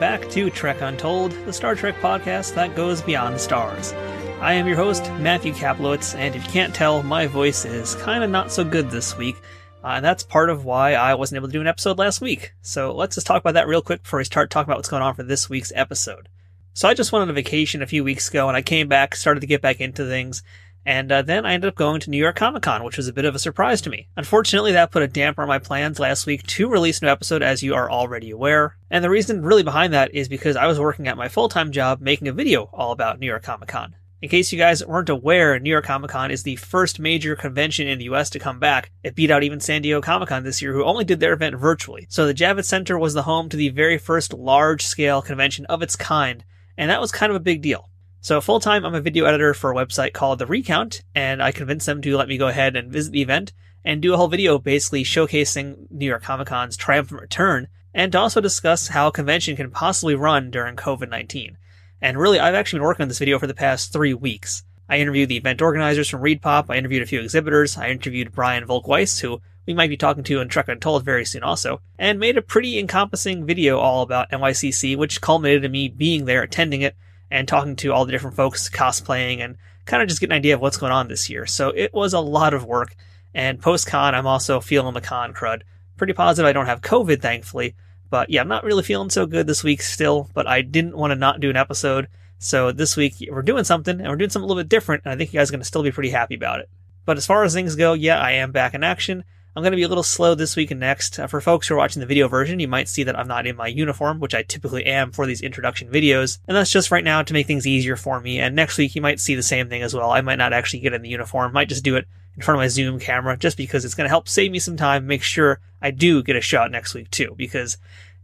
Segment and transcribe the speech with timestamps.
[0.00, 3.92] back to Trek Untold, the Star Trek podcast that goes beyond the stars.
[4.40, 8.24] I am your host, Matthew Kaplowitz, and if you can't tell, my voice is kind
[8.24, 9.36] of not so good this week,
[9.84, 12.54] uh, and that's part of why I wasn't able to do an episode last week.
[12.62, 15.02] So let's just talk about that real quick before we start talking about what's going
[15.02, 16.30] on for this week's episode.
[16.72, 19.14] So I just went on a vacation a few weeks ago, and I came back,
[19.14, 20.42] started to get back into things,
[20.86, 23.12] and uh, then I ended up going to New York Comic Con, which was a
[23.12, 24.08] bit of a surprise to me.
[24.16, 27.42] Unfortunately, that put a damper on my plans last week to release a new episode,
[27.42, 28.76] as you are already aware.
[28.90, 31.70] And the reason really behind that is because I was working at my full time
[31.72, 33.94] job making a video all about New York Comic Con.
[34.22, 37.88] In case you guys weren't aware, New York Comic Con is the first major convention
[37.88, 38.90] in the US to come back.
[39.02, 41.56] It beat out even San Diego Comic Con this year, who only did their event
[41.56, 42.06] virtually.
[42.10, 45.82] So the Javits Center was the home to the very first large scale convention of
[45.82, 46.44] its kind,
[46.76, 47.88] and that was kind of a big deal.
[48.22, 51.52] So full time, I'm a video editor for a website called The Recount, and I
[51.52, 54.28] convinced them to let me go ahead and visit the event and do a whole
[54.28, 59.12] video basically showcasing New York Comic Con's triumphant return, and to also discuss how a
[59.12, 61.56] convention can possibly run during COVID-19.
[62.02, 64.64] And really, I've actually been working on this video for the past three weeks.
[64.86, 68.66] I interviewed the event organizers from ReedPop, I interviewed a few exhibitors, I interviewed Brian
[68.66, 72.36] Volk-Weiss, who we might be talking to in Trek Untold very soon also, and made
[72.36, 76.96] a pretty encompassing video all about NYCC, which culminated in me being there, attending it,
[77.30, 80.54] and talking to all the different folks cosplaying and kind of just get an idea
[80.54, 81.46] of what's going on this year.
[81.46, 82.94] So it was a lot of work.
[83.32, 85.62] And post con, I'm also feeling the con crud.
[85.96, 87.76] Pretty positive I don't have COVID, thankfully.
[88.08, 91.12] But yeah, I'm not really feeling so good this week still, but I didn't want
[91.12, 92.08] to not do an episode.
[92.38, 95.04] So this week we're doing something and we're doing something a little bit different.
[95.04, 96.68] And I think you guys are going to still be pretty happy about it.
[97.04, 99.24] But as far as things go, yeah, I am back in action.
[99.56, 101.18] I'm going to be a little slow this week and next.
[101.18, 103.48] Uh, for folks who are watching the video version, you might see that I'm not
[103.48, 106.38] in my uniform, which I typically am for these introduction videos.
[106.46, 108.38] And that's just right now to make things easier for me.
[108.38, 110.12] And next week you might see the same thing as well.
[110.12, 112.60] I might not actually get in the uniform, might just do it in front of
[112.60, 115.58] my Zoom camera just because it's going to help save me some time, make sure
[115.82, 117.34] I do get a shot next week too.
[117.36, 117.76] Because,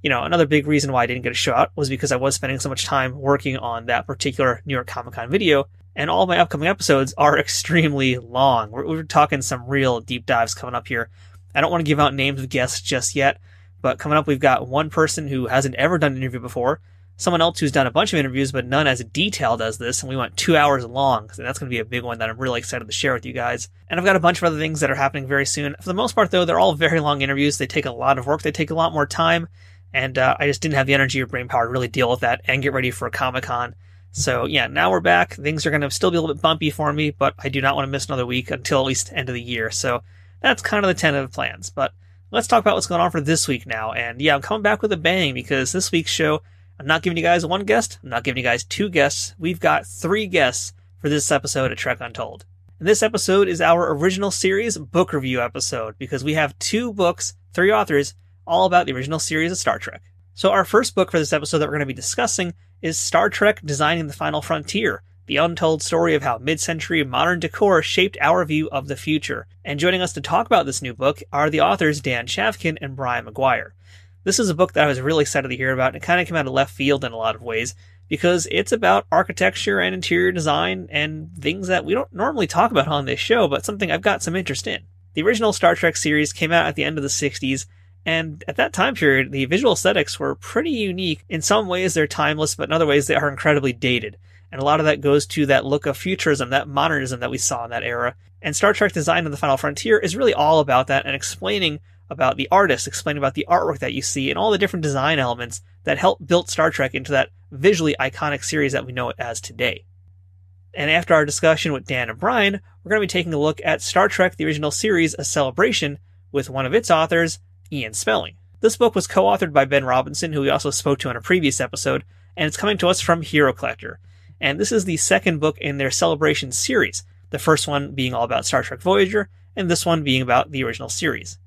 [0.03, 2.37] you know, another big reason why I didn't get a shot was because I was
[2.37, 6.27] spending so much time working on that particular New York Comic Con video and all
[6.27, 8.71] my upcoming episodes are extremely long.
[8.71, 11.09] We're, we're, talking some real deep dives coming up here.
[11.55, 13.41] I don't want to give out names of guests just yet,
[13.81, 16.81] but coming up, we've got one person who hasn't ever done an interview before,
[17.17, 20.11] someone else who's done a bunch of interviews, but none as detailed as this, and
[20.11, 22.39] we went two hours long, so that's going to be a big one that I'm
[22.39, 23.71] really excited to share with you guys.
[23.89, 25.75] And I've got a bunch of other things that are happening very soon.
[25.81, 27.57] For the most part, though, they're all very long interviews.
[27.57, 28.43] They take a lot of work.
[28.43, 29.49] They take a lot more time,
[29.95, 32.21] and uh, I just didn't have the energy or brain power to really deal with
[32.21, 33.75] that and get ready for a Comic Con.
[34.16, 35.34] So yeah, now we're back.
[35.34, 37.60] Things are going to still be a little bit bumpy for me, but I do
[37.60, 39.71] not want to miss another week until at least end of the year.
[39.71, 40.03] So
[40.41, 41.69] that's kind of the tentative plans.
[41.69, 41.93] But
[42.31, 43.93] let's talk about what's going on for this week now.
[43.93, 46.41] And yeah, I'm coming back with a bang because this week's show,
[46.81, 47.99] I'm not giving you guys one guest.
[48.03, 49.34] I'm not giving you guys two guests.
[49.38, 52.47] We've got three guests for this episode of Trek Untold.
[52.78, 57.34] And this episode is our original series book review episode because we have two books,
[57.53, 58.15] three authors,
[58.47, 60.03] all about the original series of Star Trek.
[60.33, 63.31] So our first book for this episode that we're going to be discussing is Star
[63.31, 68.45] Trek Designing the Final Frontier, the untold story of how mid-century modern decor shaped our
[68.45, 69.47] view of the future.
[69.65, 72.95] And joining us to talk about this new book are the authors Dan Chavkin and
[72.95, 73.71] Brian McGuire.
[74.25, 76.21] This is a book that I was really excited to hear about, and it kind
[76.21, 77.75] of came out of left field in a lot of ways,
[78.09, 82.89] because it's about architecture and interior design and things that we don't normally talk about
[82.89, 84.83] on this show, but something I've got some interest in.
[85.15, 87.67] The original Star Trek series came out at the end of the 60s,
[88.06, 91.25] and at that time period, the visual aesthetics were pretty unique.
[91.28, 94.17] In some ways, they're timeless, but in other ways, they are incredibly dated.
[94.53, 97.39] And a lot of that goes to that look of futurism, that modernism that we
[97.39, 98.15] saw in that era.
[98.41, 101.81] And Star Trek Design of the Final Frontier is really all about that and explaining
[102.09, 105.19] about the artist, explaining about the artwork that you see and all the different design
[105.19, 109.16] elements that helped build Star Trek into that visually iconic series that we know it
[109.19, 109.84] as today.
[110.72, 113.60] And after our discussion with Dan and Brian, we're going to be taking a look
[113.65, 115.98] at Star Trek, the original series, A Celebration,
[116.31, 117.41] with one of its authors,
[117.72, 118.36] Ian Spelling.
[118.60, 121.60] This book was co-authored by Ben Robinson, who we also spoke to on a previous
[121.60, 122.04] episode,
[122.36, 124.01] and it's coming to us from Hero Collector.
[124.41, 128.24] And this is the second book in their Celebration series, the first one being all
[128.24, 131.39] about Star Trek Voyager, and this one being about the original series.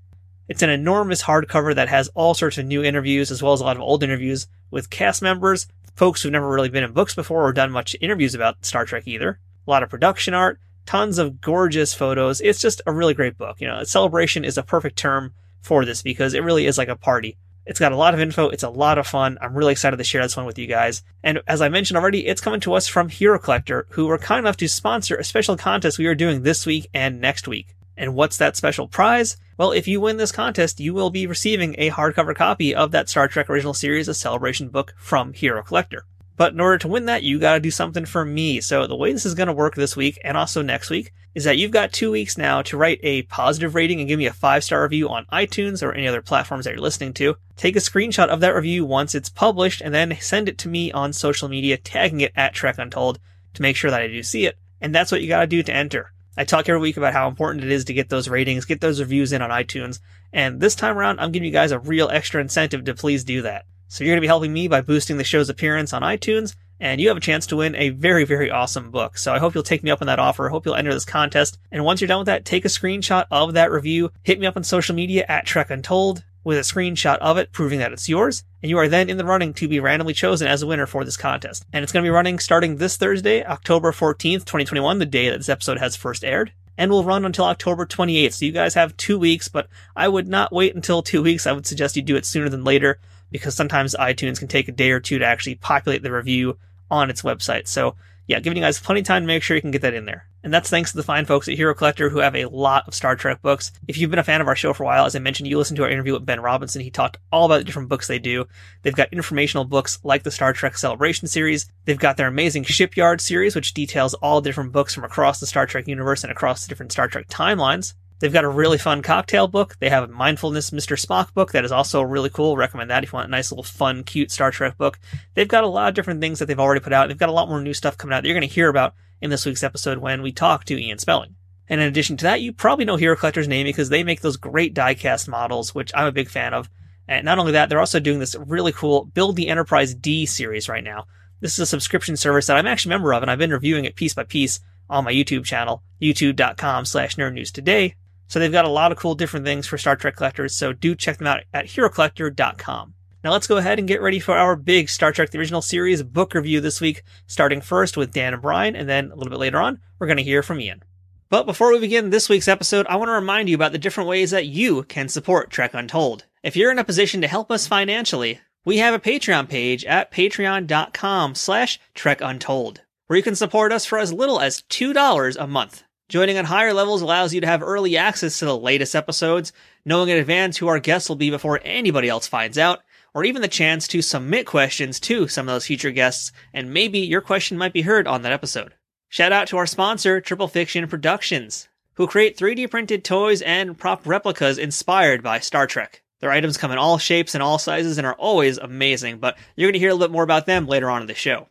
[0.48, 3.64] It's an enormous hardcover that has all sorts of new interviews, as well as a
[3.64, 7.44] lot of old interviews with cast members, folks who've never really been in books before
[7.44, 9.40] or done much interviews about Star Trek either.
[9.68, 12.42] A lot of production art, tons of gorgeous photos.
[12.42, 13.62] It's just a really great book.
[13.62, 16.96] You know, celebration is a perfect term for this because it really is like a
[16.96, 17.38] party.
[17.66, 18.50] It's got a lot of info.
[18.50, 19.38] It's a lot of fun.
[19.42, 21.04] I'm really excited to share this one with you guys.
[21.24, 24.40] And as I mentioned already, it's coming to us from Hero Collector, who were kind
[24.40, 27.76] enough to sponsor a special contest we are doing this week and next week.
[27.96, 29.38] And what's that special prize?
[29.58, 33.08] Well, if you win this contest, you will be receiving a hardcover copy of that
[33.08, 36.06] Star Trek original series, a celebration book from Hero Collector.
[36.38, 38.62] But in order to win that, you gotta do something for me.
[38.62, 41.58] So the way this is gonna work this week and also next week is that
[41.58, 44.64] you've got two weeks now to write a positive rating and give me a five
[44.64, 47.36] star review on iTunes or any other platforms that you're listening to.
[47.56, 50.92] Take a screenshot of that review once it's published and then send it to me
[50.92, 53.20] on social media, tagging it at Trek Untold
[53.54, 54.58] to make sure that I do see it.
[54.82, 56.12] And that's what you gotta do to enter.
[56.38, 59.02] I talk every week about how important it is to get those ratings, get those
[59.02, 60.00] reviews in on iTunes.
[60.32, 63.42] And this time around, I'm giving you guys a real extra incentive to please do
[63.42, 63.66] that.
[63.90, 67.02] So you're going to be helping me by boosting the show's appearance on iTunes, and
[67.02, 69.18] you have a chance to win a very, very awesome book.
[69.18, 70.48] So I hope you'll take me up on that offer.
[70.48, 71.58] I hope you'll enter this contest.
[71.72, 74.58] And once you're done with that, take a screenshot of that review, hit me up
[74.58, 78.44] on social media at Trek Untold with a screenshot of it proving that it's yours,
[78.64, 81.04] and you are then in the running to be randomly chosen as a winner for
[81.04, 81.66] this contest.
[81.74, 85.38] And it's going to be running starting this Thursday, October 14th, 2021, the day that
[85.38, 88.34] this episode has first aired and will run until October 28th.
[88.34, 89.68] So you guys have two weeks, but
[89.98, 91.46] I would not wait until two weeks.
[91.46, 93.00] I would suggest you do it sooner than later
[93.32, 96.58] because sometimes iTunes can take a day or two to actually populate the review
[96.90, 97.68] on its website.
[97.68, 97.96] So
[98.30, 100.06] yeah, giving you guys plenty of time to make sure you can get that in
[100.06, 100.28] there.
[100.44, 102.94] And that's thanks to the fine folks at Hero Collector who have a lot of
[102.94, 103.72] Star Trek books.
[103.88, 105.58] If you've been a fan of our show for a while, as I mentioned, you
[105.58, 106.82] listened to our interview with Ben Robinson.
[106.82, 108.46] He talked all about the different books they do.
[108.84, 111.72] They've got informational books like the Star Trek Celebration series.
[111.86, 115.48] They've got their amazing Shipyard series, which details all the different books from across the
[115.48, 117.96] Star Trek universe and across the different Star Trek timelines.
[118.20, 119.78] They've got a really fun cocktail book.
[119.80, 121.00] They have a mindfulness Mr.
[121.00, 122.58] Spock book that is also really cool.
[122.58, 125.00] Recommend that if you want a nice little fun, cute Star Trek book.
[125.36, 127.08] They've got a lot of different things that they've already put out.
[127.08, 128.94] They've got a lot more new stuff coming out that you're going to hear about
[129.22, 131.36] in this week's episode when we talk to Ian Spelling.
[131.70, 134.38] And in addition to that, you probably know Hero Collector's name because they make those
[134.38, 136.70] great diecast models, which I'm a big fan of.
[137.08, 140.68] And not only that, they're also doing this really cool Build the Enterprise D series
[140.68, 141.06] right now.
[141.42, 143.86] This is a subscription service that I'm actually a member of, and I've been reviewing
[143.86, 147.94] it piece by piece on my YouTube channel, youtube.com slash nerdnewstoday.
[148.30, 150.96] So they've got a lot of cool different things for Star Trek collectors, so do
[150.96, 152.94] check them out at herocollector.com.
[153.24, 156.04] Now let's go ahead and get ready for our big Star Trek The Original Series
[156.04, 159.40] book review this week, starting first with Dan and Brian, and then a little bit
[159.40, 160.84] later on, we're going to hear from Ian.
[161.30, 164.10] But before we begin this week's episode, I want to remind you about the different
[164.10, 166.26] ways that you can support Trek Untold.
[166.44, 170.12] If you're in a position to help us financially, we have a Patreon page at
[170.12, 172.78] patreon.com slash trekuntold,
[173.08, 175.84] where you can support us for as little as $2 a month.
[176.10, 179.54] Joining at higher levels allows you to have early access to the latest episodes,
[179.86, 182.80] knowing in advance who our guests will be before anybody else finds out,
[183.14, 186.98] or even the chance to submit questions to some of those future guests, and maybe
[186.98, 188.74] your question might be heard on that episode.
[189.08, 194.08] Shout out to our sponsor, Triple Fiction Productions, who create 3D printed toys and prop
[194.08, 196.02] replicas inspired by Star Trek.
[196.22, 199.68] Their items come in all shapes and all sizes and are always amazing, but you're
[199.68, 201.50] going to hear a little bit more about them later on in the show.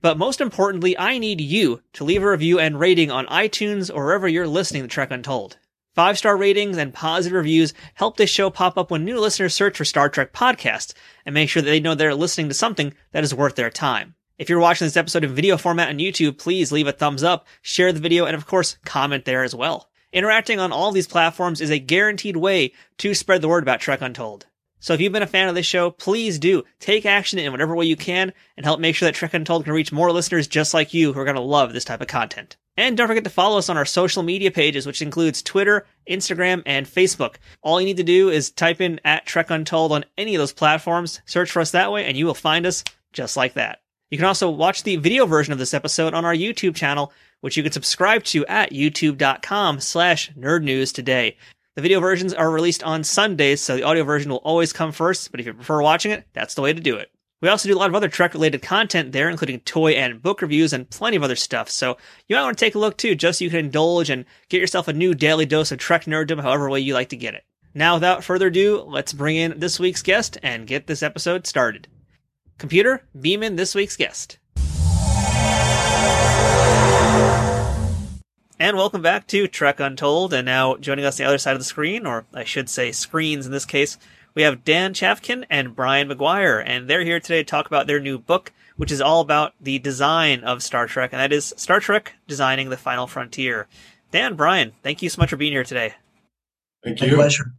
[0.00, 4.04] But most importantly, I need you to leave a review and rating on iTunes or
[4.04, 5.56] wherever you're listening to Trek Untold.
[5.94, 9.78] Five star ratings and positive reviews help this show pop up when new listeners search
[9.78, 10.92] for Star Trek podcasts
[11.24, 14.14] and make sure that they know they're listening to something that is worth their time.
[14.36, 17.46] If you're watching this episode in video format on YouTube, please leave a thumbs up,
[17.62, 19.88] share the video, and of course, comment there as well.
[20.12, 24.02] Interacting on all these platforms is a guaranteed way to spread the word about Trek
[24.02, 24.44] Untold.
[24.78, 27.74] So if you've been a fan of this show, please do take action in whatever
[27.74, 30.74] way you can and help make sure that Trek Untold can reach more listeners just
[30.74, 32.56] like you who are going to love this type of content.
[32.76, 36.62] And don't forget to follow us on our social media pages, which includes Twitter, Instagram,
[36.66, 37.36] and Facebook.
[37.62, 40.52] All you need to do is type in at Trek Untold on any of those
[40.52, 42.84] platforms, search for us that way, and you will find us
[43.14, 43.80] just like that.
[44.10, 47.56] You can also watch the video version of this episode on our YouTube channel, which
[47.56, 51.36] you can subscribe to at youtube.com slash nerdnewstoday.
[51.76, 55.30] The video versions are released on Sundays, so the audio version will always come first,
[55.30, 57.10] but if you prefer watching it, that's the way to do it.
[57.42, 60.40] We also do a lot of other Trek related content there, including toy and book
[60.40, 61.68] reviews and plenty of other stuff.
[61.68, 64.24] So you might want to take a look too, just so you can indulge and
[64.48, 67.34] get yourself a new daily dose of Trek nerddom, however way you like to get
[67.34, 67.44] it.
[67.74, 71.88] Now, without further ado, let's bring in this week's guest and get this episode started.
[72.56, 74.38] Computer, beam in this week's guest.
[78.58, 80.32] And welcome back to Trek Untold.
[80.32, 82.90] And now joining us on the other side of the screen, or I should say
[82.90, 83.98] screens in this case,
[84.34, 86.62] we have Dan Chavkin and Brian McGuire.
[86.64, 89.78] And they're here today to talk about their new book, which is all about the
[89.78, 93.66] design of Star Trek, and that is Star Trek Designing the Final Frontier.
[94.10, 95.94] Dan, Brian, thank you so much for being here today.
[96.82, 97.08] Thank you.
[97.08, 97.52] My pleasure.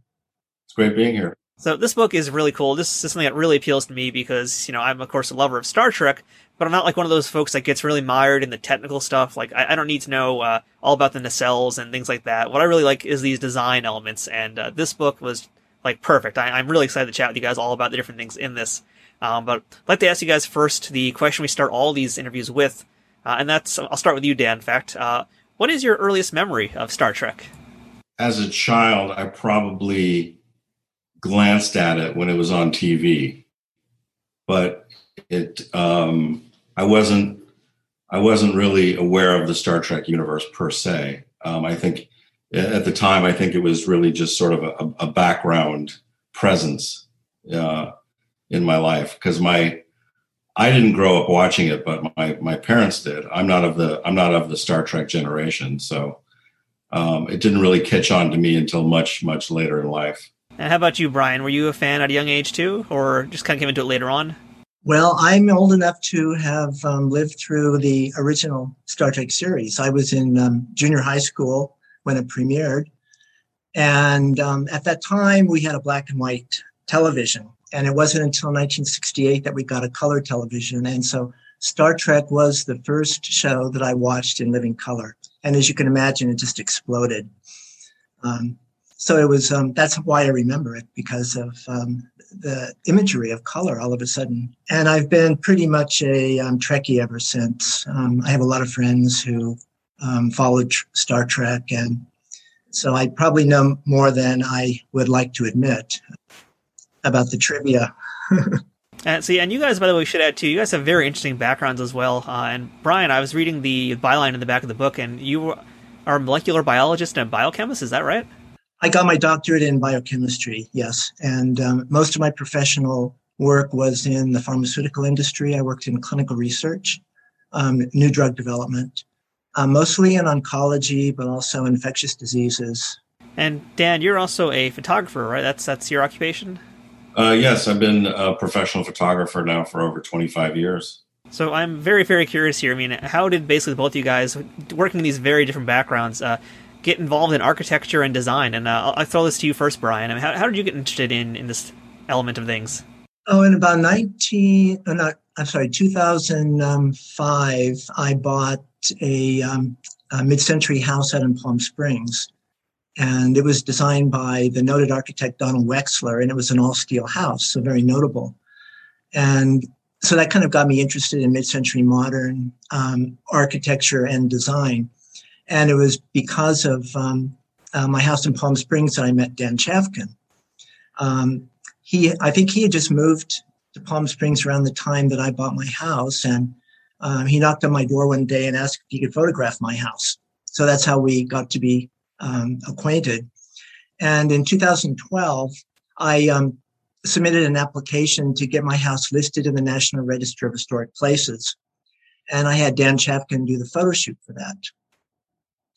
[0.66, 1.36] It's great being here.
[1.60, 2.76] So this book is really cool.
[2.76, 5.34] This is something that really appeals to me because, you know, I'm of course a
[5.34, 6.22] lover of Star Trek,
[6.56, 9.00] but I'm not like one of those folks that gets really mired in the technical
[9.00, 9.36] stuff.
[9.36, 12.22] Like I, I don't need to know uh, all about the nacelles and things like
[12.24, 12.52] that.
[12.52, 15.48] What I really like is these design elements, and uh, this book was
[15.82, 16.38] like perfect.
[16.38, 18.54] I, am really excited to chat with you guys all about the different things in
[18.54, 18.82] this.
[19.20, 22.18] Um, but I'd like to ask you guys first the question we start all these
[22.18, 22.84] interviews with,
[23.24, 24.58] uh, and that's I'll start with you, Dan.
[24.58, 25.24] In fact, uh,
[25.56, 27.46] what is your earliest memory of Star Trek?
[28.16, 30.37] As a child, I probably
[31.20, 33.44] glanced at it when it was on TV,
[34.46, 34.88] but
[35.28, 37.40] it um, I wasn't
[38.10, 41.24] I wasn't really aware of the Star Trek universe per se.
[41.44, 42.08] Um, I think
[42.52, 45.92] at the time, I think it was really just sort of a, a background
[46.32, 47.06] presence
[47.52, 47.92] uh,
[48.50, 49.82] in my life because my
[50.56, 53.26] I didn't grow up watching it, but my my parents did.
[53.32, 56.20] I'm not of the I'm not of the Star Trek generation, so
[56.90, 60.30] um, it didn't really catch on to me until much much later in life.
[60.58, 61.44] And how about you, Brian?
[61.44, 63.82] Were you a fan at a young age too, or just kind of came into
[63.82, 64.34] it later on?
[64.82, 69.78] Well, I'm old enough to have um, lived through the original Star Trek series.
[69.78, 72.86] I was in um, junior high school when it premiered.
[73.74, 77.48] And um, at that time, we had a black and white television.
[77.72, 80.86] And it wasn't until 1968 that we got a color television.
[80.86, 85.16] And so Star Trek was the first show that I watched in living color.
[85.44, 87.28] And as you can imagine, it just exploded.
[88.24, 88.58] Um,
[88.98, 92.02] so it was um, that's why I remember it because of um,
[92.40, 94.54] the imagery of color all of a sudden.
[94.70, 97.86] And I've been pretty much a um, Trekkie ever since.
[97.86, 99.56] Um, I have a lot of friends who
[100.02, 102.04] um, followed tr- Star Trek, and
[102.70, 106.00] so I probably know more than I would like to admit
[107.04, 107.94] about the trivia.
[109.06, 110.48] And see, and you guys, by the way, should add too.
[110.48, 112.24] You guys have very interesting backgrounds as well.
[112.26, 115.20] Uh, and Brian, I was reading the byline in the back of the book, and
[115.20, 115.54] you
[116.04, 117.82] are a molecular biologist and a biochemist.
[117.82, 118.26] Is that right?
[118.80, 121.12] I got my doctorate in biochemistry, yes.
[121.20, 125.56] And um, most of my professional work was in the pharmaceutical industry.
[125.56, 127.00] I worked in clinical research,
[127.52, 129.04] um, new drug development,
[129.56, 133.00] uh, mostly in oncology, but also infectious diseases.
[133.36, 135.42] And Dan, you're also a photographer, right?
[135.42, 136.58] That's that's your occupation.
[137.16, 141.02] Uh, yes, I've been a professional photographer now for over 25 years.
[141.30, 142.72] So I'm very, very curious here.
[142.72, 144.36] I mean, how did basically both you guys,
[144.74, 146.38] working in these very different backgrounds, uh,
[146.88, 148.54] get involved in architecture and design?
[148.54, 150.10] And uh, I'll, throw this to you first, Brian.
[150.10, 151.72] I mean, how, how, did you get interested in, in this
[152.08, 152.82] element of things?
[153.26, 158.64] Oh, in about 19, uh, not, I'm sorry, 2005, I bought
[159.02, 159.76] a, um,
[160.12, 162.28] a mid-century house out in Palm Springs.
[162.96, 166.72] And it was designed by the noted architect Donald Wexler, and it was an all
[166.74, 168.34] steel house, so very notable.
[169.14, 169.64] And
[170.02, 174.88] so that kind of got me interested in mid-century modern um, architecture and design.
[175.48, 177.36] And it was because of um,
[177.72, 180.14] uh, my house in Palm Springs that I met Dan Chavkin.
[180.98, 181.48] Um,
[181.82, 183.34] he, I think he had just moved
[183.74, 186.54] to Palm Springs around the time that I bought my house, and
[187.00, 189.74] um, he knocked on my door one day and asked if he could photograph my
[189.74, 190.18] house.
[190.46, 191.90] So that's how we got to be
[192.20, 193.30] um, acquainted.
[194.00, 195.52] And in 2012,
[195.98, 196.58] I um,
[197.04, 201.56] submitted an application to get my house listed in the National Register of Historic Places.
[202.30, 204.56] And I had Dan Chavkin do the photo shoot for that.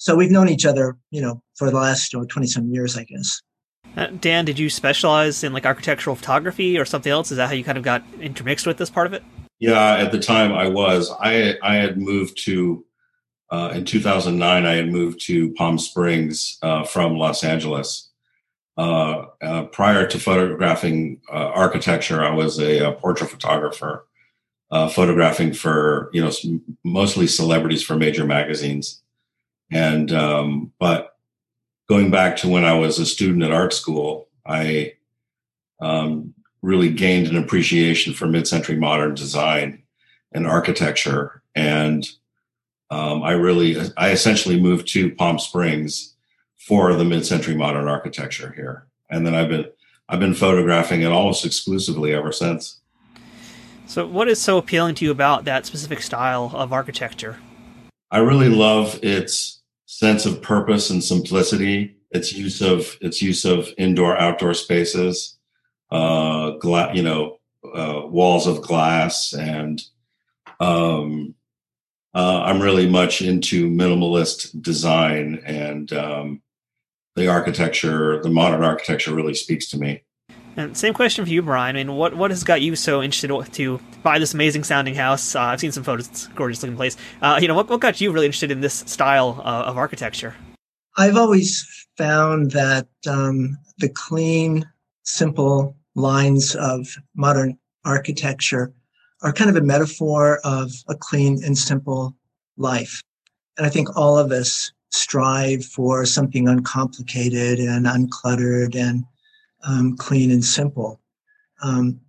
[0.02, 2.98] So we've known each other, you know, for the last you know, 20 some years,
[2.98, 3.40] I guess.
[3.96, 7.30] Uh, Dan, did you specialize in like architectural photography or something else?
[7.30, 9.22] Is that how you kind of got intermixed with this part of it?
[9.60, 11.12] Yeah, at the time I was.
[11.20, 12.84] I I had moved to
[13.52, 14.66] uh, in 2009.
[14.66, 18.10] I had moved to Palm Springs uh, from Los Angeles.
[18.78, 24.08] Uh, uh, prior to photographing uh, architecture, I was a, a portrait photographer,
[24.72, 26.32] photographing for you know
[26.84, 29.01] mostly celebrities for major magazines.
[29.72, 31.16] And um, but
[31.88, 34.94] going back to when I was a student at art school, I
[35.80, 39.84] um, really gained an appreciation for mid-century modern design
[40.34, 42.08] and architecture, and
[42.90, 46.16] um, I really, I essentially moved to Palm Springs
[46.58, 49.66] for the mid-century modern architecture here, and then I've been
[50.10, 52.82] I've been photographing it almost exclusively ever since.
[53.88, 57.38] So, what is so appealing to you about that specific style of architecture?
[58.12, 59.61] I really love its
[59.92, 61.98] sense of purpose and simplicity.
[62.12, 65.38] Its use of its use of indoor outdoor spaces,
[65.92, 67.40] uh, gla- you know,
[67.74, 69.82] uh, walls of glass, and
[70.60, 71.36] um,
[72.14, 76.42] uh, I'm really much into minimalist design and um,
[77.16, 78.22] the architecture.
[78.22, 80.04] The modern architecture really speaks to me.
[80.58, 81.76] And same question for you, Brian.
[81.76, 85.36] I mean, what what has got you so interested to buy this amazing sounding house?
[85.36, 86.98] Uh, I've seen some photos; it's gorgeous looking place.
[87.22, 90.36] Uh, you know, what what got you really interested in this style uh, of architecture?
[90.98, 94.70] I've always found that um, the clean,
[95.04, 98.74] simple lines of modern architecture
[99.22, 102.14] are kind of a metaphor of a clean and simple
[102.58, 103.02] life,
[103.58, 109.06] and I think all of us strive for something uncomplicated and uncluttered and
[109.64, 111.00] um, clean and simple.
[111.64, 112.00] Um,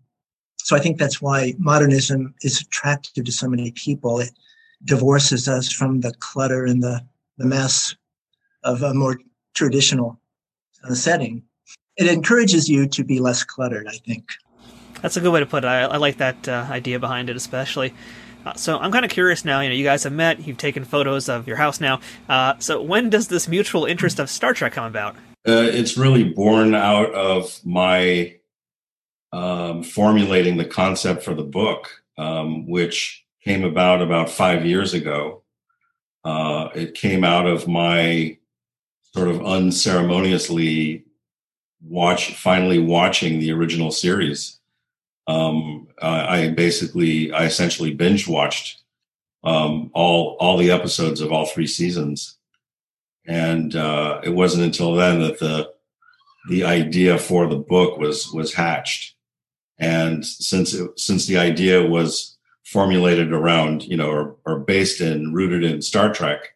[0.56, 4.20] so I think that's why modernism is attractive to so many people.
[4.20, 4.30] It
[4.84, 7.04] divorces us from the clutter and the,
[7.38, 7.94] the mess
[8.64, 9.18] of a more
[9.54, 10.20] traditional
[10.88, 11.42] uh, setting.
[11.96, 14.30] It encourages you to be less cluttered, I think.
[15.02, 15.66] That's a good way to put it.
[15.66, 17.92] I, I like that uh, idea behind it, especially.
[18.46, 19.60] Uh, so I'm kind of curious now.
[19.60, 20.46] You know, you guys have met.
[20.46, 22.00] You've taken photos of your house now.
[22.28, 25.16] Uh, so when does this mutual interest of Star Trek come about?
[25.46, 28.36] Uh, it's really born out of my
[29.32, 35.42] um, formulating the concept for the book, um, which came about about five years ago.
[36.24, 38.38] Uh, it came out of my
[39.14, 41.04] sort of unceremoniously
[41.82, 44.60] watch finally watching the original series.
[45.26, 48.82] Um, I, I basically I essentially binge watched
[49.44, 52.38] um, all all the episodes of all three seasons,
[53.26, 55.72] and uh, it wasn't until then that the
[56.48, 59.14] the idea for the book was was hatched.
[59.78, 65.32] And since it, since the idea was formulated around you know or, or based in
[65.32, 66.54] rooted in Star Trek,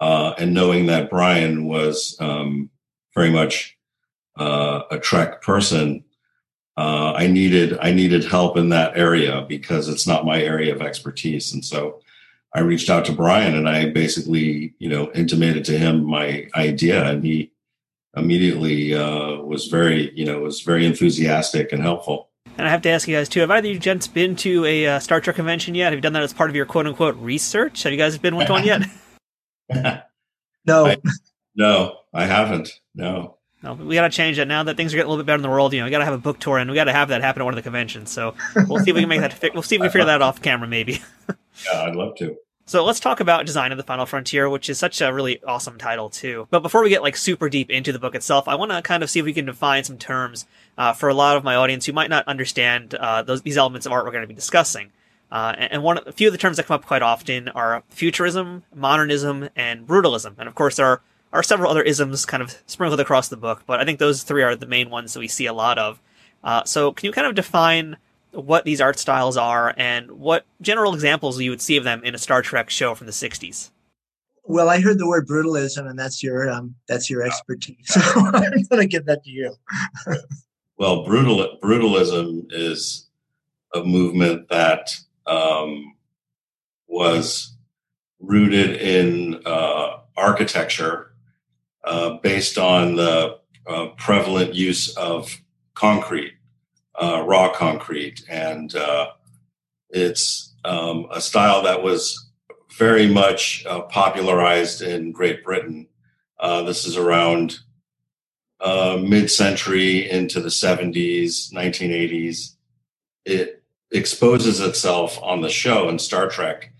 [0.00, 2.70] uh, and knowing that Brian was um,
[3.14, 3.76] very much
[4.38, 6.04] uh, a Trek person,
[6.76, 10.80] uh, I needed I needed help in that area because it's not my area of
[10.80, 12.00] expertise, and so
[12.54, 17.04] I reached out to Brian and I basically you know intimated to him my idea,
[17.04, 17.52] and he
[18.16, 22.28] immediately uh, was very you know was very enthusiastic and helpful.
[22.56, 24.64] And I have to ask you guys too: Have either of you gents been to
[24.64, 25.92] a uh, Star Trek convention yet?
[25.92, 27.82] Have you done that as part of your quote unquote research?
[27.84, 28.82] Have you guys been to one yet?
[30.64, 30.96] no, I,
[31.54, 32.80] no, I haven't.
[32.94, 33.36] No.
[33.62, 35.36] No, we got to change that now that things are getting a little bit better
[35.36, 35.72] in the world.
[35.72, 37.22] You know, we got to have a book tour, and we got to have that
[37.22, 38.10] happen at one of the conventions.
[38.10, 38.34] So
[38.68, 39.32] we'll see if we can make that.
[39.32, 41.00] Fi- we'll see if we can figure that off camera, maybe.
[41.64, 42.36] yeah, I'd love to.
[42.66, 45.78] So let's talk about Design of the Final Frontier, which is such a really awesome
[45.78, 46.46] title too.
[46.50, 49.02] But before we get like super deep into the book itself, I want to kind
[49.02, 50.44] of see if we can define some terms
[50.76, 53.86] uh, for a lot of my audience who might not understand uh, those these elements
[53.86, 54.92] of art we're going to be discussing.
[55.32, 58.64] Uh, and one, a few of the terms that come up quite often are futurism,
[58.74, 60.34] modernism, and brutalism.
[60.38, 61.00] And of course, there are
[61.32, 64.42] are several other isms kind of sprinkled across the book, but I think those three
[64.42, 66.00] are the main ones that we see a lot of.
[66.42, 67.96] Uh, so, can you kind of define
[68.32, 72.14] what these art styles are and what general examples you would see of them in
[72.14, 73.70] a Star Trek show from the '60s?
[74.44, 77.76] Well, I heard the word brutalism, and that's your um, that's your expertise.
[77.86, 79.54] So I'm going to give that to you.
[80.78, 83.08] well, brutal brutalism is
[83.74, 84.94] a movement that
[85.26, 85.94] um,
[86.86, 87.54] was
[88.20, 91.12] rooted in uh, architecture
[91.84, 95.30] uh, based on the uh, prevalent use of
[95.74, 96.32] concrete,
[97.00, 99.08] uh, raw concrete, and uh,
[99.90, 102.30] it's um, a style that was
[102.76, 105.88] very much uh, popularized in Great Britain.
[106.40, 107.60] this is around
[108.62, 112.56] mid-century into the 70s, 1980s.
[113.24, 116.72] It exposes itself on the show in Star Trek,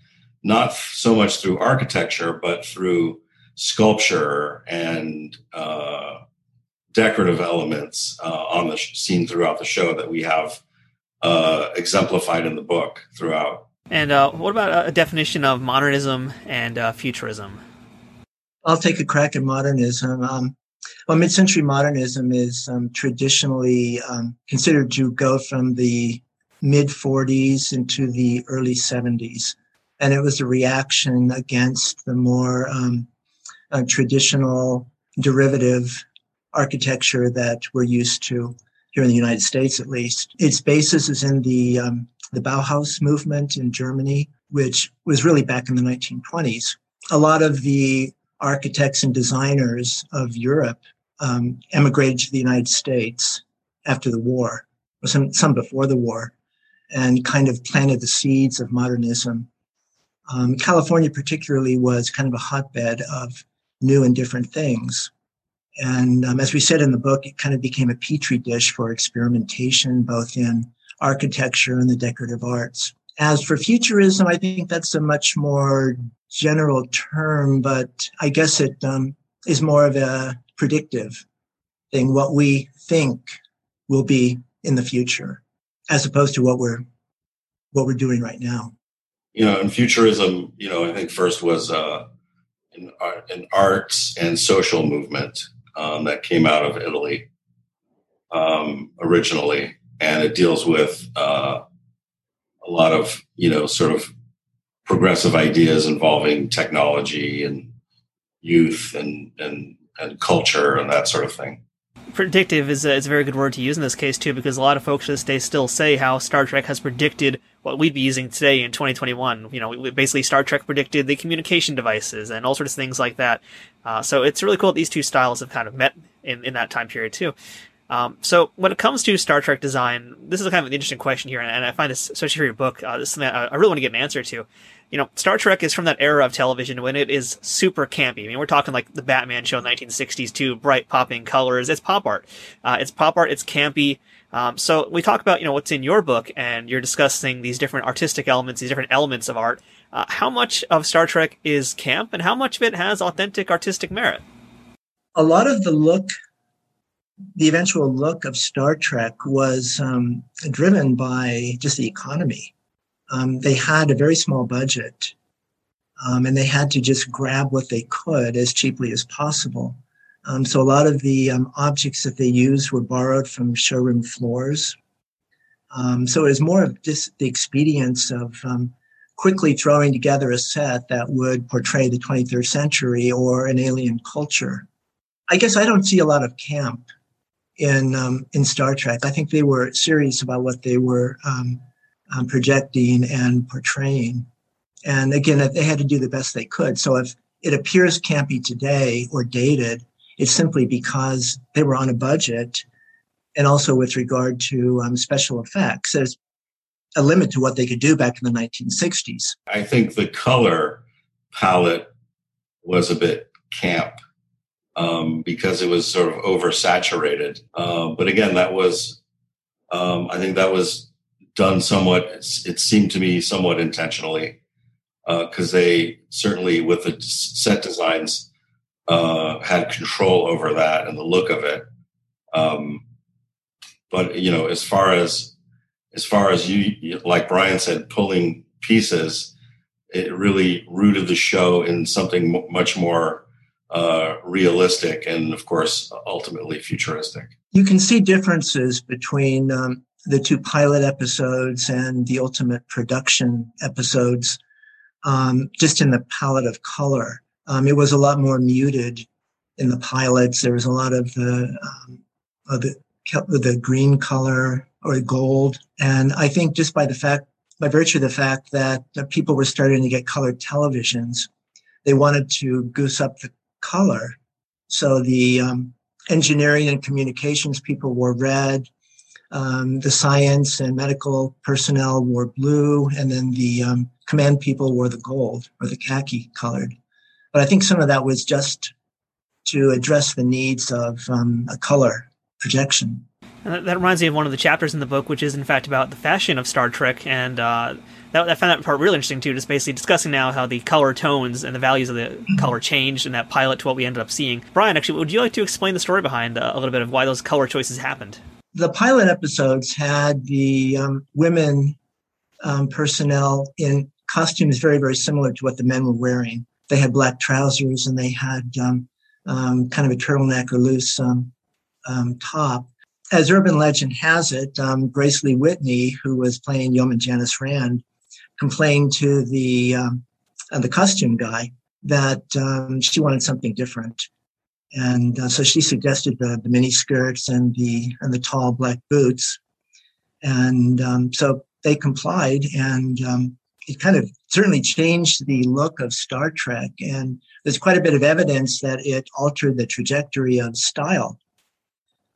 [0.43, 3.21] not so much through architecture, but through
[3.55, 6.19] sculpture and uh,
[6.93, 10.61] decorative elements uh, on the sh- scene throughout the show that we have
[11.21, 13.67] uh, exemplified in the book throughout.
[13.91, 17.59] And uh, what about a definition of modernism and uh, futurism?
[18.65, 20.23] I'll take a crack at modernism.
[20.23, 20.55] Um,
[21.07, 26.21] well, mid-century modernism is um, traditionally um, considered to go from the
[26.61, 29.55] mid 40s into the early 70s,
[29.99, 33.07] and it was a reaction against the more um,
[33.71, 36.05] uh, traditional derivative
[36.53, 38.55] architecture that we're used to
[38.91, 40.35] here in the United States, at least.
[40.39, 45.69] Its basis is in the um, the Bauhaus movement in Germany, which was really back
[45.69, 46.77] in the 1920s.
[47.11, 50.79] A lot of the architects and designers of Europe
[51.19, 53.43] um, emigrated to the United States
[53.85, 54.67] after the war,
[55.03, 56.33] or some, some before the war,
[56.91, 59.47] and kind of planted the seeds of modernism.
[60.31, 63.43] Um, California, particularly, was kind of a hotbed of
[63.81, 65.11] new and different things.
[65.77, 68.71] And um, as we said in the book, it kind of became a petri dish
[68.71, 72.93] for experimentation, both in architecture and the decorative arts.
[73.17, 75.97] As for futurism, I think that's a much more
[76.29, 79.15] general term, but I guess it um,
[79.47, 81.25] is more of a predictive
[81.91, 83.21] thing, what we think
[83.87, 85.41] will be in the future,
[85.89, 86.85] as opposed to what we're
[87.71, 88.73] what we're doing right now.
[89.33, 92.07] You know, in futurism, you know, I think first was uh,
[92.75, 92.91] an,
[93.29, 95.39] an arts and social movement
[95.79, 97.29] um, that came out of Italy
[98.31, 101.61] um, originally, and it deals with uh,
[102.67, 104.13] a lot of you know sort of
[104.85, 107.71] progressive ideas involving technology and
[108.41, 111.63] youth and and and culture and that sort of thing
[112.13, 114.57] predictive is a, is a very good word to use in this case too, because
[114.57, 117.77] a lot of folks to this day still say how Star Trek has predicted what
[117.77, 119.49] we'd be using today in 2021.
[119.51, 123.17] You know, basically Star Trek predicted the communication devices and all sorts of things like
[123.17, 123.41] that.
[123.85, 125.93] Uh, so it's really cool that these two styles have kind of met
[126.23, 127.33] in, in that time period too.
[127.89, 130.99] Um, so when it comes to Star Trek design, this is kind of an interesting
[130.99, 133.55] question here, and I find this, especially for your book, uh, this is something I
[133.55, 134.45] really want to get an answer to.
[134.89, 138.23] You know, Star Trek is from that era of television when it is super campy.
[138.23, 141.69] I mean, we're talking like the Batman show in the 1960s too, bright popping colors.
[141.69, 142.25] It's pop art.
[142.63, 143.31] Uh, it's pop art.
[143.31, 143.99] It's campy.
[144.31, 147.57] Um, so we talk about, you know, what's in your book and you're discussing these
[147.57, 149.61] different artistic elements, these different elements of art.
[149.91, 153.49] Uh, how much of Star Trek is camp and how much of it has authentic
[153.51, 154.21] artistic merit?
[155.15, 156.09] A lot of the look
[157.35, 162.55] the eventual look of Star Trek was um, driven by just the economy.
[163.11, 165.13] Um, they had a very small budget,
[166.07, 169.75] um, and they had to just grab what they could as cheaply as possible.
[170.25, 174.03] Um, so a lot of the um, objects that they used were borrowed from showroom
[174.03, 174.75] floors.
[175.75, 178.43] Um, so it was more of just the expedience of
[179.19, 184.65] quickly throwing together a set that would portray the 23rd century or an alien culture.
[185.29, 186.87] I guess I don't see a lot of camp
[187.57, 189.01] in um, in Star Trek.
[189.03, 191.59] I think they were serious about what they were um,
[192.15, 194.25] um, projecting and portraying.
[194.85, 196.79] And again, they had to do the best they could.
[196.79, 199.85] So if it appears campy today or dated,
[200.17, 202.63] it's simply because they were on a budget,
[203.37, 205.93] and also with regard to um, special effects.
[205.93, 206.17] There's
[206.97, 209.23] a limit to what they could do back in the 1960s.
[209.47, 210.83] I think the color
[211.31, 211.87] palette
[212.63, 213.93] was a bit camp
[214.75, 217.41] um, because it was sort of oversaturated.
[217.53, 219.01] Uh, but again, that was,
[219.71, 220.88] um, I think that was
[221.39, 222.03] done somewhat,
[222.45, 224.41] it seemed to me somewhat intentionally,
[225.07, 228.29] because uh, they certainly, with the set designs,
[228.89, 231.63] uh, had control over that and the look of it.
[232.33, 232.85] Um,
[233.89, 235.35] but you know, as far as
[235.93, 239.35] as far as you, like Brian said, pulling pieces,
[239.93, 243.25] it really rooted the show in something much more
[243.71, 247.27] uh, realistic and, of course, ultimately futuristic.
[247.51, 254.39] You can see differences between um, the two pilot episodes and the ultimate production episodes
[255.05, 257.21] um, just in the palette of color.
[257.47, 258.99] Um, it was a lot more muted
[259.57, 260.41] in the pilots.
[260.41, 261.99] There was a lot of the, um,
[262.49, 262.75] of the,
[263.27, 265.59] the green color or gold.
[265.79, 267.25] And I think just by the fact,
[267.59, 271.27] by virtue of the fact that people were starting to get colored televisions,
[271.83, 273.31] they wanted to goose up the
[273.61, 274.15] color.
[274.67, 275.73] So the um,
[276.09, 278.67] engineering and communications people wore red,
[279.31, 284.89] um, the science and medical personnel wore blue, and then the um, command people wore
[284.89, 286.73] the gold or the khaki colored.
[287.31, 288.73] But I think some of that was just
[289.45, 293.05] to address the needs of um, a color projection.
[293.43, 295.43] That, that, reminds me of one of the chapters in the book, which is in
[295.43, 297.75] fact about the fashion of Star Trek and uh,
[298.11, 299.33] that, I found that part really interesting too.
[299.33, 302.35] Just basically discussing now how the color tones and the values of the mm-hmm.
[302.37, 304.43] color changed in that pilot to what we ended up seeing.
[304.53, 306.91] Brian, actually, would you like to explain the story behind uh, a little bit of
[306.91, 308.19] why those color choices happened?
[308.55, 311.75] The pilot episodes had the um, women
[312.43, 316.45] um, personnel in costumes very, very similar to what the men were wearing.
[316.69, 318.87] They had black trousers and they had um,
[319.25, 321.31] um kind of a turtleneck or loose um,
[322.19, 322.67] top
[323.11, 324.57] as urban legend has it,
[324.91, 327.83] Grace Lee Whitney, who was playing Yeoman Janice Rand,
[328.39, 331.51] complained to the uh, the costume guy
[331.83, 334.03] that um, she wanted something different,
[334.73, 338.79] and uh, so she suggested the, the mini skirts and the and the tall black
[338.89, 339.39] boots,
[340.21, 345.93] and um, so they complied, and um, it kind of certainly changed the look of
[345.93, 350.55] Star Trek, and there's quite a bit of evidence that it altered the trajectory of
[350.55, 351.19] style.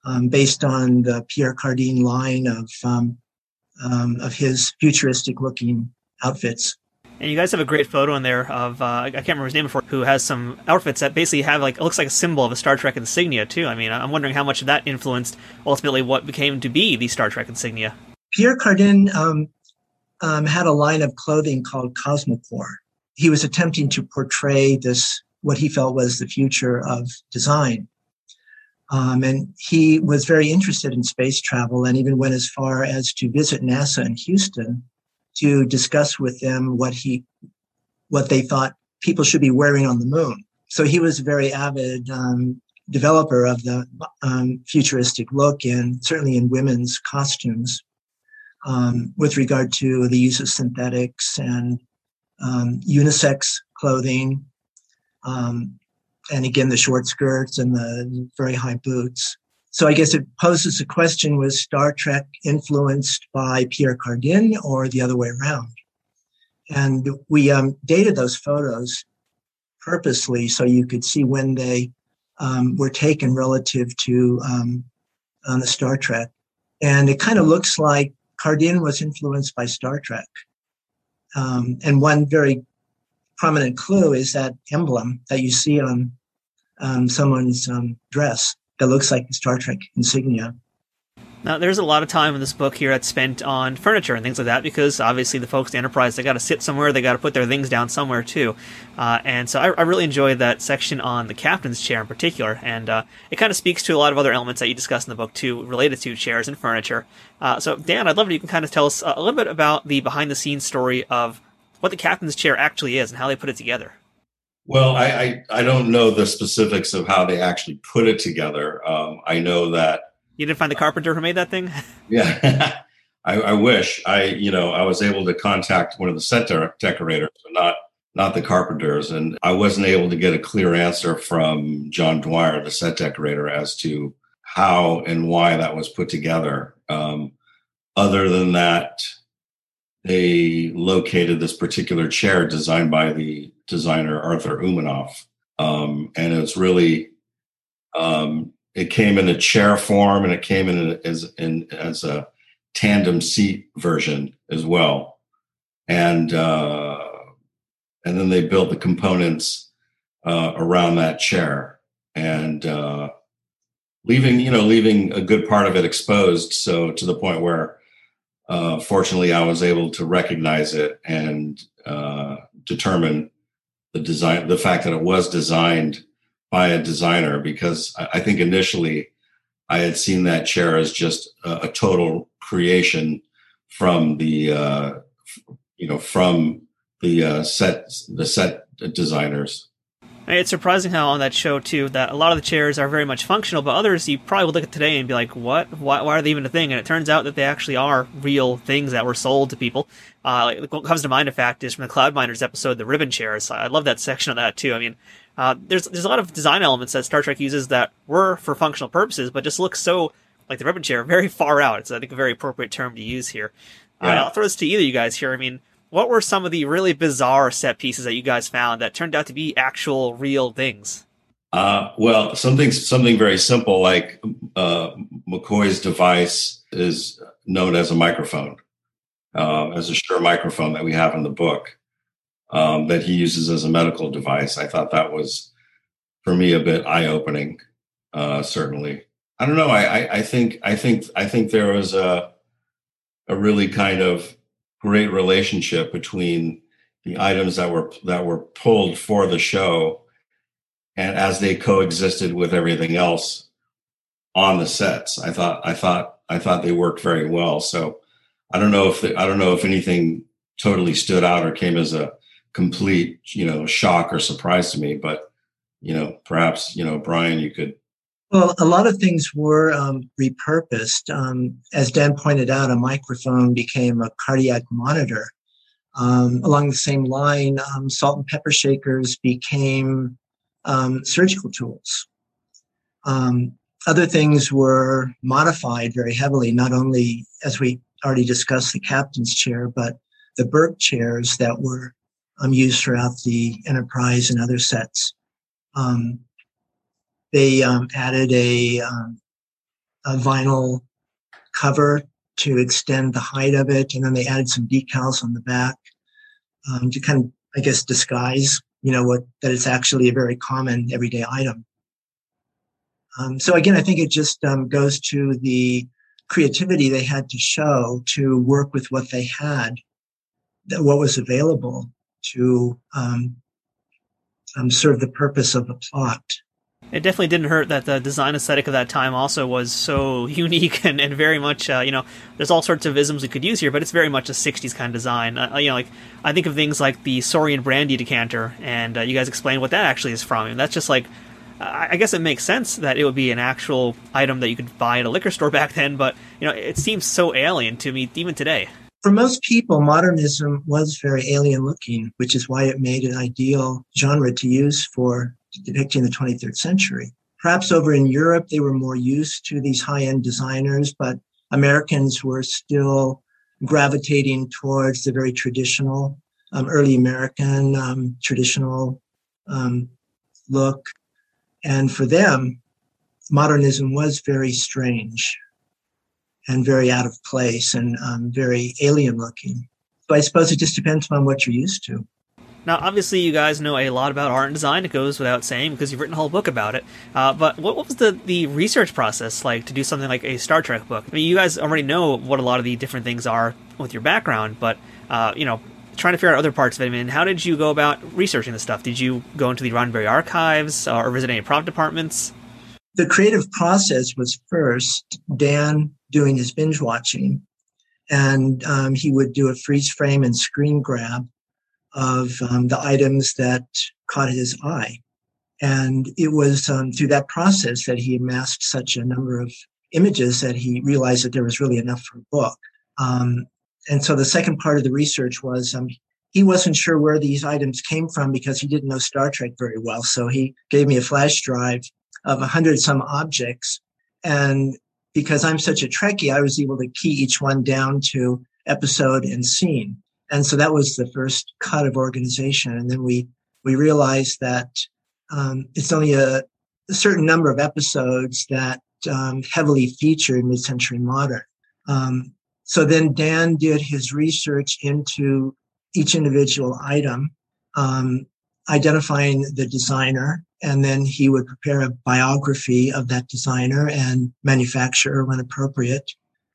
[0.06, 3.18] Um, based on the Pierre Cardin line of um,
[3.84, 5.90] um, of his futuristic looking
[6.24, 6.78] outfits.
[7.20, 9.54] And you guys have a great photo in there of uh, I can't remember his
[9.54, 12.44] name before, who has some outfits that basically have like it looks like a symbol
[12.44, 13.66] of a Star Trek insignia too.
[13.66, 17.08] I mean, I'm wondering how much of that influenced ultimately what became to be the
[17.08, 17.96] Star Trek insignia.
[18.34, 19.48] Pierre Cardin um,
[20.22, 22.76] um, had a line of clothing called Cosmocorps.
[23.16, 27.88] He was attempting to portray this what he felt was the future of design.
[28.92, 33.14] Um, and he was very interested in space travel and even went as far as
[33.14, 34.84] to visit NASA in Houston
[35.38, 37.24] to discuss with them what he
[38.10, 40.44] what they thought people should be wearing on the moon.
[40.68, 43.86] So he was a very avid um, developer of the
[44.22, 47.82] um, futuristic look and certainly in women's costumes
[48.66, 51.80] um, with regard to the use of synthetics and
[52.44, 54.46] um, unisex clothing.
[55.26, 55.80] Um,
[56.32, 59.38] and again, the short skirts and the very high boots.
[59.74, 64.88] So I guess it poses a question was Star Trek influenced by Pierre Cardin or
[64.88, 65.70] the other way around?
[66.70, 69.04] And we um, dated those photos
[69.82, 71.92] purposely so you could see when they
[72.40, 74.84] um, were taken relative to um,
[75.48, 76.30] on the Star Trek.
[76.80, 80.28] And it kind of looks like Cardin was influenced by Star Trek.
[81.36, 82.64] Um, and one very
[83.38, 86.12] prominent clue is that emblem that you see on
[86.80, 90.54] um, someone's um, dress that looks like the Star Trek insignia.
[91.46, 94.24] Now, there's a lot of time in this book here that's spent on furniture and
[94.24, 96.92] things like that because obviously the folks at the Enterprise they got to sit somewhere,
[96.92, 98.56] they got to put their things down somewhere too,
[98.98, 102.60] uh, and so I, I, really enjoyed that section on the captain's chair in particular,
[102.62, 105.06] and uh, it kind of speaks to a lot of other elements that you discuss
[105.06, 107.06] in the book too, related to chairs and furniture.
[107.40, 109.48] Uh, so, Dan, I'd love if you can kind of tell us a little bit
[109.48, 111.42] about the behind-the-scenes story of
[111.80, 113.94] what the captain's chair actually is and how they put it together.
[114.66, 118.86] Well, I, I, I don't know the specifics of how they actually put it together.
[118.88, 120.02] Um, I know that
[120.38, 121.72] you didn't find the carpenter who made that thing?
[122.10, 122.82] yeah,
[123.26, 126.50] I, I, wish I, you know, I was able to contact one of the set
[126.80, 127.76] decorators, but not
[128.16, 132.64] not the carpenters, and I wasn't able to get a clear answer from John Dwyer,
[132.64, 136.76] the set decorator, as to how and why that was put together.
[136.90, 137.32] Um,
[137.96, 139.02] other than that,
[140.04, 145.26] they located this particular chair designed by the designer Arthur Umanoff,
[145.60, 147.12] um, and it's really
[147.96, 152.28] um, it came in a chair form and it came in as in as a
[152.74, 155.20] tandem seat version as well.
[155.88, 157.00] And uh,
[158.06, 159.72] and then they built the components
[160.26, 161.80] uh, around that chair.
[162.16, 163.10] And uh,
[164.06, 167.78] leaving you know leaving a good part of it exposed so to the point where
[168.50, 173.30] uh, fortunately i was able to recognize it and uh, determine
[173.94, 176.04] the design the fact that it was designed
[176.54, 179.08] by a designer because I think initially
[179.70, 183.24] I had seen that chair as just a, a total creation
[183.70, 184.94] from the uh,
[185.78, 186.62] you know from
[187.02, 189.68] the uh, set the set designers.
[190.26, 193.04] It's surprising how on that show too that a lot of the chairs are very
[193.04, 195.78] much functional, but others you probably would look at today and be like, "What?
[195.78, 198.08] Why, why are they even a thing?" And it turns out that they actually are
[198.22, 199.88] real things that were sold to people.
[200.24, 202.86] Uh, like, what comes to mind, in fact, is from the Cloud Miners episode, the
[202.86, 203.52] ribbon chairs.
[203.52, 204.74] I love that section of that too.
[204.74, 204.96] I mean,
[205.38, 208.56] uh, there's there's a lot of design elements that Star Trek uses that were for
[208.56, 210.14] functional purposes, but just look so
[210.50, 211.80] like the ribbon chair, very far out.
[211.80, 213.52] It's I think a very appropriate term to use here.
[214.02, 214.22] Yeah.
[214.22, 215.34] Uh, I'll throw this to either you guys here.
[215.34, 215.60] I mean,
[215.94, 219.14] what were some of the really bizarre set pieces that you guys found that turned
[219.14, 221.06] out to be actual real things?
[221.52, 224.20] Uh, well, something something very simple like
[224.56, 224.90] uh,
[225.30, 228.56] McCoy's device is known as a microphone,
[229.36, 231.78] uh, as a Shure microphone that we have in the book
[232.50, 234.58] um, that he uses as a medical device.
[234.58, 235.52] I thought that was,
[236.24, 237.60] for me, a bit eye opening.
[238.14, 239.04] Uh, certainly,
[239.38, 239.70] I don't know.
[239.70, 242.34] I, I, I think I think I think there was a
[243.28, 244.36] a really kind of
[244.84, 246.62] great relationship between
[247.04, 250.02] the items that were that were pulled for the show
[250.96, 253.50] and as they coexisted with everything else
[254.36, 258.00] on the sets i thought i thought i thought they worked very well so
[258.54, 260.24] i don't know if the, i don't know if anything
[260.62, 262.14] totally stood out or came as a
[262.54, 264.96] complete, you know, shock or surprise to me.
[264.96, 265.32] But,
[265.82, 267.76] you know, perhaps, you know, Brian, you could.
[268.34, 271.14] Well, a lot of things were um, repurposed.
[271.14, 275.30] Um, as Dan pointed out, a microphone became a cardiac monitor.
[275.96, 280.18] Um, along the same line, um, salt and pepper shakers became
[280.66, 282.08] um, surgical tools.
[283.06, 283.52] Um,
[283.86, 289.70] other things were modified very heavily, not only as we already discussed the captain's chair,
[289.70, 290.00] but
[290.38, 291.94] the Burke chairs that were
[292.50, 295.14] used throughout the Enterprise and other sets.
[295.76, 296.20] Um,
[297.34, 299.20] they um, added a, um,
[300.06, 300.82] a, vinyl
[301.60, 302.02] cover
[302.38, 305.76] to extend the height of it, and then they added some decals on the back
[306.72, 310.36] um, to kind of, I guess, disguise, you know, what that it's actually a very
[310.38, 311.66] common everyday item.
[313.20, 315.88] Um, so again, I think it just goes to the
[316.30, 319.76] creativity they had to show to work with what they had,
[320.72, 321.90] what was available,
[322.34, 323.36] to um,
[324.58, 326.24] um, serve the purpose of the plot.
[326.94, 330.86] It definitely didn't hurt that the design aesthetic of that time also was so unique
[330.86, 332.06] and, and very much, uh, you know,
[332.38, 334.76] there's all sorts of isms we could use here, but it's very much a 60s
[334.76, 335.40] kind of design.
[335.40, 335.88] Uh, you know, like,
[336.24, 339.72] I think of things like the Saurian brandy decanter, and uh, you guys explain what
[339.72, 340.46] that actually is from.
[340.46, 341.06] And that's just like,
[341.60, 344.78] I guess it makes sense that it would be an actual item that you could
[344.78, 347.92] buy at a liquor store back then, but, you know, it seems so alien to
[347.92, 348.70] me even today
[349.02, 353.86] for most people, modernism was very alien looking, which is why it made an ideal
[353.98, 357.14] genre to use for depicting the 23rd century.
[357.42, 361.20] Perhaps over in Europe, they were more used to these high end designers, but
[361.52, 363.22] Americans were still
[363.66, 366.18] gravitating towards the very traditional,
[366.52, 369.02] um, early American um, traditional
[369.48, 369.90] um,
[370.50, 370.86] look.
[371.64, 372.62] And for them,
[373.30, 375.38] modernism was very strange
[376.48, 379.68] and very out of place and um, very alien looking.
[380.10, 382.06] So I suppose it just depends on what you're used to.
[382.66, 384.86] Now, obviously, you guys know a lot about art and design.
[384.86, 386.86] It goes without saying because you've written a whole book about it.
[387.14, 390.38] Uh, but what, what, was the, the research process like to do something like a
[390.38, 391.04] Star Trek book?
[391.12, 393.94] I mean, you guys already know what a lot of the different things are with
[393.94, 394.78] your background, but
[395.10, 395.60] uh, you know,
[395.98, 396.86] trying to figure out other parts of it.
[396.86, 398.82] I mean, how did you go about researching this stuff?
[398.84, 402.34] Did you go into the Roddenberry archives or visit any prop departments?
[402.96, 407.42] The creative process was first Dan doing his binge watching,
[408.10, 411.28] and um, he would do a freeze frame and screen grab
[411.94, 413.66] of um, the items that
[414.08, 415.00] caught his eye.
[415.62, 419.54] And it was um, through that process that he amassed such a number of
[419.92, 422.58] images that he realized that there was really enough for a book.
[423.00, 423.46] Um,
[423.90, 425.88] and so the second part of the research was um,
[426.32, 429.78] he wasn't sure where these items came from because he didn't know Star Trek very
[429.78, 430.04] well.
[430.04, 431.82] So he gave me a flash drive
[432.26, 433.80] of a hundred some objects.
[434.24, 434.76] And
[435.14, 439.26] because I'm such a Trekkie, I was able to key each one down to episode
[439.26, 440.03] and scene.
[440.34, 442.76] And so that was the first cut of organization.
[442.76, 443.28] And then we,
[443.64, 444.68] we realized that
[445.32, 451.44] um, it's only a, a, certain number of episodes that um, heavily feature mid-century modern.
[451.88, 455.56] Um, so then Dan did his research into
[455.94, 457.30] each individual item,
[457.78, 458.26] um,
[458.70, 465.26] identifying the designer, and then he would prepare a biography of that designer and manufacturer
[465.26, 466.10] when appropriate.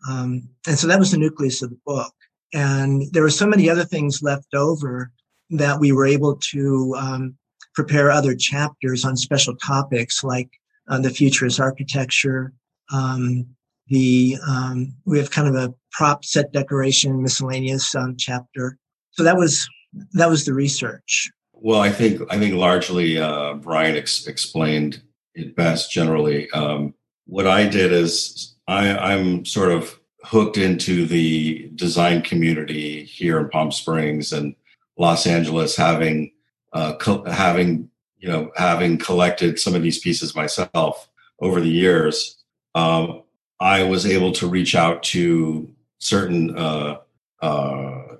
[0.08, 2.12] Um, and so that was the nucleus of the book.
[2.52, 5.10] And there were so many other things left over
[5.50, 7.36] that we were able to um,
[7.74, 10.50] prepare other chapters on special topics like
[10.88, 12.52] uh, the futurist architecture.
[12.92, 13.46] Um,
[13.88, 18.78] the um, we have kind of a prop set decoration miscellaneous um, chapter.
[19.12, 19.68] So that was
[20.12, 21.30] that was the research.
[21.52, 25.02] Well, I think I think largely uh, Brian ex- explained
[25.34, 25.90] it best.
[25.90, 26.94] Generally, um,
[27.26, 33.48] what I did is I, I'm sort of hooked into the design community here in
[33.48, 34.54] Palm Springs and
[34.98, 36.32] Los Angeles, having
[36.74, 37.88] uh, co- having
[38.18, 41.08] you know having collected some of these pieces myself
[41.40, 42.36] over the years,
[42.74, 43.22] um,
[43.58, 46.98] I was able to reach out to certain uh,
[47.40, 48.16] uh,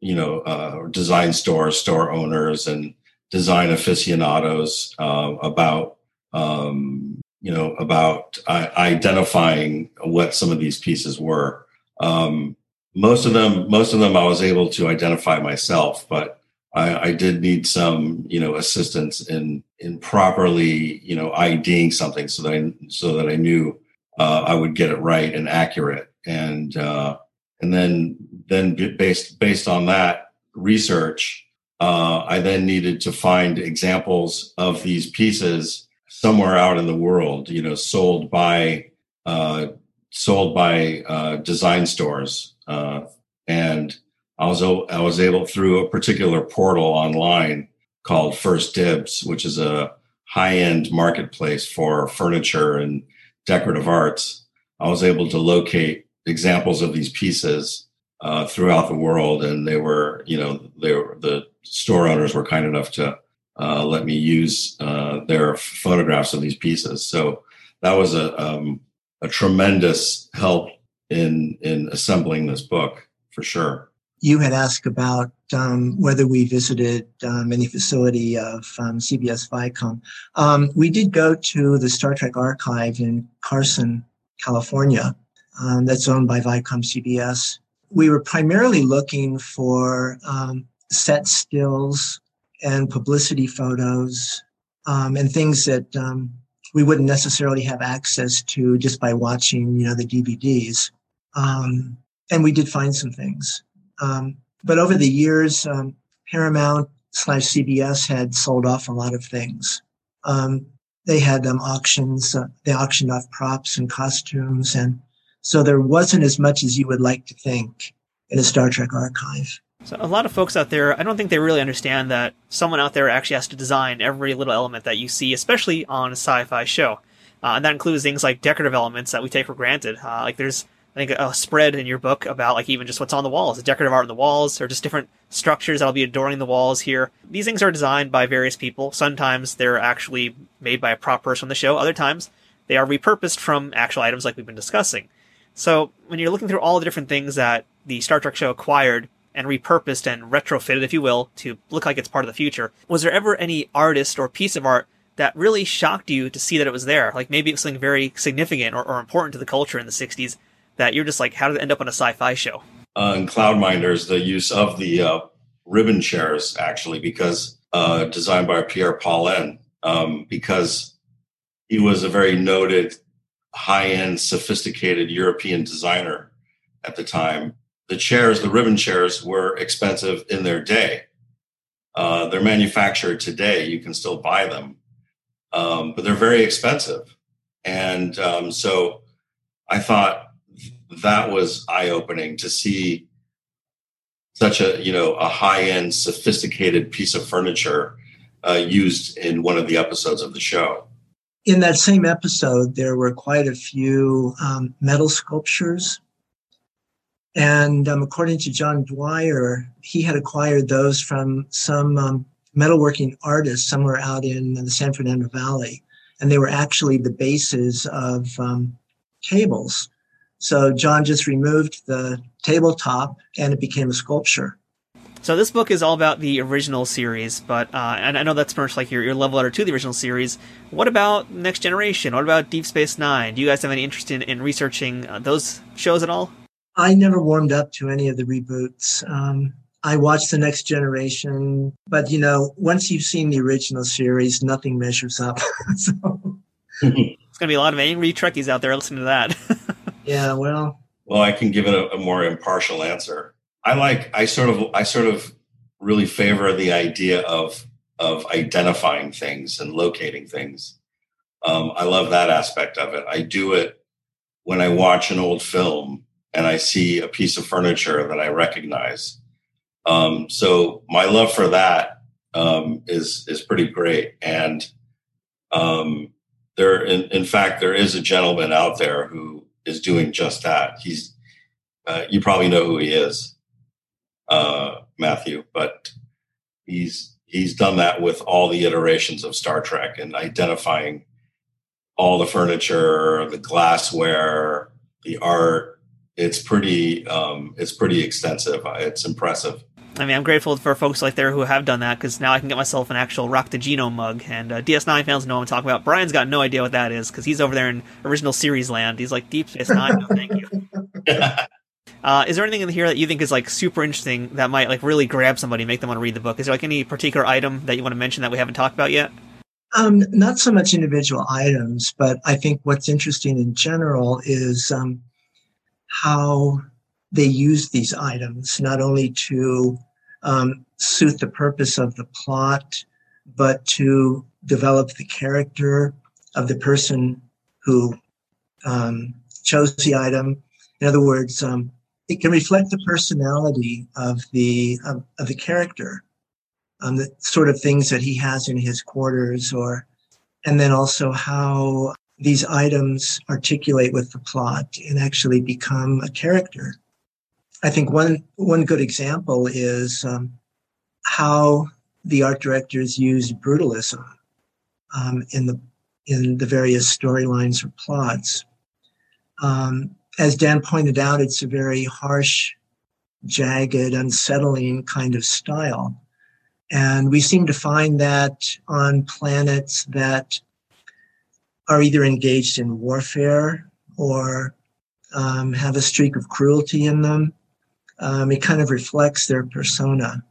[0.00, 2.92] you know uh, design stores, store owners, and
[3.30, 5.96] design aficionados uh, about
[6.34, 11.66] um, you know, about uh, identifying what some of these pieces were.
[12.00, 12.56] Um,
[12.94, 16.40] most of them, most of them, I was able to identify myself, but
[16.74, 22.28] I, I, did need some, you know, assistance in in properly, you know, IDing something
[22.28, 23.78] so that I so that I knew
[24.18, 27.18] uh, I would get it right and accurate, and uh,
[27.60, 28.16] and then
[28.48, 31.46] then based based on that research,
[31.80, 35.87] uh, I then needed to find examples of these pieces
[36.20, 38.90] somewhere out in the world, you know, sold by
[39.24, 39.68] uh,
[40.10, 43.02] sold by uh, design stores, uh,
[43.46, 43.96] and
[44.38, 47.68] I was I was able through a particular portal online
[48.02, 49.92] called First Dibs, which is a
[50.24, 53.04] high end marketplace for furniture and
[53.46, 54.44] decorative arts.
[54.80, 57.86] I was able to locate examples of these pieces
[58.20, 62.44] uh, throughout the world, and they were, you know, they were, the store owners were
[62.44, 63.18] kind enough to
[63.58, 67.04] uh, let me use uh, their photographs of these pieces.
[67.04, 67.42] So
[67.82, 68.80] that was a um,
[69.20, 70.70] a tremendous help
[71.10, 73.90] in in assembling this book for sure.
[74.20, 80.00] You had asked about um, whether we visited um, any facility of um, CBS Viacom.
[80.34, 84.04] Um, we did go to the Star Trek archive in Carson,
[84.44, 85.14] California,
[85.60, 87.60] um, that's owned by Viacom CBS.
[87.90, 90.18] We were primarily looking for
[90.90, 92.20] set stills
[92.62, 94.42] and publicity photos
[94.86, 96.32] um, and things that um,
[96.74, 100.90] we wouldn't necessarily have access to just by watching, you know, the DVDs.
[101.36, 101.96] Um,
[102.30, 103.62] and we did find some things.
[104.00, 105.94] Um, but over the years, um,
[106.30, 109.82] Paramount slash CBS had sold off a lot of things.
[110.24, 110.66] Um,
[111.06, 112.34] they had them auctions.
[112.34, 115.00] Uh, they auctioned off props and costumes, and
[115.40, 117.94] so there wasn't as much as you would like to think
[118.28, 119.60] in a Star Trek archive.
[119.84, 122.80] So a lot of folks out there, I don't think they really understand that someone
[122.80, 126.12] out there actually has to design every little element that you see, especially on a
[126.12, 127.00] sci-fi show.
[127.42, 129.96] Uh, and that includes things like decorative elements that we take for granted.
[130.02, 130.66] Uh, like there's,
[130.96, 133.56] I think, a spread in your book about like even just what's on the walls,
[133.56, 136.80] the decorative art on the walls, or just different structures that'll be adorning the walls
[136.80, 137.12] here.
[137.30, 138.90] These things are designed by various people.
[138.90, 141.78] Sometimes they're actually made by a prop person on the show.
[141.78, 142.30] Other times
[142.66, 145.08] they are repurposed from actual items like we've been discussing.
[145.54, 149.08] So when you're looking through all the different things that the Star Trek show acquired
[149.38, 152.72] and repurposed and retrofitted, if you will, to look like it's part of the future.
[152.88, 156.58] Was there ever any artist or piece of art that really shocked you to see
[156.58, 157.12] that it was there?
[157.14, 159.92] Like maybe it was something very significant or, or important to the culture in the
[159.92, 160.36] 60s
[160.74, 162.64] that you're just like, how did it end up on a sci fi show?
[162.96, 165.20] Uh, in Cloudminders, the use of the uh,
[165.64, 170.96] ribbon chairs actually, because uh, designed by Pierre Paulin, um, because
[171.68, 172.96] he was a very noted,
[173.54, 176.32] high end, sophisticated European designer
[176.82, 177.54] at the time.
[177.88, 181.04] The chairs, the ribbon chairs, were expensive in their day.
[181.94, 183.66] Uh, they're manufactured today.
[183.66, 184.76] You can still buy them,
[185.52, 187.16] um, but they're very expensive.
[187.64, 189.02] And um, so
[189.68, 190.28] I thought
[191.02, 193.08] that was eye opening to see
[194.34, 197.96] such a you know a high end, sophisticated piece of furniture
[198.46, 200.84] uh, used in one of the episodes of the show.
[201.44, 206.00] In that same episode, there were quite a few um, metal sculptures
[207.34, 212.26] and um, according to John Dwyer, he had acquired those from some um,
[212.56, 215.82] metalworking artist somewhere out in the San Fernando Valley.
[216.20, 218.76] And they were actually the bases of um,
[219.22, 219.88] tables.
[220.38, 224.58] So John just removed the tabletop and it became a sculpture.
[225.20, 228.54] So this book is all about the original series, but uh, and I know that's
[228.54, 230.38] pretty much like your, your love letter to the original series.
[230.70, 232.14] What about Next Generation?
[232.14, 233.34] What about Deep Space Nine?
[233.34, 236.30] Do you guys have any interest in, in researching uh, those shows at all?
[236.78, 239.08] I never warmed up to any of the reboots.
[239.10, 239.52] Um,
[239.82, 244.78] I watched The Next Generation, but you know, once you've seen the original series, nothing
[244.78, 245.40] measures up.
[245.76, 246.38] so.
[246.80, 249.36] It's going to be a lot of angry Trekkies out there listening to that.
[250.04, 250.80] yeah, well.
[251.04, 253.34] Well, I can give it a, a more impartial answer.
[253.64, 254.10] I like.
[254.14, 254.70] I sort of.
[254.74, 255.34] I sort of
[255.80, 257.66] really favor the idea of
[257.98, 260.78] of identifying things and locating things.
[261.44, 263.04] Um, I love that aspect of it.
[263.08, 263.82] I do it
[264.44, 268.28] when I watch an old film and I see a piece of furniture that I
[268.28, 269.20] recognize.
[269.86, 272.02] Um, so my love for that
[272.34, 274.14] um, is is pretty great.
[274.20, 274.66] And
[275.50, 276.12] um,
[276.56, 280.78] there, in, in, fact, there is a gentleman out there who is doing just that.
[280.80, 281.14] He's
[281.86, 283.34] uh, you probably know who he is,
[284.28, 285.90] uh, Matthew, but
[286.64, 291.04] he's he's done that with all the iterations of Star Trek and identifying
[291.96, 294.70] all the furniture, the glassware,
[295.02, 295.77] the art,
[296.18, 298.62] it's pretty um, it's pretty extensive.
[298.64, 299.64] It's impressive.
[299.96, 302.38] I mean, I'm grateful for folks like there who have done that because now I
[302.38, 304.22] can get myself an actual Raktajino mug.
[304.28, 305.84] And uh, DS9 fans know what I'm talking about.
[305.84, 308.98] Brian's got no idea what that is because he's over there in original series land.
[308.98, 309.98] He's like Deep Space Nine.
[309.98, 310.68] no, thank you.
[312.04, 314.68] uh, is there anything in here that you think is like super interesting that might
[314.68, 316.38] like really grab somebody, make them want to read the book?
[316.38, 318.74] Is there like any particular item that you want to mention that we haven't talked
[318.74, 319.10] about yet?
[319.76, 325.02] Um, not so much individual items, but I think what's interesting in general is um,
[325.88, 326.60] how
[327.12, 329.78] they use these items, not only to
[330.22, 332.84] um, suit the purpose of the plot,
[333.36, 335.94] but to develop the character
[336.34, 337.20] of the person
[337.62, 337.94] who
[338.64, 339.14] um,
[339.44, 340.42] chose the item.
[340.80, 341.70] In other words, um,
[342.08, 346.04] it can reflect the personality of the of, of the character,
[346.80, 349.86] um, the sort of things that he has in his quarters, or
[350.46, 356.74] and then also how these items articulate with the plot and actually become a character.
[357.62, 360.32] I think one one good example is um,
[361.04, 361.68] how
[362.04, 364.04] the art directors used brutalism
[364.96, 365.60] um, in the
[366.06, 368.44] in the various storylines or plots.
[369.42, 372.52] Um, as Dan pointed out, it's a very harsh,
[373.26, 376.00] jagged, unsettling kind of style.
[376.70, 380.40] And we seem to find that on planets that
[381.68, 384.54] are either engaged in warfare or
[385.14, 387.32] um, have a streak of cruelty in them.
[387.98, 390.24] Um, it kind of reflects their persona.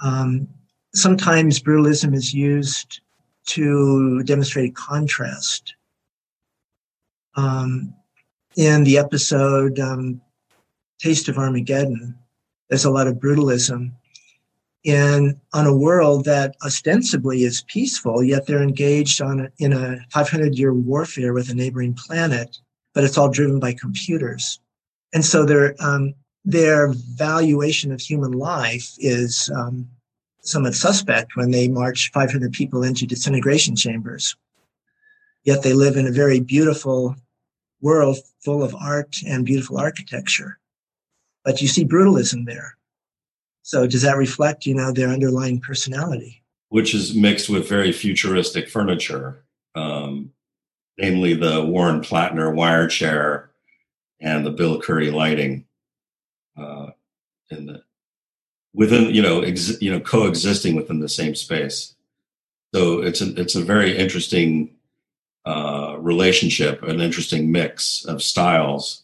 [0.00, 0.48] Um,
[0.94, 3.00] sometimes brutalism is used
[3.46, 5.74] to demonstrate contrast.
[7.36, 7.94] Um,
[8.56, 10.20] in the episode um,
[10.98, 12.18] Taste of Armageddon,
[12.68, 13.92] there's a lot of brutalism
[14.86, 20.56] in on a world that ostensibly is peaceful, yet they're engaged on in a 500
[20.56, 22.56] year warfare with a neighboring planet,
[22.94, 24.60] but it's all driven by computers.
[25.12, 26.14] And so their um,
[26.44, 29.88] their valuation of human life is um,
[30.42, 34.36] somewhat suspect when they march 500 people into disintegration chambers.
[35.42, 37.16] Yet they live in a very beautiful
[37.80, 40.58] world full of art and beautiful architecture.
[41.44, 42.76] But you see brutalism there.
[43.66, 46.40] So does that reflect, you know, their underlying personality?
[46.68, 49.42] Which is mixed with very futuristic furniture,
[49.74, 50.30] um,
[50.98, 53.50] namely the Warren Plattner wire chair
[54.20, 55.64] and the Bill Curry lighting.
[56.56, 56.90] Uh,
[57.50, 57.82] in the
[58.72, 61.96] within, you know, ex, you know, coexisting within the same space.
[62.72, 64.76] So it's a, it's a very interesting
[65.44, 69.02] uh, relationship, an interesting mix of styles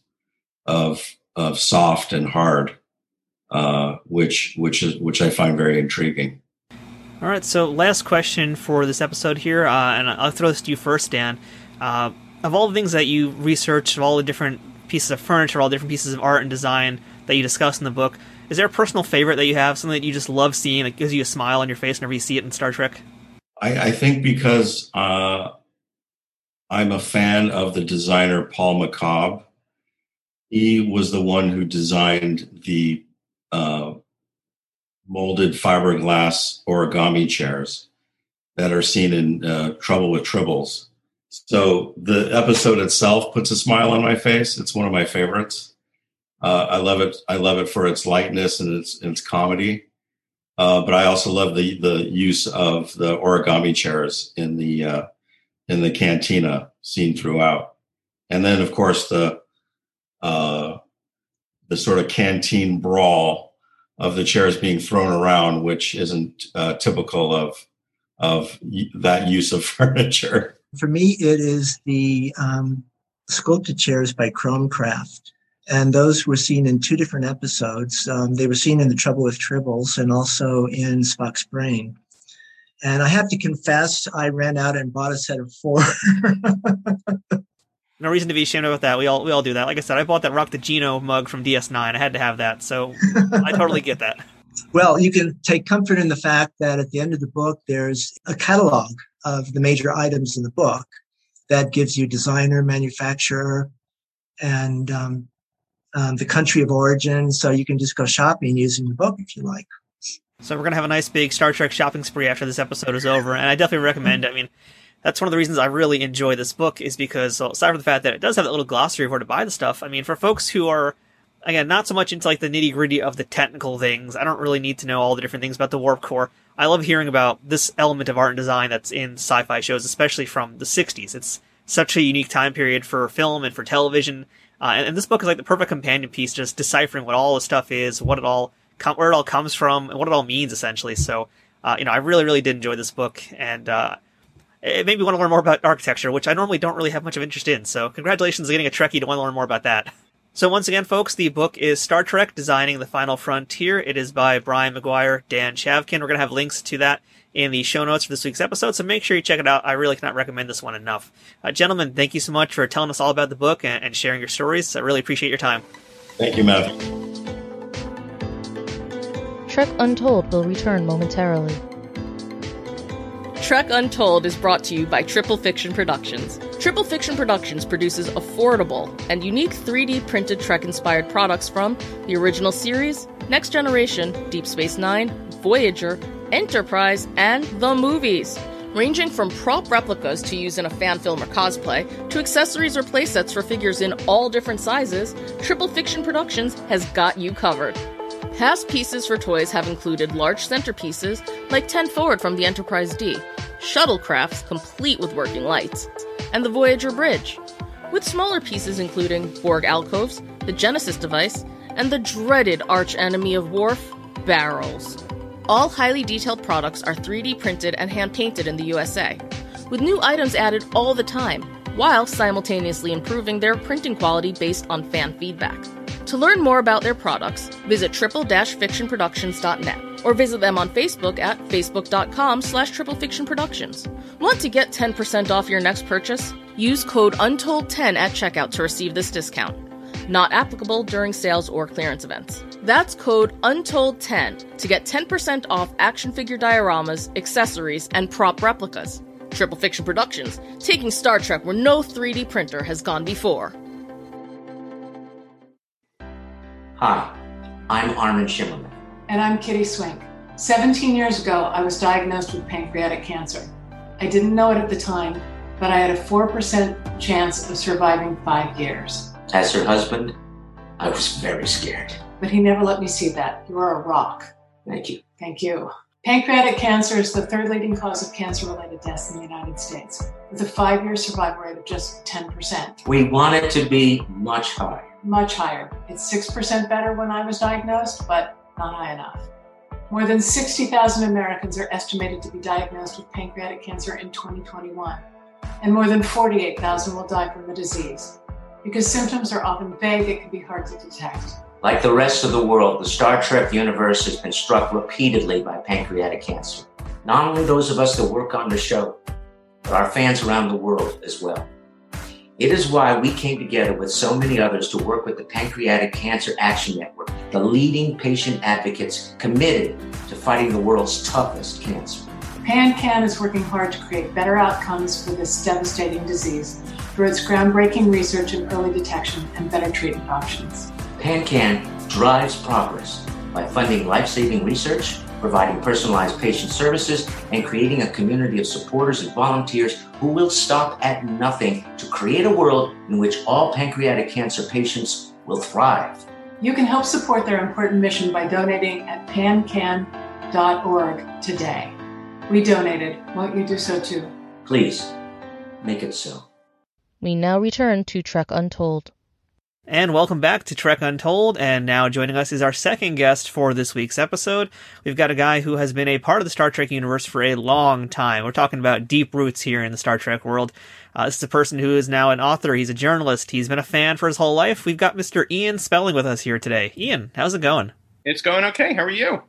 [0.67, 2.77] of of soft and hard,
[3.53, 6.41] uh, which which is which I find very intriguing.
[7.21, 10.71] All right, so last question for this episode here, uh, and I'll throw this to
[10.73, 11.39] you first, Dan.
[11.81, 12.11] Uh,
[12.43, 15.69] of all the things that you researched, of all the different pieces of furniture, all
[15.69, 18.19] the different pieces of art and design that you discuss in the book,
[18.51, 20.97] is there a personal favorite that you have, something that you just love seeing, that
[20.97, 23.01] gives you a smile on your face whenever you see it in Star Trek?
[23.61, 25.51] I, I think because uh,
[26.69, 29.45] I'm a fan of the designer Paul McCobb.
[30.51, 33.05] He was the one who designed the
[33.53, 33.95] uh,
[35.07, 37.89] molded fiberglass origami chairs
[38.57, 40.87] that are seen in uh, Trouble with Tribbles.
[41.29, 44.59] So the episode itself puts a smile on my face.
[44.59, 45.75] It's one of my favorites.
[46.43, 47.17] Uh, I love it.
[47.29, 49.85] I love it for its lightness and its, its comedy.
[50.59, 55.03] Uh, but I also love the the use of the origami chairs in the uh,
[55.69, 57.77] in the cantina seen throughout,
[58.29, 59.41] and then of course the
[60.21, 60.79] uh,
[61.73, 63.55] the sort of canteen brawl
[63.97, 67.67] of the chairs being thrown around, which isn't uh, typical of
[68.19, 68.59] of
[68.95, 70.59] that use of furniture.
[70.79, 72.85] For me, it is the um,
[73.31, 75.31] sculpted chairs by Chromcraft.
[75.71, 78.07] And those were seen in two different episodes.
[78.07, 81.97] Um, they were seen in The Trouble with Tribbles and also in Spock's Brain.
[82.83, 85.81] And I have to confess, I ran out and bought a set of four.
[88.03, 88.99] no reason to be ashamed about that.
[88.99, 89.67] We all we all do that.
[89.67, 91.77] Like I said, I bought that Raktajino mug from DS9.
[91.77, 92.95] I had to have that, so
[93.33, 94.19] I totally get that.
[94.75, 97.61] Well, you can take comfort in the fact that at the end of the book,
[97.67, 98.91] there's a catalog
[99.25, 100.87] of the major items in the book
[101.49, 103.71] that gives you designer, manufacturer,
[104.43, 105.29] and um,
[105.95, 107.33] um, the country of origin.
[107.33, 109.67] So you can just go shopping using the book if you like.
[110.41, 113.07] So we're gonna have a nice big Star Trek shopping spree after this episode is
[113.07, 114.27] over, and I definitely recommend.
[114.27, 114.51] I mean,
[115.03, 117.85] that's one of the reasons I really enjoy this book is because aside from the
[117.85, 119.89] fact that it does have that little glossary of where to buy the stuff, I
[119.89, 120.95] mean, for folks who are
[121.43, 124.41] again not so much into like the nitty gritty of the technical things, I don't
[124.41, 126.31] really need to know all the different things about the warp core.
[126.57, 130.27] I love hearing about this element of art and design that's in sci-fi shows, especially
[130.27, 131.15] from the '60s.
[131.15, 134.27] It's such a unique time period for film and for television,
[134.61, 137.35] uh, and, and, this book is like the perfect companion piece, just deciphering what all
[137.35, 140.15] the stuff is, what it all, com- where it all comes from, and what it
[140.15, 140.95] all means essentially.
[140.95, 141.29] So,
[141.65, 143.97] uh, you know, I really, really did enjoy this book, and uh,
[144.63, 147.05] it made me want to learn more about architecture, which I normally don't really have
[147.05, 147.65] much of interest in.
[147.65, 149.93] So congratulations on getting a Trekkie to want to learn more about that.
[150.35, 153.79] So once again, folks, the book is Star Trek Designing the Final Frontier.
[153.81, 156.01] It is by Brian McGuire, Dan Chavkin.
[156.01, 157.03] We're going to have links to that
[157.35, 159.67] in the show notes for this week's episode, so make sure you check it out.
[159.67, 161.11] I really cannot recommend this one enough.
[161.43, 163.97] Uh, gentlemen, thank you so much for telling us all about the book and, and
[163.97, 164.77] sharing your stories.
[164.77, 165.63] I really appreciate your time.
[166.19, 166.69] Thank you, Matt.
[169.49, 171.55] Trek Untold will return momentarily.
[173.43, 176.39] Trek Untold is brought to you by Triple Fiction Productions.
[176.61, 181.77] Triple Fiction Productions produces affordable and unique 3D printed Trek inspired products from
[182.07, 185.11] the original series, Next Generation, Deep Space Nine,
[185.43, 185.99] Voyager,
[186.31, 188.39] Enterprise, and the movies.
[188.75, 192.85] Ranging from prop replicas to use in a fan film or cosplay, to accessories or
[192.85, 197.77] playsets for figures in all different sizes, Triple Fiction Productions has got you covered.
[198.39, 203.17] Past pieces for toys have included large centerpieces like 10 Forward from the Enterprise D,
[203.61, 205.89] shuttlecrafts complete with working lights,
[206.33, 207.39] and the Voyager Bridge,
[207.93, 211.45] with smaller pieces including Borg alcoves, the Genesis device,
[211.77, 213.93] and the dreaded arch enemy of Worf,
[214.25, 215.05] barrels.
[215.49, 219.19] All highly detailed products are 3D printed and hand painted in the USA,
[219.71, 221.43] with new items added all the time,
[221.77, 225.59] while simultaneously improving their printing quality based on fan feedback.
[226.07, 232.43] To learn more about their products, visit triple-fictionproductions.net or visit them on Facebook at facebook.com
[232.43, 233.89] slash triplefictionproductions.
[234.19, 236.33] Want to get 10% off your next purchase?
[236.57, 239.57] Use code UNTOLD10 at checkout to receive this discount.
[240.09, 242.45] Not applicable during sales or clearance events.
[242.63, 249.03] That's code UNTOLD10 to get 10% off action figure dioramas, accessories, and prop replicas.
[249.31, 253.55] Triple Fiction Productions, taking Star Trek where no 3D printer has gone before.
[256.85, 257.17] Hi,
[257.71, 258.69] I'm Armin Shimerman.
[259.09, 260.03] And I'm Kitty Swink.
[260.35, 263.49] 17 years ago, I was diagnosed with pancreatic cancer.
[264.01, 265.23] I didn't know it at the time,
[265.61, 269.13] but I had a 4% chance of surviving five years.
[269.33, 270.17] As her husband,
[270.81, 271.95] I was very scared.
[272.19, 273.47] But he never let me see that.
[273.49, 274.25] You are a rock.
[274.67, 275.03] Thank you.
[275.21, 275.71] Thank you.
[276.05, 280.11] Pancreatic cancer is the third leading cause of cancer related deaths in the United States,
[280.33, 282.89] with a five year survival rate of just 10%.
[282.89, 285.71] We want it to be much higher much higher.
[285.89, 289.29] It's 6% better when I was diagnosed, but not high enough.
[289.91, 294.99] More than 60,000 Americans are estimated to be diagnosed with pancreatic cancer in 2021,
[295.63, 298.19] and more than 48,000 will die from the disease.
[298.65, 301.35] Because symptoms are often vague, it can be hard to detect.
[301.63, 305.59] Like the rest of the world, the Star Trek universe has been struck repeatedly by
[305.59, 306.67] pancreatic cancer.
[307.05, 308.97] Not only those of us that work on the show,
[309.63, 311.49] but our fans around the world as well.
[312.39, 315.93] It is why we came together with so many others to work with the Pancreatic
[315.93, 319.79] Cancer Action Network, the leading patient advocates committed
[320.09, 322.09] to fighting the world's toughest cancer.
[322.47, 326.63] PanCan is working hard to create better outcomes for this devastating disease
[326.95, 330.73] through its groundbreaking research in early detection and better treatment options.
[331.01, 337.91] PanCan drives progress by funding life saving research, providing personalized patient services, and creating a
[337.91, 342.99] community of supporters and volunteers who will stop at nothing to create a world in
[342.99, 346.05] which all pancreatic cancer patients will thrive.
[346.41, 349.63] You can help support their important mission by donating at pancan.org
[351.23, 351.73] today.
[352.29, 352.97] We donated.
[353.15, 354.11] Won't you do so too?
[354.45, 354.93] Please,
[355.63, 356.25] make it so.
[357.01, 358.91] We now return to Trek Untold.
[359.67, 361.39] And welcome back to Trek Untold.
[361.39, 364.51] And now joining us is our second guest for this week's episode.
[364.83, 367.23] We've got a guy who has been a part of the Star Trek universe for
[367.23, 368.25] a long time.
[368.25, 370.53] We're talking about deep roots here in the Star Trek world.
[370.97, 372.55] Uh, this is a person who is now an author.
[372.55, 373.31] He's a journalist.
[373.31, 374.65] He's been a fan for his whole life.
[374.65, 375.27] We've got Mr.
[375.31, 376.73] Ian Spelling with us here today.
[376.77, 377.71] Ian, how's it going?
[378.05, 378.75] It's going okay.
[378.75, 379.23] How are you?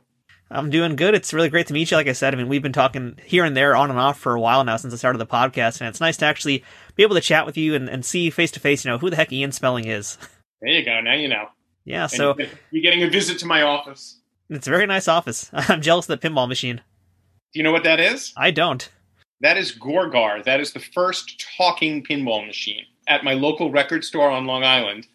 [0.50, 1.14] I'm doing good.
[1.14, 1.96] It's really great to meet you.
[1.96, 4.34] Like I said, I mean, we've been talking here and there on and off for
[4.34, 6.62] a while now since I started the podcast, and it's nice to actually
[6.96, 9.10] be able to chat with you and, and see face to face, you know, who
[9.10, 10.18] the heck Ian Spelling is.
[10.60, 10.98] There you go.
[11.02, 11.48] Now you know.
[11.84, 12.34] Yeah, And so
[12.70, 14.18] you're getting a visit to my office.
[14.48, 15.50] it's a very nice office.
[15.52, 16.76] I'm jealous of the pinball machine.
[17.52, 18.32] Do you know what that is?
[18.34, 18.88] I don't.
[19.42, 20.42] That is Gorgar.
[20.42, 25.06] That is the first talking pinball machine at my local record store on Long Island.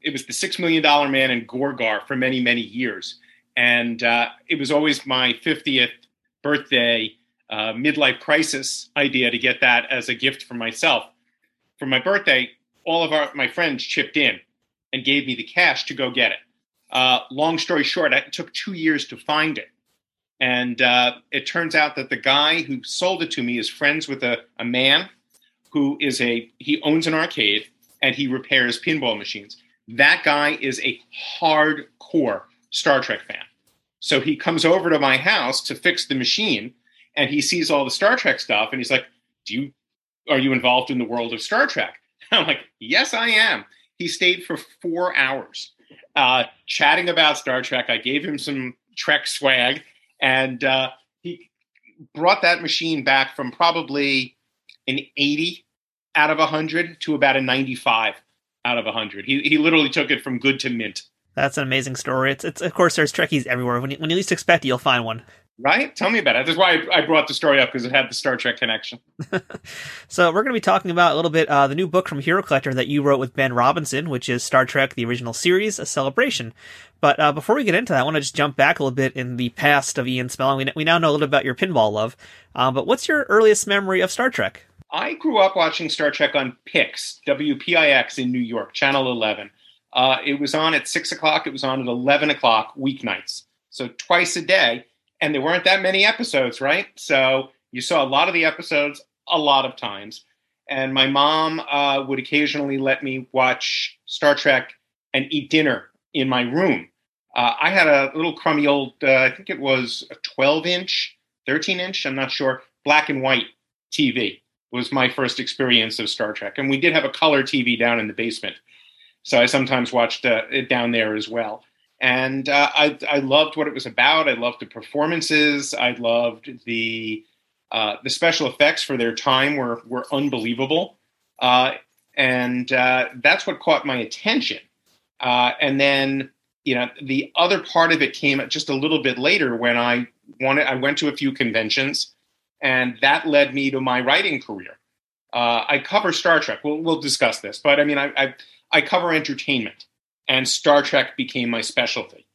[0.00, 3.18] It was the Six Million Dollar Man and Gorgar for many, many years.
[3.56, 5.90] And uh, it was always my 50th
[6.42, 7.12] birthday
[7.50, 11.04] uh, midlife crisis idea to get that as a gift for myself.
[11.78, 12.50] For my birthday,
[12.84, 14.40] all of our, my friends chipped in
[14.92, 16.38] and gave me the cash to go get it.
[16.90, 19.68] Uh, long story short, it took two years to find it.
[20.40, 24.08] And uh, it turns out that the guy who sold it to me is friends
[24.08, 25.08] with a, a man
[25.70, 27.66] who is a, he owns an arcade
[28.02, 29.62] and he repairs pinball machines.
[29.88, 31.00] That guy is a
[31.40, 33.43] hardcore Star Trek fan.
[34.04, 36.74] So he comes over to my house to fix the machine
[37.16, 39.06] and he sees all the Star Trek stuff and he's like,
[39.46, 39.72] Do you,
[40.28, 41.94] are you involved in the world of Star Trek?
[42.30, 43.64] I'm like, Yes, I am.
[43.96, 45.72] He stayed for four hours
[46.16, 47.88] uh, chatting about Star Trek.
[47.88, 49.80] I gave him some Trek swag
[50.20, 50.90] and uh,
[51.22, 51.50] he
[52.14, 54.36] brought that machine back from probably
[54.86, 55.64] an 80
[56.14, 58.16] out of 100 to about a 95
[58.66, 59.24] out of 100.
[59.24, 61.04] He, he literally took it from good to mint.
[61.34, 62.32] That's an amazing story.
[62.32, 63.80] It's, it's of course there's Trekkies everywhere.
[63.80, 65.22] When you, when you least expect it, you'll find one.
[65.56, 65.94] Right?
[65.94, 66.46] Tell me about it.
[66.46, 68.98] That's why I, I brought the story up because it had the Star Trek connection.
[70.08, 72.20] So we're going to be talking about a little bit uh, the new book from
[72.20, 75.80] Hero Collector that you wrote with Ben Robinson, which is Star Trek: The Original Series,
[75.80, 76.52] a celebration.
[77.00, 78.94] But uh, before we get into that, I want to just jump back a little
[78.94, 80.58] bit in the past of Ian Spelling.
[80.58, 82.16] We, we now know a little bit about your pinball love,
[82.54, 84.66] uh, but what's your earliest memory of Star Trek?
[84.92, 89.50] I grew up watching Star Trek on PIX, WPIX in New York, Channel 11.
[89.94, 93.44] Uh, it was on at 6 o'clock, it was on at 11 o'clock weeknights.
[93.70, 94.86] So twice a day.
[95.20, 96.86] And there weren't that many episodes, right?
[96.96, 100.24] So you saw a lot of the episodes a lot of times.
[100.68, 104.74] And my mom uh, would occasionally let me watch Star Trek
[105.12, 106.88] and eat dinner in my room.
[107.36, 111.16] Uh, I had a little crummy old, uh, I think it was a 12 inch,
[111.46, 113.46] 13 inch, I'm not sure, black and white
[113.92, 114.40] TV
[114.72, 116.58] was my first experience of Star Trek.
[116.58, 118.56] And we did have a color TV down in the basement.
[119.24, 121.64] So I sometimes watched uh, it down there as well.
[122.00, 124.28] And uh, I, I loved what it was about.
[124.28, 125.74] I loved the performances.
[125.74, 127.24] I loved the
[127.72, 130.98] uh, the special effects for their time were were unbelievable.
[131.40, 131.72] Uh,
[132.16, 134.60] and uh, that's what caught my attention.
[135.20, 136.30] Uh, and then
[136.64, 140.06] you know the other part of it came just a little bit later when I
[140.40, 142.14] wanted I went to a few conventions
[142.60, 144.78] and that led me to my writing career.
[145.32, 146.60] I cover Star Trek.
[146.62, 148.34] We'll, we'll discuss this, but I mean, I, I,
[148.72, 149.86] I cover entertainment,
[150.28, 152.26] and Star Trek became my specialty.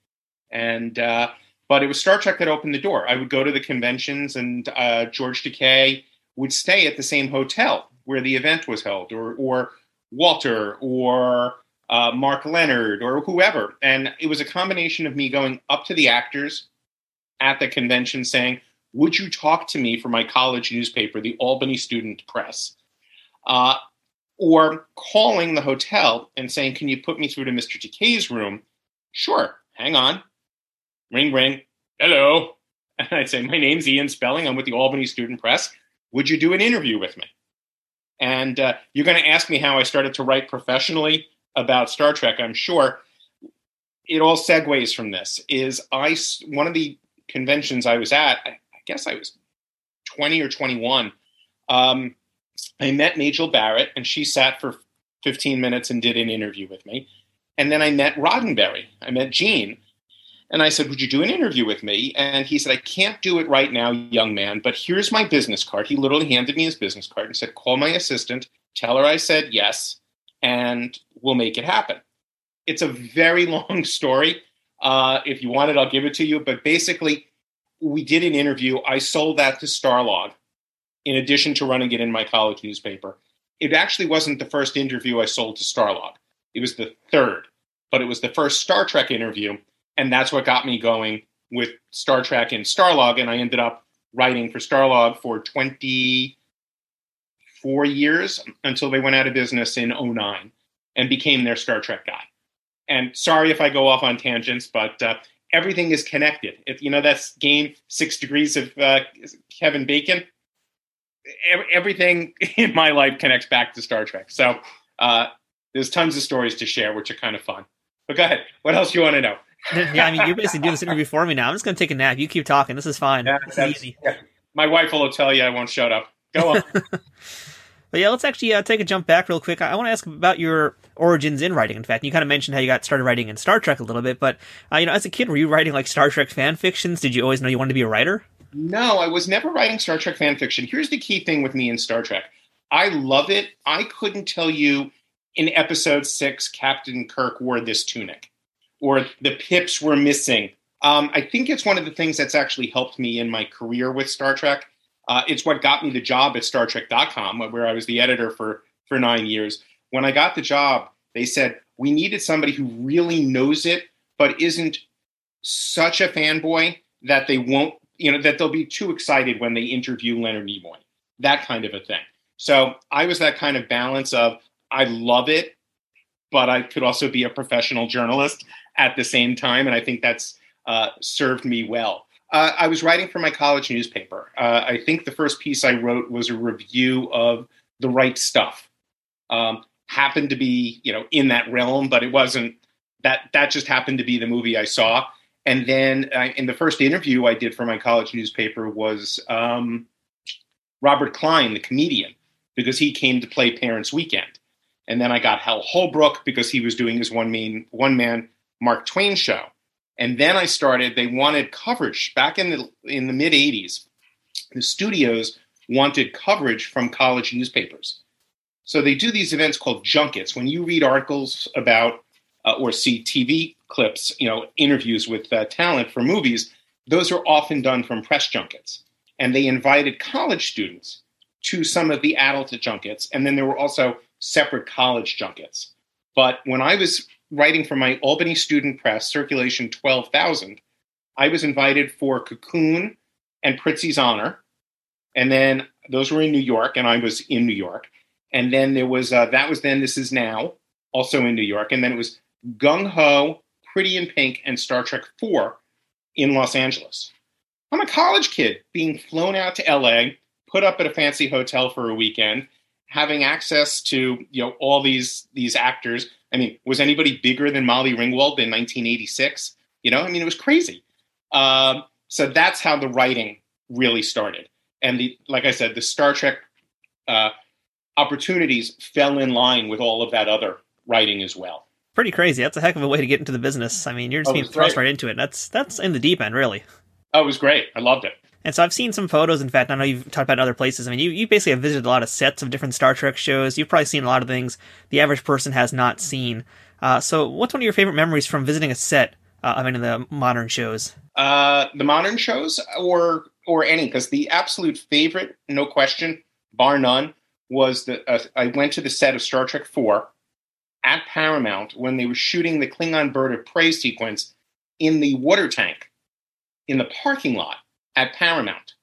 [0.51, 1.29] And uh,
[1.67, 3.07] but it was Star Trek that opened the door.
[3.07, 6.03] I would go to the conventions, and uh, George Takei
[6.35, 9.71] would stay at the same hotel where the event was held, or or
[10.11, 11.55] Walter, or
[11.89, 13.75] uh, Mark Lenard, or whoever.
[13.81, 16.67] And it was a combination of me going up to the actors
[17.39, 18.59] at the convention saying,
[18.93, 22.75] would you talk to me for my college newspaper, the Albany Student Press?
[23.45, 23.75] Uh,
[24.39, 27.77] or calling the hotel and saying, Can you put me through to Mr.
[27.79, 28.63] Takei's room?
[29.11, 30.23] Sure, hang on.
[31.11, 31.61] Ring, ring.
[31.99, 32.55] hello.
[32.99, 34.45] And I'd say, my name's Ian Spelling.
[34.45, 35.73] I'm with the Albany Student Press.
[36.11, 37.23] Would you do an interview with me?
[38.19, 42.11] And uh, you're going to ask me how I started to write professionally about Star
[42.11, 42.99] Trek, I'm sure.
[44.05, 45.39] It all segues from this.
[45.47, 46.17] Is I
[46.49, 46.97] one of the
[47.29, 48.39] conventions I was at?
[48.45, 49.37] I, I guess I was
[50.17, 51.13] 20 or 21.
[51.69, 52.15] Um,
[52.79, 54.75] I met Majel Barrett, and she sat for
[55.23, 57.07] 15 minutes and did an interview with me.
[57.57, 58.85] And then I met Roddenberry.
[59.01, 59.77] I met Gene.
[60.51, 62.13] And I said, Would you do an interview with me?
[62.15, 65.63] And he said, I can't do it right now, young man, but here's my business
[65.63, 65.87] card.
[65.87, 69.17] He literally handed me his business card and said, Call my assistant, tell her I
[69.17, 69.99] said yes,
[70.41, 71.97] and we'll make it happen.
[72.65, 74.41] It's a very long story.
[74.81, 76.39] Uh, if you want it, I'll give it to you.
[76.39, 77.27] But basically,
[77.81, 78.79] we did an interview.
[78.87, 80.31] I sold that to Starlog
[81.09, 83.17] in addition to running it in my college newspaper.
[83.59, 86.13] It actually wasn't the first interview I sold to Starlog,
[86.53, 87.47] it was the third,
[87.91, 89.57] but it was the first Star Trek interview
[89.99, 93.19] and that's what got me going with Star Trek and Starlog.
[93.19, 93.83] And I ended up
[94.13, 100.53] writing for Starlog for 24 years until they went out of business in 09
[100.95, 102.23] and became their Star Trek guy.
[102.87, 105.15] And sorry if I go off on tangents, but uh,
[105.51, 106.55] everything is connected.
[106.65, 109.01] If you know that's game Six Degrees of uh,
[109.51, 110.23] Kevin Bacon.
[111.71, 114.31] Everything in my life connects back to Star Trek.
[114.31, 114.59] So
[114.99, 115.27] uh,
[115.73, 117.65] there's tons of stories to share, which are kind of fun.
[118.07, 118.39] But go ahead.
[118.63, 119.37] What else do you want to know?
[119.75, 121.49] yeah, I mean, you're basically doing this interview for me now.
[121.49, 122.17] I'm just going to take a nap.
[122.17, 122.75] You keep talking.
[122.75, 123.25] This is fine.
[123.25, 123.97] Yeah, this is easy.
[124.03, 124.15] Yeah.
[124.55, 126.07] My wife will tell you I won't shut up.
[126.33, 126.63] Go on.
[127.91, 129.61] but yeah, let's actually uh, take a jump back real quick.
[129.61, 131.77] I, I want to ask about your origins in writing.
[131.77, 133.83] In fact, you kind of mentioned how you got started writing in Star Trek a
[133.83, 134.37] little bit, but
[134.71, 137.01] uh, you know, as a kid, were you writing like Star Trek fan fictions?
[137.01, 138.23] Did you always know you wanted to be a writer?
[138.53, 140.65] No, I was never writing Star Trek fan fiction.
[140.65, 142.23] Here's the key thing with me in Star Trek.
[142.71, 143.49] I love it.
[143.65, 144.91] I couldn't tell you
[145.35, 148.29] in episode six, Captain Kirk wore this tunic
[148.81, 150.49] or the pips were missing.
[150.81, 153.91] Um, I think it's one of the things that's actually helped me in my career
[153.91, 154.65] with Star Trek.
[155.07, 158.31] Uh, it's what got me the job at Star StarTrek.com, where I was the editor
[158.31, 159.63] for for nine years.
[159.89, 163.85] When I got the job, they said we needed somebody who really knows it,
[164.17, 164.77] but isn't
[165.41, 169.61] such a fanboy that they won't, you know, that they'll be too excited when they
[169.61, 170.77] interview Leonard Nimoy,
[171.19, 171.99] that kind of a thing.
[172.37, 174.37] So I was that kind of balance of
[174.71, 175.55] I love it,
[176.31, 178.45] but I could also be a professional journalist
[178.77, 182.05] at the same time, and I think that's uh, served me well.
[182.31, 184.31] Uh, I was writing for my college newspaper.
[184.37, 187.47] Uh, I think the first piece I wrote was a review of
[187.79, 188.69] The Right Stuff.
[189.29, 192.55] Um, happened to be, you know, in that realm, but it wasn't.
[193.03, 195.07] That that just happened to be the movie I saw.
[195.45, 199.87] And then uh, in the first interview I did for my college newspaper was um,
[200.81, 202.13] Robert Klein, the comedian,
[202.55, 204.39] because he came to play Parents Weekend.
[204.87, 208.29] And then I got Hal Holbrook because he was doing his one main one man
[208.59, 209.43] Mark Twain show.
[209.97, 210.95] And then I started.
[210.95, 213.85] They wanted coverage back in the in the mid '80s.
[214.51, 215.37] The studios
[215.67, 218.01] wanted coverage from college newspapers.
[218.63, 220.35] So they do these events called junkets.
[220.35, 222.03] When you read articles about
[222.45, 226.53] uh, or see TV clips, you know, interviews with uh, talent for movies,
[226.87, 228.83] those are often done from press junkets.
[229.17, 231.01] And they invited college students
[231.43, 235.71] to some of the adult junkets, and then there were also separate college junkets.
[236.15, 240.59] But when I was writing for my Albany Student Press, Circulation 12,000,
[241.17, 242.97] I was invited for Cocoon
[243.43, 244.39] and Prizzi's Honor.
[245.15, 247.87] And then those were in New York, and I was in New York.
[248.31, 250.53] And then there was, uh, that was then, this is now,
[250.91, 251.71] also in New York.
[251.71, 252.19] And then it was
[252.57, 253.41] Gung Ho,
[253.79, 255.57] Pretty in Pink, and Star Trek 4
[256.17, 257.13] in Los Angeles.
[257.71, 260.15] I'm a college kid being flown out to LA,
[260.51, 262.49] put up at a fancy hotel for a weekend,
[262.87, 266.09] having access to you know all these these actors.
[266.33, 269.55] I mean, was anybody bigger than Molly Ringwald in 1986?
[269.83, 270.83] You know, I mean, it was crazy.
[271.31, 273.37] Um, so that's how the writing
[273.69, 274.49] really started.
[274.81, 276.39] And the like I said, the Star Trek
[277.07, 277.29] uh,
[277.95, 281.68] opportunities fell in line with all of that other writing as well.
[281.95, 282.43] Pretty crazy.
[282.43, 283.87] That's a heck of a way to get into the business.
[283.87, 285.17] I mean, you're just oh, being thrust right into it.
[285.17, 286.63] That's that's in the deep end, really.
[287.13, 287.67] Oh, it was great.
[287.75, 288.13] I loved it.
[288.45, 289.41] And so I've seen some photos.
[289.41, 290.87] In fact, I know you've talked about other places.
[290.87, 293.17] I mean, you, you basically have visited a lot of sets of different Star Trek
[293.17, 293.57] shows.
[293.57, 294.57] You've probably seen a lot of things
[294.89, 296.45] the average person has not seen.
[296.81, 299.75] Uh, so, what's one of your favorite memories from visiting a set uh, of any
[299.75, 300.95] of the modern shows?
[301.15, 306.23] Uh, the modern shows, or or any, because the absolute favorite, no question,
[306.53, 307.13] bar none,
[307.49, 310.07] was that uh, I went to the set of Star Trek Four
[310.83, 314.33] at Paramount when they were shooting the Klingon bird of prey sequence
[314.79, 315.89] in the water tank
[316.67, 317.57] in the parking lot
[317.95, 318.73] at Paramount.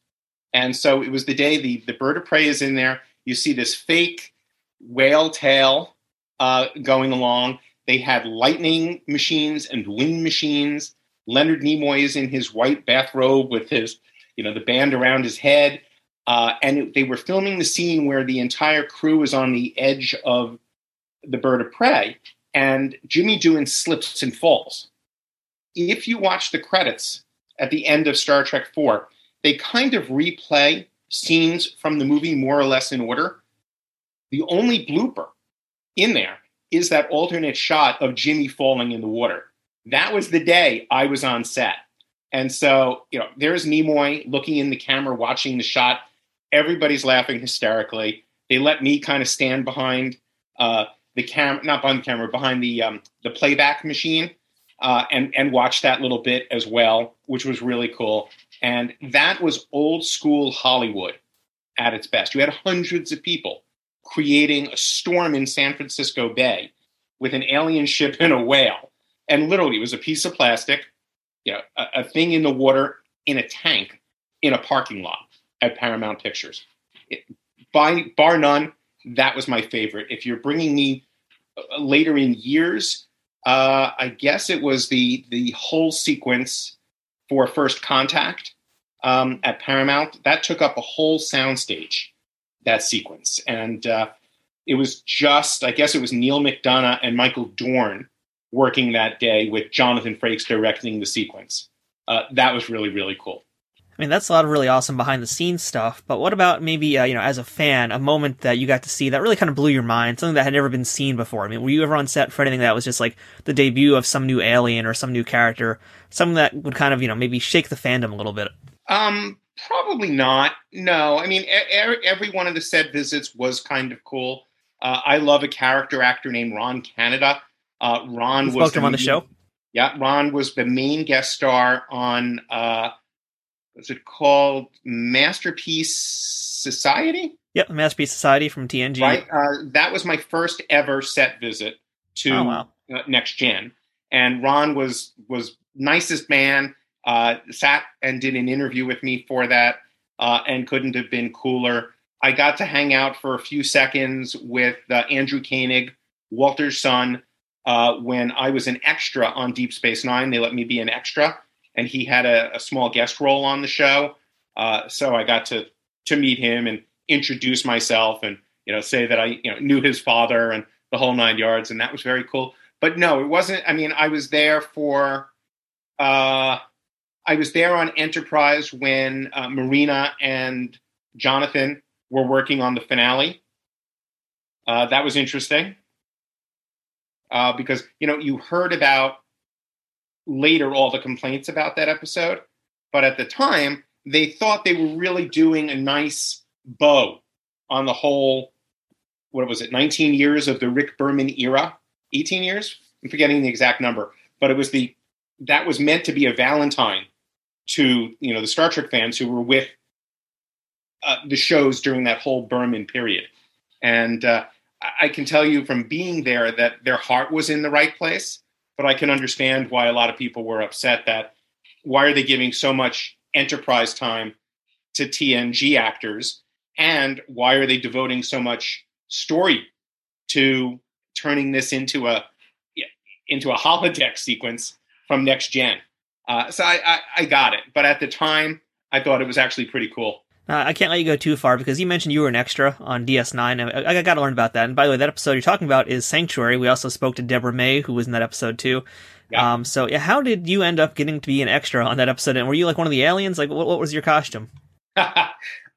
[0.53, 3.01] And so it was the day the, the bird of prey is in there.
[3.25, 4.35] You see this fake
[4.81, 5.95] whale tail
[6.41, 7.59] uh, going along.
[7.87, 10.95] They had lightning machines and wind machines.
[11.27, 13.99] Leonard Nimoy is in his white bathrobe with his,
[14.37, 15.81] you know, the band around his head.
[16.27, 19.79] Uh, and it, they were filming the scene where the entire crew is on the
[19.79, 20.59] edge of
[21.29, 22.19] the bird of prey,
[22.55, 24.89] and Jimmy Doohan slips and falls.
[25.75, 27.23] If you watch the credits
[27.59, 29.09] at the end of Star Trek 4,
[29.43, 33.43] they kind of replay scenes from the movie more or less in order.
[34.31, 35.29] The only blooper
[35.97, 36.39] in there
[36.71, 39.45] is that alternate shot of Jimmy falling in the water.
[39.87, 41.77] That was the day I was on set.
[42.33, 46.01] And so, you know, there's Nimoy looking in the camera, watching the shot.
[46.53, 48.25] Everybody's laughing hysterically.
[48.51, 50.19] They let me kind of stand behind
[50.59, 50.87] uh,
[51.17, 54.31] the camera, not behind the camera, behind the um, the playback machine,
[54.81, 58.29] uh, and and watch that little bit as well, which was really cool.
[58.63, 61.15] And that was old school Hollywood
[61.79, 62.35] at its best.
[62.35, 63.63] You had hundreds of people
[64.05, 66.71] creating a storm in San Francisco Bay
[67.19, 68.91] with an alien ship and a whale.
[69.29, 70.83] And literally, it was a piece of plastic,
[71.45, 74.01] you know, a, a thing in the water in a tank
[74.43, 75.19] in a parking lot
[75.61, 76.65] at Paramount Pictures.
[77.11, 77.25] It,
[77.73, 78.73] by bar none,
[79.15, 80.09] that was my favorite.
[80.11, 81.07] If you're bringing me
[81.57, 83.07] uh, later in years,
[83.47, 86.77] uh, I guess it was the the whole sequence
[87.29, 88.55] for First Contact
[89.03, 90.23] um, at Paramount.
[90.25, 92.07] That took up a whole soundstage
[92.67, 93.41] that sequence.
[93.47, 94.09] And uh,
[94.67, 98.09] it was just, I guess it was Neal McDonough and Michael Dorn
[98.53, 101.69] working that day with Jonathan Frakes directing the sequence.
[102.07, 103.45] Uh, that was really, really cool.
[103.99, 106.03] I mean, that's a lot of really awesome behind the scenes stuff.
[106.07, 108.83] But what about maybe, uh, you know, as a fan, a moment that you got
[108.83, 111.17] to see that really kind of blew your mind, something that had never been seen
[111.17, 111.45] before?
[111.45, 113.95] I mean, were you ever on set for anything that was just like the debut
[113.95, 115.79] of some new alien or some new character,
[116.11, 118.49] something that would kind of, you know, maybe shake the fandom a little bit?
[118.89, 120.53] Um, Probably not.
[120.73, 124.43] No, I mean er- every one of the set visits was kind of cool.
[124.83, 127.41] Uh, I love a character actor named Ron Canada.
[127.81, 129.25] Uh, Ron you was him on the show.
[129.73, 132.41] Yeah, Ron was the main guest star on
[133.77, 134.67] what's it called?
[134.85, 137.39] Masterpiece Society.
[137.55, 139.01] Yep, Masterpiece Society from TNG.
[139.01, 139.27] Right.
[139.31, 141.77] Uh, that was my first ever set visit
[142.17, 142.69] to oh, wow.
[142.93, 143.73] Uh, Next Gen,
[144.11, 146.75] and Ron was was nicest man
[147.07, 149.77] uh, sat and did an interview with me for that
[150.19, 151.91] uh, and couldn't have been cooler.
[152.23, 155.95] I got to hang out for a few seconds with uh, Andrew Koenig,
[156.31, 157.23] Walter's son,
[157.67, 160.31] uh, when I was an extra on Deep Space Nine.
[160.31, 161.39] They let me be an extra,
[161.77, 164.17] and he had a, a small guest role on the show.
[164.57, 165.67] Uh, so I got to
[166.07, 169.81] to meet him and introduce myself and you know say that I you know knew
[169.81, 172.55] his father and the whole nine yards, and that was very cool.
[172.81, 173.65] But no, it wasn't.
[173.67, 175.31] I mean, I was there for
[175.99, 176.59] uh,
[177.27, 180.79] I was there on Enterprise when uh, Marina and
[181.17, 183.43] Jonathan were working on the finale.
[184.67, 185.77] Uh, that was interesting
[187.31, 189.17] uh, because you know you heard about
[190.27, 192.41] later all the complaints about that episode,
[192.93, 197.21] but at the time they thought they were really doing a nice bow
[197.69, 198.53] on the whole.
[199.31, 199.73] What was it?
[199.73, 201.77] 19 years of the Rick Berman era.
[202.13, 202.79] 18 years.
[203.03, 204.95] I'm forgetting the exact number, but it was the
[205.41, 207.05] that was meant to be a Valentine
[207.67, 209.69] to you know the Star Trek fans who were with
[211.03, 213.25] uh, the shows during that whole Berman period,
[213.83, 214.45] and uh,
[215.01, 218.41] I can tell you from being there that their heart was in the right place.
[218.77, 221.35] But I can understand why a lot of people were upset that
[221.85, 224.35] why are they giving so much enterprise time
[224.95, 226.43] to TNG actors,
[226.79, 229.67] and why are they devoting so much story
[230.29, 230.81] to
[231.17, 232.25] turning this into a
[233.29, 235.79] into a holodeck sequence from next gen?
[236.29, 238.61] Uh, so I, I, I got it, but at the time,
[238.91, 240.23] I thought it was actually pretty cool.
[240.49, 242.77] Uh, I can't let you go too far because you mentioned you were an extra
[242.81, 243.87] on DS9.
[243.87, 244.65] I, I got to learn about that.
[244.65, 246.57] And by the way, that episode you're talking about is Sanctuary.
[246.57, 248.85] We also spoke to Deborah May, who was in that episode too.
[249.31, 249.55] Yeah.
[249.55, 252.09] Um, so yeah, how did you end up getting to be an extra on that
[252.09, 252.37] episode?
[252.37, 253.39] And were you like one of the aliens?
[253.39, 254.51] Like, what, what was your costume?
[254.97, 255.29] uh,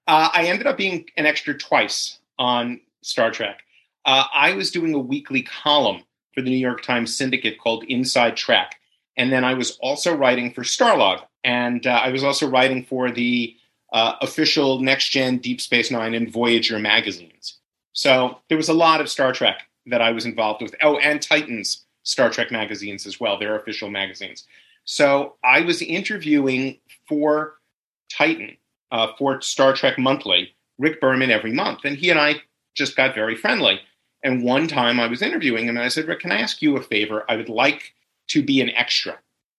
[0.08, 3.62] I ended up being an extra twice on Star Trek.
[4.06, 6.04] Uh, I was doing a weekly column
[6.34, 8.76] for the New York Times Syndicate called Inside Trek
[9.20, 13.12] and then I was also writing for Starlog, and uh, I was also writing for
[13.12, 13.54] the
[13.94, 17.60] uh, official Next Gen, Deep Space Nine, and Voyager magazines.
[17.94, 20.76] So there was a lot of Star Trek that I was involved with.
[20.82, 24.46] Oh, and Titans Star Trek magazines as well, their official magazines.
[24.86, 27.56] So I was interviewing for
[28.12, 28.58] Titan,
[28.92, 32.42] uh, for Star Trek Monthly, Rick Berman every month, and he and I
[32.76, 33.80] just got very friendly.
[34.24, 36.78] And one time I was interviewing him, and I said, Rick, can I ask you
[36.78, 37.24] a favor?
[37.30, 37.94] I would like
[38.30, 39.18] to be an extra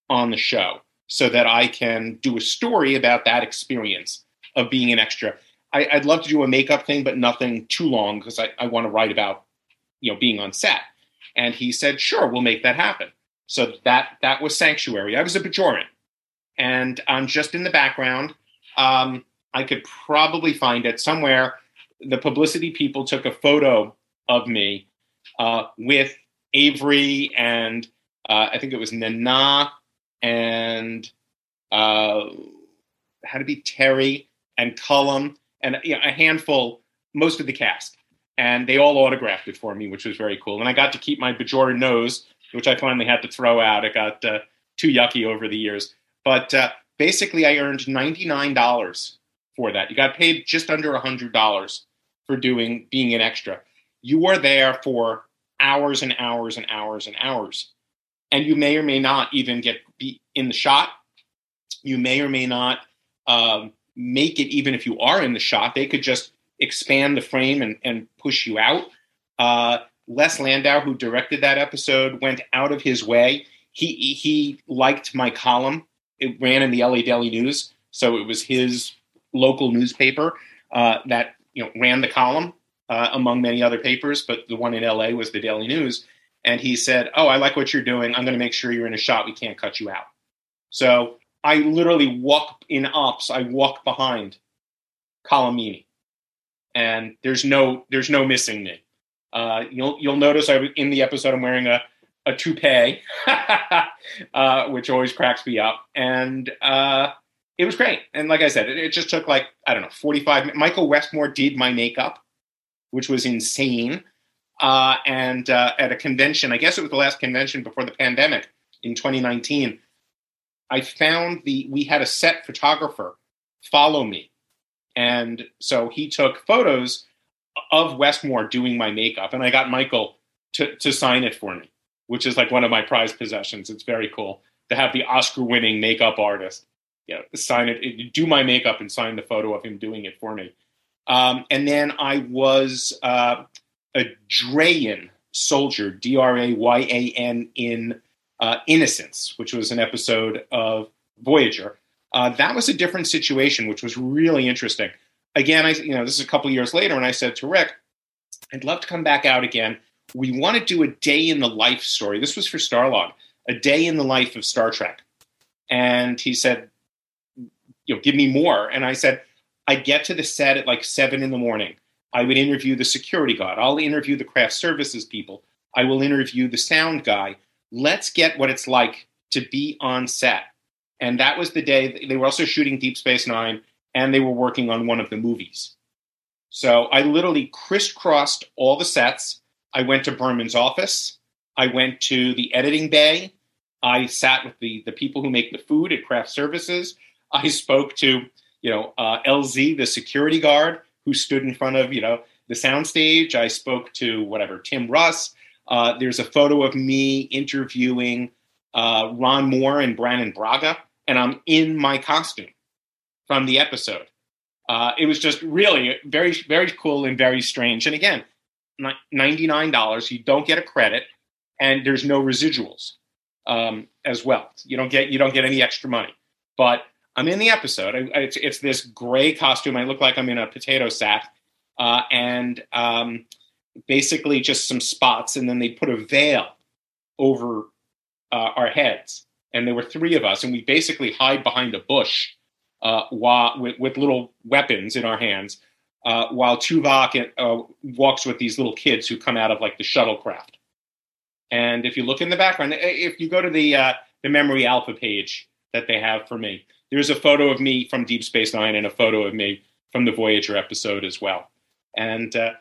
[0.09, 4.93] on the show so that I can do a story about that experience of being
[4.93, 5.35] an extra.
[5.73, 8.69] I, would love to do a makeup thing, but nothing too long because I, I
[8.69, 9.43] want to write about,
[10.01, 10.81] you know, being on set.
[11.37, 13.09] And he said, sure, we'll make that happen.
[13.47, 15.17] So that that was sanctuary.
[15.17, 15.85] I was a Bajoran,
[16.57, 18.33] and I'm just in the background.
[18.77, 21.55] Um, I could probably find it somewhere.
[22.01, 23.97] The publicity people took a photo
[24.29, 24.87] of me
[25.41, 26.15] uh, with
[26.55, 27.89] Avery and
[28.29, 29.73] uh, I think it was Nana
[30.23, 31.11] and
[31.73, 32.25] uh,
[33.25, 36.83] had to be Terry and Colm and you know, a handful,
[37.15, 37.97] most of the cast.
[38.39, 40.61] And they all autographed it for me, which was very cool.
[40.61, 43.85] And I got to keep my Bajoran nose, which I finally had to throw out.
[43.85, 44.39] It got uh,
[44.79, 45.95] too yucky over the years.
[46.25, 49.17] But uh, basically, I earned $99
[49.57, 49.91] for that.
[49.91, 51.81] You got paid just under $100
[52.27, 53.61] for doing being an extra.
[54.03, 55.25] You are there for
[55.61, 57.73] hours and hours and hours and hours.
[58.33, 60.91] And you may or may not even get be in the shot.
[61.83, 62.81] You may or may not
[63.27, 65.75] um, make it even if you are in the shot.
[65.75, 68.85] They could just expand the frame and, and push you out.
[69.39, 73.47] Uh, Les Landau, who directed that episode, went out of his way.
[73.73, 75.87] He he liked my column.
[76.19, 78.93] It ran in the LA Daily News, so it was his
[79.33, 80.35] local newspaper
[80.73, 82.53] uh, that you know ran the column
[82.89, 86.05] uh, among many other papers, but the one in LA was the Daily News.
[86.45, 88.15] And he said, "Oh, I like what you're doing.
[88.15, 89.27] I'm going to make sure you're in a shot.
[89.27, 90.05] We can't cut you out."
[90.71, 93.31] So I literally walk in ops.
[93.31, 94.39] I walk behind
[95.27, 95.85] Colm Meaney,
[96.75, 98.83] and there's no there's no missing me.
[99.33, 101.83] Uh, you'll you'll notice I in the episode I'm wearing a
[102.27, 103.01] a toupee,
[104.35, 107.13] uh, which always cracks me up, and uh,
[107.59, 108.01] it was great.
[108.15, 110.55] And like I said, it, it, just took like I don't know 45.
[110.55, 112.23] Michael Westmore did my makeup,
[112.91, 114.05] which was insane.
[114.61, 117.93] Uh, and uh, at a convention, I guess it was the last convention before the
[117.93, 118.49] pandemic
[118.83, 119.79] in 2019
[120.71, 123.19] I found the we had a set photographer
[123.63, 124.31] follow me,
[124.95, 127.07] and so he took photos
[127.73, 130.17] of Westmore doing my makeup, and I got Michael
[130.55, 131.71] to to sign it for me,
[132.07, 133.69] which is like one of my prized possessions.
[133.69, 136.65] It's very cool to have the Oscar-winning makeup artist,
[137.09, 140.21] you know, sign it, do my makeup, and sign the photo of him doing it
[140.21, 140.55] for me.
[141.09, 143.45] Um, and then I was uh,
[143.97, 148.01] a Drayan soldier, D R A Y A N, in
[148.41, 150.89] uh, Innocence, which was an episode of
[151.23, 151.79] Voyager.
[152.13, 154.91] Uh, that was a different situation, which was really interesting.
[155.37, 157.73] Again, I you know this is a couple years later, and I said to Rick,
[158.53, 159.79] "I'd love to come back out again.
[160.15, 162.19] We want to do a day in the life story.
[162.19, 163.13] This was for Starlog,
[163.49, 165.03] a day in the life of Star Trek."
[165.71, 166.69] And he said,
[167.37, 169.23] "You know, give me more." And I said,
[169.69, 171.77] "I get to the set at like seven in the morning.
[172.13, 173.59] I would interview the security guard.
[173.59, 175.43] I'll interview the craft services people.
[175.77, 177.37] I will interview the sound guy
[177.73, 180.43] let's get what it's like to be on set.
[181.01, 183.63] And that was the day they were also shooting Deep Space Nine
[183.95, 185.75] and they were working on one of the movies.
[186.51, 189.41] So I literally crisscrossed all the sets.
[189.73, 191.19] I went to Berman's office.
[191.57, 193.35] I went to the editing bay.
[193.83, 196.97] I sat with the, the people who make the food at Craft Services.
[197.33, 198.23] I spoke to,
[198.63, 200.81] you know, uh, LZ, the security guard
[201.11, 203.35] who stood in front of, you know, the soundstage.
[203.35, 205.35] I spoke to whatever, Tim Russ.
[205.67, 208.31] Uh, there's a photo of me interviewing
[208.75, 212.55] uh, Ron Moore and Brannon Braga, and I'm in my costume
[213.27, 214.07] from the episode.
[214.69, 217.87] Uh, it was just really very, very cool and very strange.
[217.87, 218.25] And again,
[219.13, 221.03] $99, you don't get a credit,
[221.61, 222.93] and there's no residuals
[223.49, 224.51] um, as well.
[224.65, 226.15] You don't get you don't get any extra money.
[226.57, 226.83] But
[227.17, 227.95] I'm in the episode.
[227.95, 229.77] I, it's, it's, this gray costume.
[229.77, 231.33] I look like I'm in a potato sack,
[231.79, 233.27] uh, and um,
[233.87, 236.47] basically just some spots, and then they put a veil
[237.19, 237.65] over
[238.33, 239.27] uh, our heads.
[239.53, 242.29] And there were three of us, and we basically hide behind a bush
[242.83, 245.59] uh, while, with, with, little weapons in our hands,
[246.07, 249.85] uh, while Tuvok uh, walks with these little kids who come out of like the
[249.85, 250.55] shuttlecraft.
[251.51, 254.67] And if you look in the background, if you go to the uh, the memory
[254.67, 258.53] alpha page that they have for me, there's a photo of me from Deep Space
[258.53, 259.63] Nine and a photo of me
[259.93, 261.51] from the Voyager episode as well.
[261.97, 262.53] And uh,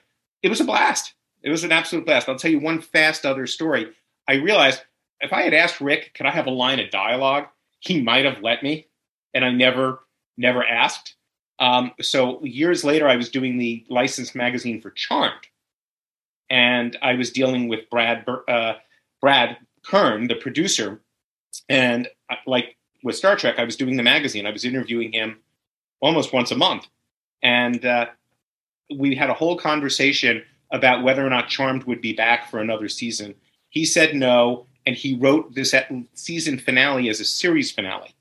[0.41, 1.13] it was a blast.
[1.43, 2.27] It was an absolute blast.
[2.27, 3.91] I'll tell you one fast other story.
[4.27, 4.81] I realized
[5.21, 7.47] if I had asked Rick, could I have a line of dialogue?
[7.79, 8.87] He might have let me,
[9.33, 9.99] and I never,
[10.37, 11.15] never asked.
[11.59, 15.47] Um, so years later, I was doing the licensed magazine for Charmed,
[16.49, 18.73] and I was dealing with Brad uh,
[19.21, 21.01] Brad Kern, the producer,
[21.67, 24.45] and uh, like with Star Trek, I was doing the magazine.
[24.45, 25.37] I was interviewing him
[26.01, 26.87] almost once a month,
[27.41, 28.07] and uh,
[28.95, 32.87] we had a whole conversation about whether or not Charmed would be back for another
[32.87, 33.35] season.
[33.69, 35.73] He said no, and he wrote this
[36.13, 38.13] season finale as a series finale.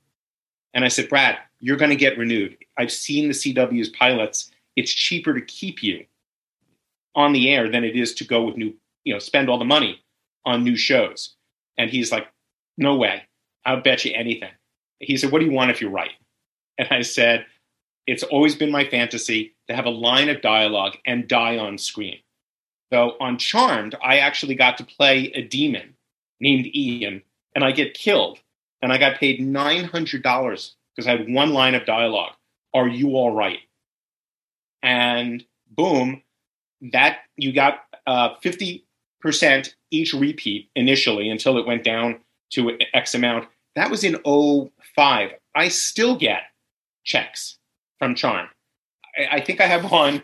[0.74, 2.56] And I said, Brad, you're going to get renewed.
[2.76, 4.50] I've seen the CW's pilots.
[4.76, 6.04] It's cheaper to keep you
[7.14, 8.74] on the air than it is to go with new,
[9.04, 10.02] you know, spend all the money
[10.44, 11.34] on new shows.
[11.76, 12.28] And he's like,
[12.76, 13.22] No way.
[13.64, 14.50] I'll bet you anything.
[15.00, 16.12] He said, What do you want if you're right?
[16.78, 17.46] And I said,
[18.06, 22.18] It's always been my fantasy to have a line of dialogue and die on screen.
[22.92, 25.94] So on Charmed, I actually got to play a demon
[26.40, 27.22] named Ian,
[27.54, 28.38] and I get killed,
[28.80, 32.32] and I got paid $900 because I had one line of dialogue.
[32.72, 33.58] Are you all right?
[34.82, 36.22] And boom,
[36.92, 38.82] that you got uh, 50%
[39.90, 42.20] each repeat initially until it went down
[42.50, 43.48] to X amount.
[43.74, 44.16] That was in
[44.98, 45.30] 05.
[45.54, 46.42] I still get
[47.04, 47.58] checks
[48.00, 48.48] from Charm.
[49.16, 50.22] I, I think I have one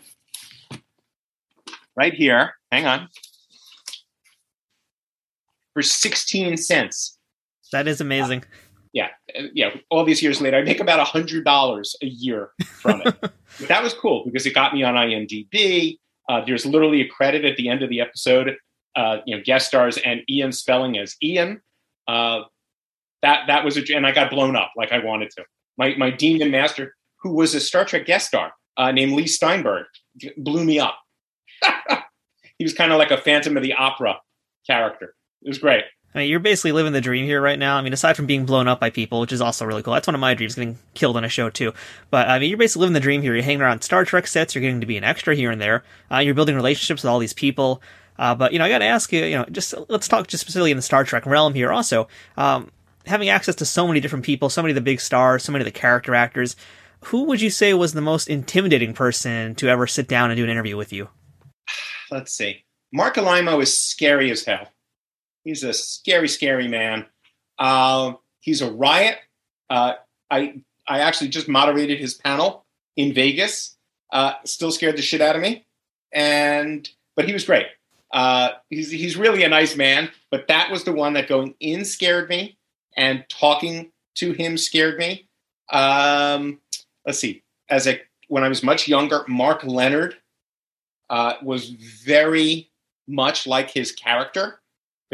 [1.97, 2.55] right here.
[2.73, 3.09] Hang on.
[5.75, 7.19] For 16 cents.
[7.71, 8.41] That is amazing.
[8.41, 8.47] Uh,
[8.93, 9.09] yeah.
[9.53, 9.71] Yeah.
[9.91, 13.15] All these years later, I make about $100 a year from it.
[13.21, 15.99] but that was cool because it got me on IMDb.
[16.29, 18.57] Uh, there's literally a credit at the end of the episode,
[18.97, 21.61] uh, you know, guest stars and Ian Spelling as Ian.
[22.09, 22.43] Uh,
[23.25, 25.45] that that was a, and I got blown up like I wanted to.
[25.77, 29.87] My my demon master, who was a Star Trek guest star uh, named Lee Steinberg,
[30.37, 30.99] blew me up.
[32.59, 34.21] he was kind of like a Phantom of the Opera
[34.67, 35.15] character.
[35.43, 35.85] It was great.
[36.15, 37.77] I mean, you're basically living the dream here right now.
[37.77, 39.95] I mean, aside from being blown up by people, which is also really cool.
[39.95, 41.73] That's one of my dreams, getting killed on a show too.
[42.11, 43.35] But I mean, you're basically living the dream here.
[43.35, 44.55] You're hanging around Star Trek sets.
[44.55, 45.83] You're getting to be an extra here and there.
[46.13, 47.83] Uh, you're building relationships with all these people.
[48.17, 49.25] Uh, but you know, I got to ask you.
[49.25, 51.73] You know, just let's talk just specifically in the Star Trek realm here.
[51.73, 52.07] Also,
[52.37, 52.71] um,
[53.07, 55.63] having access to so many different people, so many of the big stars, so many
[55.63, 56.57] of the character actors.
[57.07, 60.45] Who would you say was the most intimidating person to ever sit down and do
[60.45, 61.09] an interview with you?
[62.11, 62.65] Let's see.
[62.93, 64.71] Marc Alaimo is scary as hell.
[65.43, 67.07] He's a scary, scary man.
[67.59, 69.19] Uh, he's a riot.
[69.69, 69.95] Uh,
[70.31, 72.65] I I actually just moderated his panel
[72.97, 73.77] in Vegas.
[74.13, 75.67] Uh, still scared the shit out of me,
[76.13, 77.67] and but he was great.
[78.13, 80.11] Uh, he's he's really a nice man.
[80.31, 82.57] But that was the one that going in scared me,
[82.97, 85.27] and talking to him scared me.
[85.73, 86.61] Um,
[87.07, 87.43] let's see.
[87.69, 90.17] As a when I was much younger, Mark Lenard
[91.11, 92.71] uh, was very
[93.07, 94.61] much like his character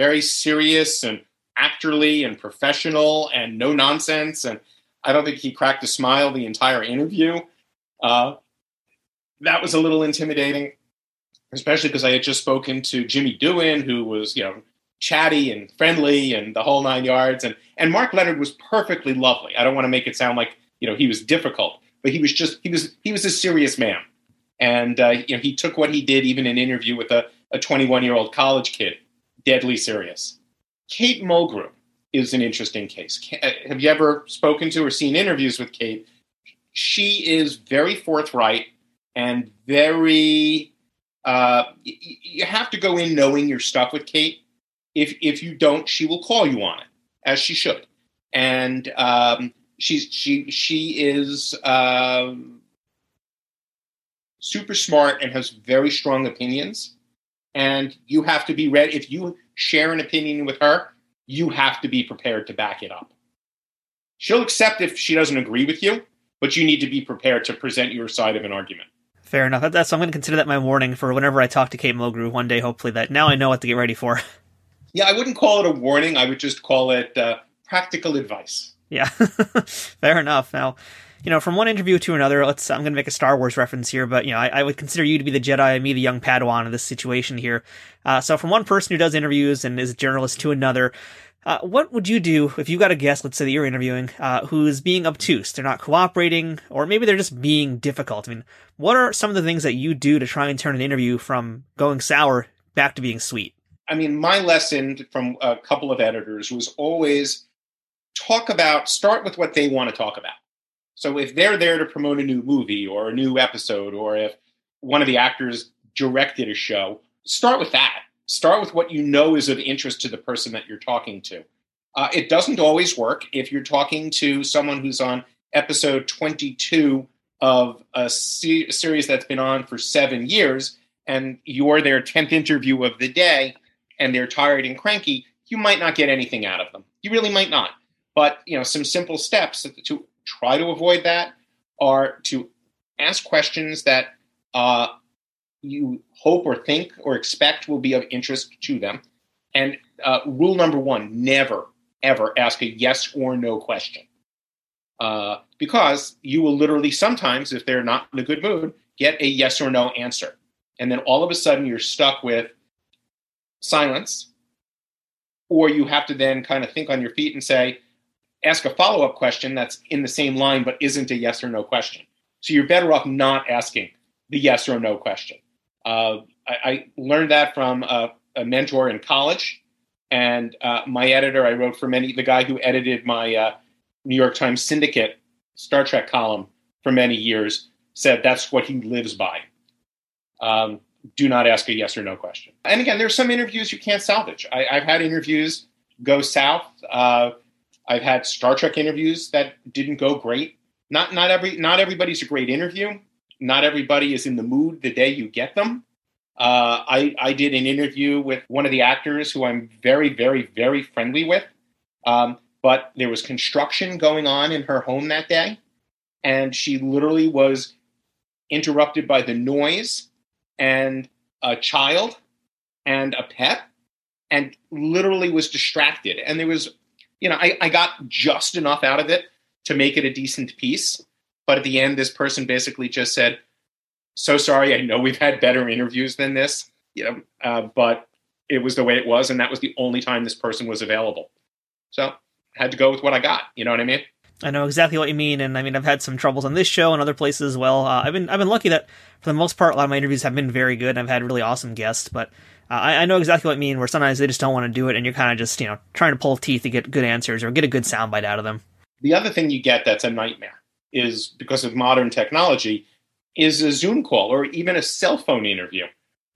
[0.01, 1.21] very serious and
[1.59, 4.47] actorly and professional and no nonsense.
[4.47, 4.59] And
[5.05, 7.39] I don't think he cracked a smile the entire interview.
[8.03, 8.37] Uh,
[9.43, 10.73] that was a little intimidating,
[11.53, 14.63] especially because I had just spoken to Jimmy Doohan, who was, you know,
[15.01, 17.43] chatty and friendly and the whole nine yards.
[17.43, 19.57] And and Mark Lenard was perfectly lovely.
[19.57, 22.21] I don't want to make it sound like you know he was difficult, but he
[22.21, 24.01] was just he was he was a serious man,
[24.61, 27.27] and uh, you know he took what he did even in an interview with a
[27.53, 28.95] a 21 year old college kid
[29.45, 30.39] deadly serious.
[30.89, 31.71] Kate Mulgrew
[32.13, 33.21] is an interesting case.
[33.43, 36.07] Uh, have you ever spoken to or seen interviews with Kate?
[36.73, 38.67] She is very forthright
[39.15, 40.73] and very.
[41.25, 44.39] Uh, you have to go in knowing your stuff with Kate.
[44.95, 46.87] If if you don't, she will call you on it,
[47.25, 47.87] as she should.
[48.33, 52.61] And um, she's she she is um,
[54.41, 56.97] super smart and has very strong opinions
[57.55, 58.95] and you have to be ready.
[58.95, 60.89] If you share an opinion with her,
[61.27, 63.13] you have to be prepared to back it up.
[64.19, 66.03] She'll accept if she doesn't agree with you,
[66.41, 68.89] but you need to be prepared to present your side of an argument.
[69.23, 69.71] Fair enough.
[69.73, 72.31] That's I'm going to consider that my warning for whenever I talk to Kate Mulgrew
[72.31, 72.59] one day.
[72.59, 74.21] Hopefully, that now I know what to get ready for.
[74.93, 76.17] Yeah, I wouldn't call it a warning.
[76.17, 78.75] I would just call it uh, practical advice.
[78.89, 79.05] Yeah,
[79.67, 80.53] fair enough.
[80.53, 80.77] Now,
[81.23, 83.57] you know, from one interview to another, let's, I'm going to make a Star Wars
[83.57, 85.85] reference here, but, you know, I, I, would consider you to be the Jedi, and
[85.85, 87.63] me the young Padawan in this situation here.
[88.05, 90.93] Uh, so from one person who does interviews and is a journalist to another,
[91.45, 94.11] uh, what would you do if you got a guest, let's say that you're interviewing,
[94.19, 95.53] uh, who's being obtuse?
[95.53, 98.29] They're not cooperating, or maybe they're just being difficult.
[98.29, 98.45] I mean,
[98.77, 101.19] what are some of the things that you do to try and turn an interview
[101.19, 103.55] from going sour back to being sweet?
[103.91, 107.47] I mean, my lesson from a couple of editors was always
[108.15, 110.33] talk about, start with what they want to talk about.
[110.95, 114.37] So if they're there to promote a new movie or a new episode, or if
[114.81, 118.03] one of the actors directed a show, start with that.
[118.27, 121.43] Start with what you know is of interest to the person that you're talking to.
[121.97, 127.09] Uh, it doesn't always work if you're talking to someone who's on episode 22
[127.41, 132.85] of a se- series that's been on for seven years and you're their 10th interview
[132.85, 133.57] of the day
[134.01, 137.31] and they're tired and cranky you might not get anything out of them you really
[137.31, 137.71] might not
[138.15, 141.35] but you know some simple steps to try to avoid that
[141.81, 142.49] are to
[142.99, 144.15] ask questions that
[144.55, 144.89] uh,
[145.63, 149.01] you hope or think or expect will be of interest to them.
[149.55, 151.69] And uh, rule number one never,
[152.03, 154.03] ever ask a yes or no question.
[155.01, 159.27] Uh, because you will literally sometimes, if they're not in a good mood, get a
[159.27, 160.37] yes or no answer.
[160.79, 162.51] And then all of a sudden you're stuck with
[163.61, 164.33] silence
[165.49, 167.79] or you have to then kind of think on your feet and say,
[168.45, 171.49] ask a follow up question that's in the same line but isn't a yes or
[171.49, 172.03] no question.
[172.41, 173.91] So you're better off not asking
[174.31, 175.39] the yes or no question.
[175.85, 179.63] Uh, I, I, learned that from a, a, mentor in college,
[180.11, 181.47] and uh, my editor.
[181.47, 182.13] I wrote for many.
[182.13, 183.55] The guy who edited my uh,
[184.05, 185.19] New York Times Syndicate
[185.55, 186.47] Star Trek column
[186.83, 189.41] for many years said that's what he lives by.
[190.41, 190.81] Um,
[191.17, 192.53] do not ask a yes or no question.
[192.65, 194.47] And again, there's some interviews you can't salvage.
[194.53, 195.67] I, have had interviews
[196.03, 196.67] go south.
[196.91, 197.33] Uh,
[197.89, 200.59] I've had Star Trek interviews that didn't go great.
[200.91, 202.99] Not not every not everybody's a great interview.
[203.41, 205.85] Not everybody is in the mood the day you get them.
[206.39, 210.51] Uh, I I did an interview with one of the actors who I'm very very
[210.55, 211.45] very friendly with,
[212.07, 215.59] um, but there was construction going on in her home that day,
[216.25, 217.75] and she literally was
[218.51, 220.10] interrupted by the noise
[220.61, 221.09] and
[221.43, 222.17] a child
[222.87, 223.63] and a pet
[224.31, 226.19] and literally was distracted.
[226.19, 226.77] And there was,
[227.21, 229.25] you know, I, I got just enough out of it
[229.65, 231.05] to make it a decent piece.
[231.47, 233.41] But at the end, this person basically just said,
[234.15, 238.09] So sorry, I know we've had better interviews than this, you know, uh, but
[238.49, 239.31] it was the way it was.
[239.31, 241.31] And that was the only time this person was available.
[241.91, 243.45] So I had to go with what I got.
[243.57, 244.03] You know what I mean?
[244.43, 246.67] I know exactly what you mean, and I mean I've had some troubles on this
[246.67, 247.87] show and other places as well.
[247.87, 248.89] Uh, I've been I've been lucky that
[249.21, 250.91] for the most part a lot of my interviews have been very good.
[250.91, 252.29] and I've had really awesome guests, but
[252.71, 253.79] uh, I, I, know exactly what you mean.
[253.79, 255.67] Where sometimes they just don't want to do it, and you're kind of just you
[255.67, 258.39] know trying to pull teeth to get good answers or get a good soundbite out
[258.39, 258.63] of them.
[259.03, 260.61] The other thing you get that's a nightmare
[260.93, 262.87] is because of modern technology
[263.37, 265.85] is a Zoom call or even a cell phone interview.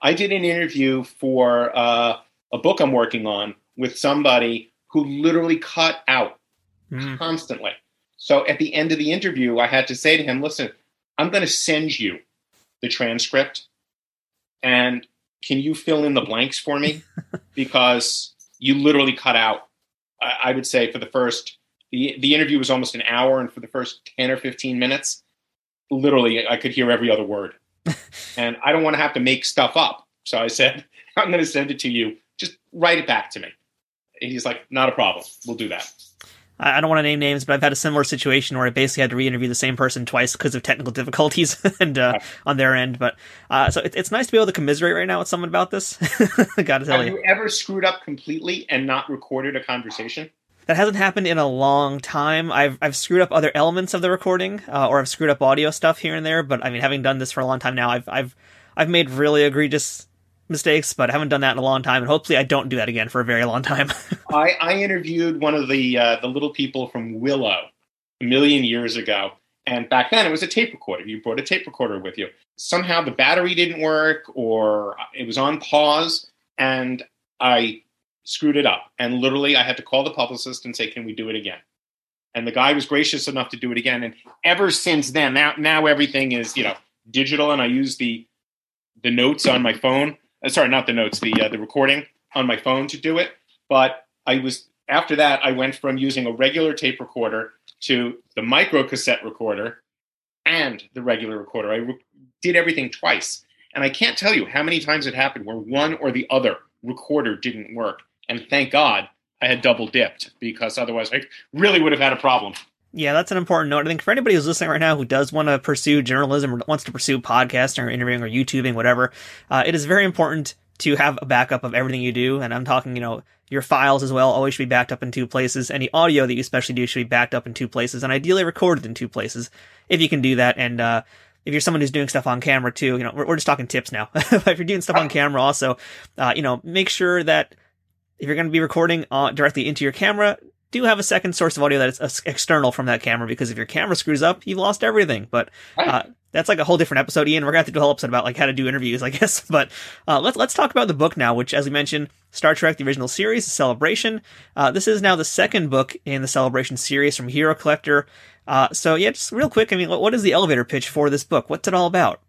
[0.00, 2.18] I did an interview for uh,
[2.52, 6.38] a book I'm working on with somebody who literally cut out
[6.92, 7.18] mm.
[7.18, 7.72] constantly
[8.24, 10.70] so at the end of the interview, I had to say to him, listen,
[11.18, 12.20] I'm going to send you
[12.80, 13.66] the transcript
[14.62, 15.06] and
[15.42, 17.02] can you fill in the blanks for me?
[17.54, 19.68] because you literally cut out,
[20.22, 21.58] I, would say, for the first,
[21.92, 25.22] the, the interview was almost an hour, and for the first 10 or 15 minutes,
[25.90, 27.52] literally, I could hear every other word.
[28.38, 30.08] and I don't want to have to make stuff up.
[30.24, 30.86] So I said,
[31.18, 32.16] I'm going to send it to you.
[32.38, 33.48] Just write it back to me.
[34.22, 35.26] And he's like, not a problem.
[35.46, 35.92] We'll do that.
[36.58, 39.00] I don't want to name names, but I've had a similar situation where I basically
[39.00, 42.76] had to re-interview the same person twice because of technical difficulties and uh, on their
[42.76, 42.98] end.
[42.98, 43.16] But
[43.50, 45.72] uh, so it, it's nice to be able to commiserate right now with someone about
[45.72, 45.96] this.
[46.64, 47.14] Got to tell Have you.
[47.14, 50.30] you ever screwed up completely and not recorded a conversation?
[50.66, 52.50] That hasn't happened in a long time.
[52.50, 55.70] I've I've screwed up other elements of the recording, uh, or I've screwed up audio
[55.70, 56.42] stuff here and there.
[56.42, 58.34] But I mean, having done this for a long time now, I've I've
[58.76, 60.06] I've made really egregious
[60.48, 62.76] mistakes, but I haven't done that in a long time, and hopefully I don't do
[62.76, 63.90] that again for a very long time.
[64.30, 67.68] I, I interviewed one of the uh, the little people from Willow
[68.20, 69.32] a million years ago,
[69.66, 71.04] and back then it was a tape recorder.
[71.04, 72.28] You brought a tape recorder with you.
[72.56, 77.02] Somehow the battery didn't work, or it was on pause, and
[77.40, 77.82] I
[78.24, 78.90] screwed it up.
[78.98, 81.58] And literally, I had to call the publicist and say, "Can we do it again?"
[82.34, 84.02] And the guy was gracious enough to do it again.
[84.02, 86.74] And ever since then, now now everything is you know
[87.10, 88.26] digital, and I use the
[89.02, 92.46] the notes on my phone uh, sorry, not the notes, the uh, the recording on
[92.46, 93.30] my phone to do it.
[93.68, 97.52] But I was after that, I went from using a regular tape recorder
[97.82, 99.78] to the micro cassette recorder
[100.44, 101.72] and the regular recorder.
[101.72, 101.98] I re-
[102.42, 103.44] did everything twice,
[103.74, 106.58] and I can't tell you how many times it happened where one or the other
[106.82, 108.00] recorder didn't work.
[108.28, 109.08] And thank God
[109.40, 111.22] I had double dipped because otherwise I
[111.52, 112.54] really would have had a problem.
[112.96, 113.84] Yeah, that's an important note.
[113.84, 116.60] I think for anybody who's listening right now who does want to pursue journalism or
[116.68, 119.10] wants to pursue podcasting or interviewing or YouTubing, whatever,
[119.50, 122.40] uh, it is very important to have a backup of everything you do.
[122.40, 125.10] And I'm talking, you know, your files as well always should be backed up in
[125.10, 125.72] two places.
[125.72, 128.44] Any audio that you especially do should be backed up in two places and ideally
[128.44, 129.50] recorded in two places
[129.88, 130.56] if you can do that.
[130.56, 131.02] And, uh,
[131.44, 133.66] if you're someone who's doing stuff on camera too, you know, we're, we're just talking
[133.66, 134.08] tips now.
[134.14, 135.78] if you're doing stuff on camera also,
[136.16, 137.56] uh, you know, make sure that
[138.18, 140.38] if you're going to be recording uh, directly into your camera,
[140.70, 143.56] do have a second source of audio that is external from that camera because if
[143.56, 145.28] your camera screws up, you've lost everything.
[145.30, 147.44] But uh, that's like a whole different episode, Ian.
[147.44, 149.10] We're gonna have to do a whole episode about like how to do interviews, I
[149.18, 149.40] guess.
[149.48, 149.70] But
[150.06, 152.84] uh, let's let's talk about the book now, which, as we mentioned, Star Trek: The
[152.84, 154.20] Original Series, Celebration.
[154.56, 158.06] Uh, this is now the second book in the Celebration series from Hero Collector.
[158.46, 159.72] Uh, so yeah, just real quick.
[159.72, 161.48] I mean, what is the elevator pitch for this book?
[161.48, 162.20] What's it all about?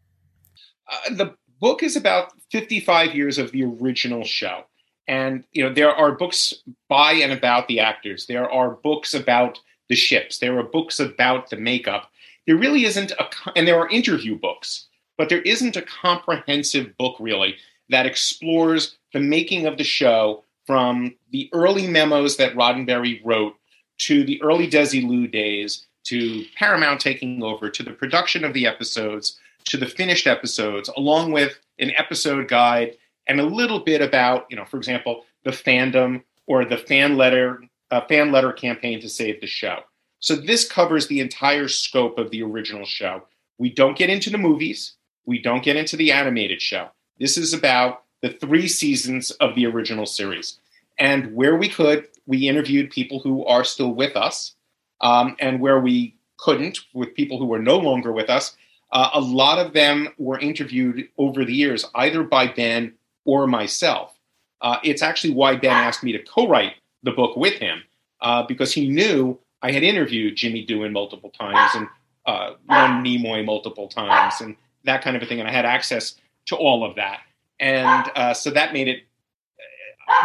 [0.87, 4.65] Uh, the book is about 55 years of the original show.
[5.07, 6.53] And you know there are books
[6.90, 8.26] by and about the actors.
[8.26, 9.60] There are books about
[9.90, 10.40] the ships.
[10.40, 12.10] There are books about the makeup.
[12.48, 14.88] There really isn't a, and there are interview books,
[15.18, 17.56] but there isn't a comprehensive book really
[17.90, 23.56] that explores the making of the show from the early memos that Roddenberry wrote
[23.99, 29.40] to the early Desilu days to Paramount taking over to the production of the episodes
[29.65, 34.56] to the finished episodes, along with an episode guide and a little bit about, you
[34.56, 37.61] know, for example, the fandom or the fan letter
[37.91, 39.80] uh, fan letter campaign to save the show.
[40.19, 43.23] So this covers the entire scope of the original show.
[43.57, 44.93] We don't get into the movies.
[45.26, 46.89] We don't get into the animated show.
[47.19, 50.60] This is about the three seasons of the original series.
[50.97, 54.56] And where we could, we interviewed people who are still with us.
[55.02, 58.56] Um, and where we couldn't, with people who were no longer with us,
[58.91, 62.93] uh, a lot of them were interviewed over the years, either by Ben
[63.26, 64.18] or myself.
[64.61, 66.73] Uh, it's actually why Ben asked me to co write
[67.03, 67.84] the book with him,
[68.22, 71.88] uh, because he knew I had interviewed Jimmy Doohan multiple times and
[72.26, 75.39] uh, Ron Nimoy multiple times and that kind of a thing.
[75.39, 76.15] And I had access
[76.47, 77.22] to all of that.
[77.60, 79.03] And uh, so that made it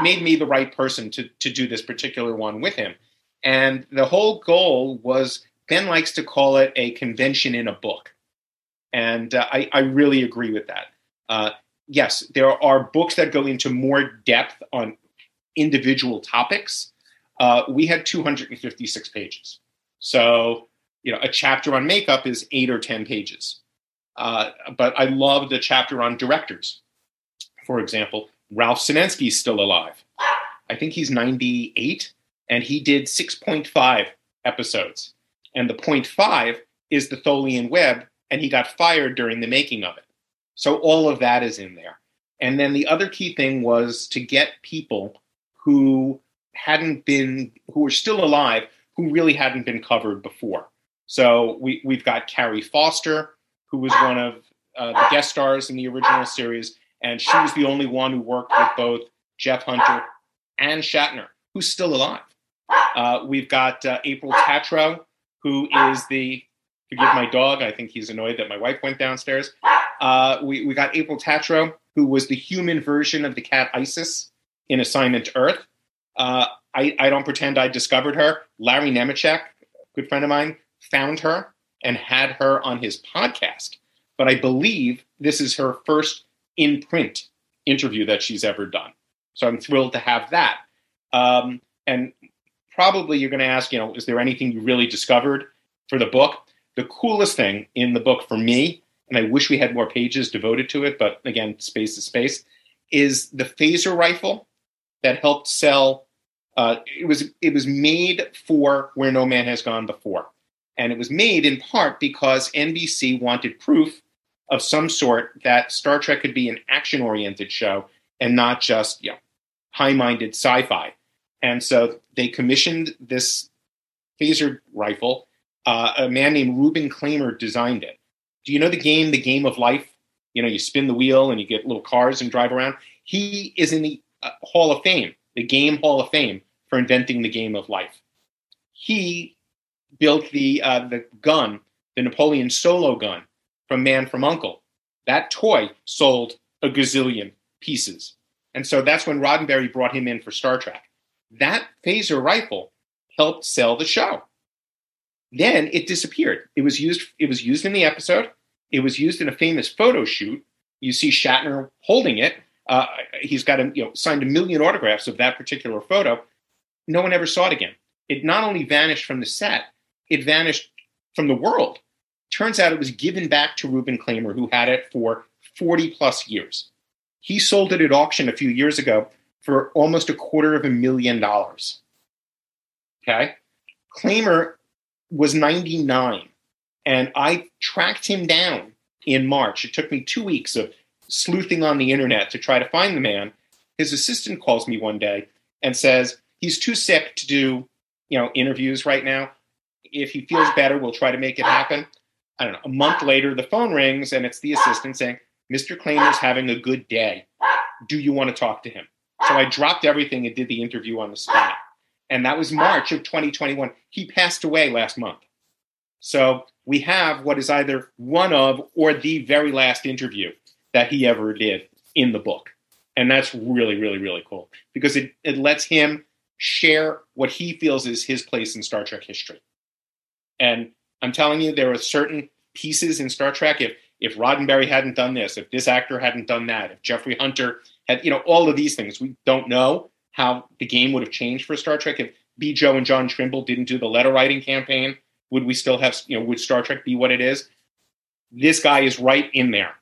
[0.03, 2.95] made me the right person to to do this particular one with him.
[3.43, 8.13] And the whole goal was Ben likes to call it a convention in a book,
[8.93, 10.87] and uh, I, I really agree with that.
[11.93, 14.97] Yes, there are books that go into more depth on
[15.57, 16.93] individual topics.
[17.41, 19.59] Uh, we had 256 pages,
[19.99, 20.69] so
[21.03, 23.61] you know a chapter on makeup is eight or ten pages.
[24.17, 26.81] Uh, but I love the chapter on directors.
[27.67, 30.05] For example, Ralph Senensky's still alive.
[30.69, 32.13] I think he's 98,
[32.49, 34.07] and he did 6.5
[34.45, 35.15] episodes.
[35.55, 36.59] And the 0.5
[36.91, 40.05] is the Tholian web, and he got fired during the making of it.
[40.61, 41.99] So all of that is in there.
[42.39, 45.15] And then the other key thing was to get people
[45.65, 46.21] who
[46.55, 48.65] hadn't been, who were still alive,
[48.95, 50.69] who really hadn't been covered before.
[51.07, 53.31] So we, we've got Carrie Foster,
[53.71, 54.35] who was one of
[54.77, 58.21] uh, the guest stars in the original series, and she was the only one who
[58.21, 59.01] worked with both
[59.39, 60.05] Jeff Hunter
[60.59, 62.21] and Shatner, who's still alive.
[62.95, 65.07] Uh, we've got uh, April Tatro,
[65.43, 66.45] who is the
[66.91, 67.63] forgive my dog.
[67.63, 69.55] I think he's annoyed that my wife went downstairs.
[70.01, 74.31] Uh, we we got April Tatro, who was the human version of the cat Isis
[74.69, 75.59] in Assignment Earth.
[76.17, 78.39] Uh, I, I don't pretend I discovered her.
[78.59, 79.41] Larry Nemecek,
[79.95, 80.57] good friend of mine,
[80.91, 81.53] found her
[81.83, 83.77] and had her on his podcast.
[84.17, 86.25] But I believe this is her first
[86.57, 87.29] in print
[87.67, 88.93] interview that she's ever done.
[89.35, 90.59] So I'm thrilled to have that.
[91.13, 92.13] Um, and
[92.73, 95.47] probably you're going to ask, you know, is there anything you really discovered
[95.89, 96.37] for the book?
[96.77, 100.31] The coolest thing in the book for me, and I wish we had more pages
[100.31, 102.45] devoted to it, but again, space is space,
[102.93, 104.49] is the phaser rifle
[105.03, 106.07] that helped sell.
[106.57, 110.27] Uh, it was it was made for where no man has gone before,
[110.77, 114.01] and it was made in part because NBC wanted proof
[114.51, 117.87] of some sort that Star Trek could be an action oriented show
[118.21, 119.19] and not just you know
[119.73, 120.95] high minded sci fi.
[121.43, 123.49] And so they commissioned this
[124.21, 125.27] phaser rifle.
[125.67, 128.00] Uh, a man named Reuben Klamer designed it.
[128.51, 129.87] Do you know the game, The Game of Life?
[130.35, 132.75] You know, you spin the wheel and you get little cars and drive around.
[133.05, 137.23] He is in the uh, Hall of Fame, the Game Hall of Fame, for inventing
[137.23, 138.03] the game of life.
[138.73, 139.37] He
[140.01, 141.61] built the uh, the gun,
[141.95, 143.23] the Napoleon solo gun,
[143.69, 144.63] from Man from Uncle.
[145.07, 148.17] That toy sold a gazillion pieces.
[148.57, 150.83] And so that's when Roddenberry brought him in for Star Trek.
[151.39, 152.73] That phaser rifle
[153.17, 154.25] helped sell the show.
[155.31, 156.49] Then it disappeared.
[156.57, 158.31] It was used it was used in the episode.
[158.71, 160.45] It was used in a famous photo shoot.
[160.81, 162.37] You see Shatner holding it.
[162.69, 162.87] Uh,
[163.21, 166.23] he's got a, you know signed a million autographs of that particular photo.
[166.87, 167.75] No one ever saw it again.
[168.09, 169.65] It not only vanished from the set,
[170.09, 170.71] it vanished
[171.15, 171.79] from the world.
[172.33, 175.27] Turns out it was given back to Reuben Klamer, who had it for
[175.57, 176.71] 40 plus years.
[177.21, 179.09] He sold it at auction a few years ago
[179.43, 181.81] for almost a quarter of a million dollars.
[183.03, 183.35] Okay.
[183.97, 184.55] Klamer
[185.11, 186.29] was 99,
[186.91, 188.73] and I tracked him down
[189.07, 189.65] in March.
[189.65, 190.73] It took me two weeks of
[191.07, 193.33] sleuthing on the internet to try to find the man.
[193.79, 195.29] His assistant calls me one day
[195.63, 197.69] and says he's too sick to do,
[198.09, 199.31] you know, interviews right now.
[199.85, 201.87] If he feels better, we'll try to make it happen.
[202.41, 205.21] I don't know, a month later, the phone rings and it's the assistant saying,
[205.53, 205.79] Mr.
[205.79, 207.27] Klamer's having a good day.
[207.89, 208.89] Do you want to talk to him?
[209.29, 211.55] So I dropped everything and did the interview on the spot.
[212.09, 213.71] And that was March of 2021.
[213.91, 215.21] He passed away last month.
[216.01, 220.33] So we have what is either one of or the very last interview
[220.73, 221.63] that he ever did
[221.95, 222.51] in the book.
[222.97, 226.05] And that's really, really, really cool because it, it lets him
[226.39, 229.41] share what he feels is his place in Star Trek history.
[230.39, 230.73] And
[231.03, 233.61] I'm telling you, there are certain pieces in Star Trek.
[233.61, 237.61] If if Roddenberry hadn't done this, if this actor hadn't done that, if Jeffrey Hunter
[237.87, 241.13] had, you know, all of these things, we don't know how the game would have
[241.13, 242.01] changed for Star Trek.
[242.01, 244.97] If Bjo and John Trimble didn't do the letter writing campaign,
[245.31, 247.49] would we still have, you know, would Star Trek be what it is?
[248.33, 249.75] This guy is right in there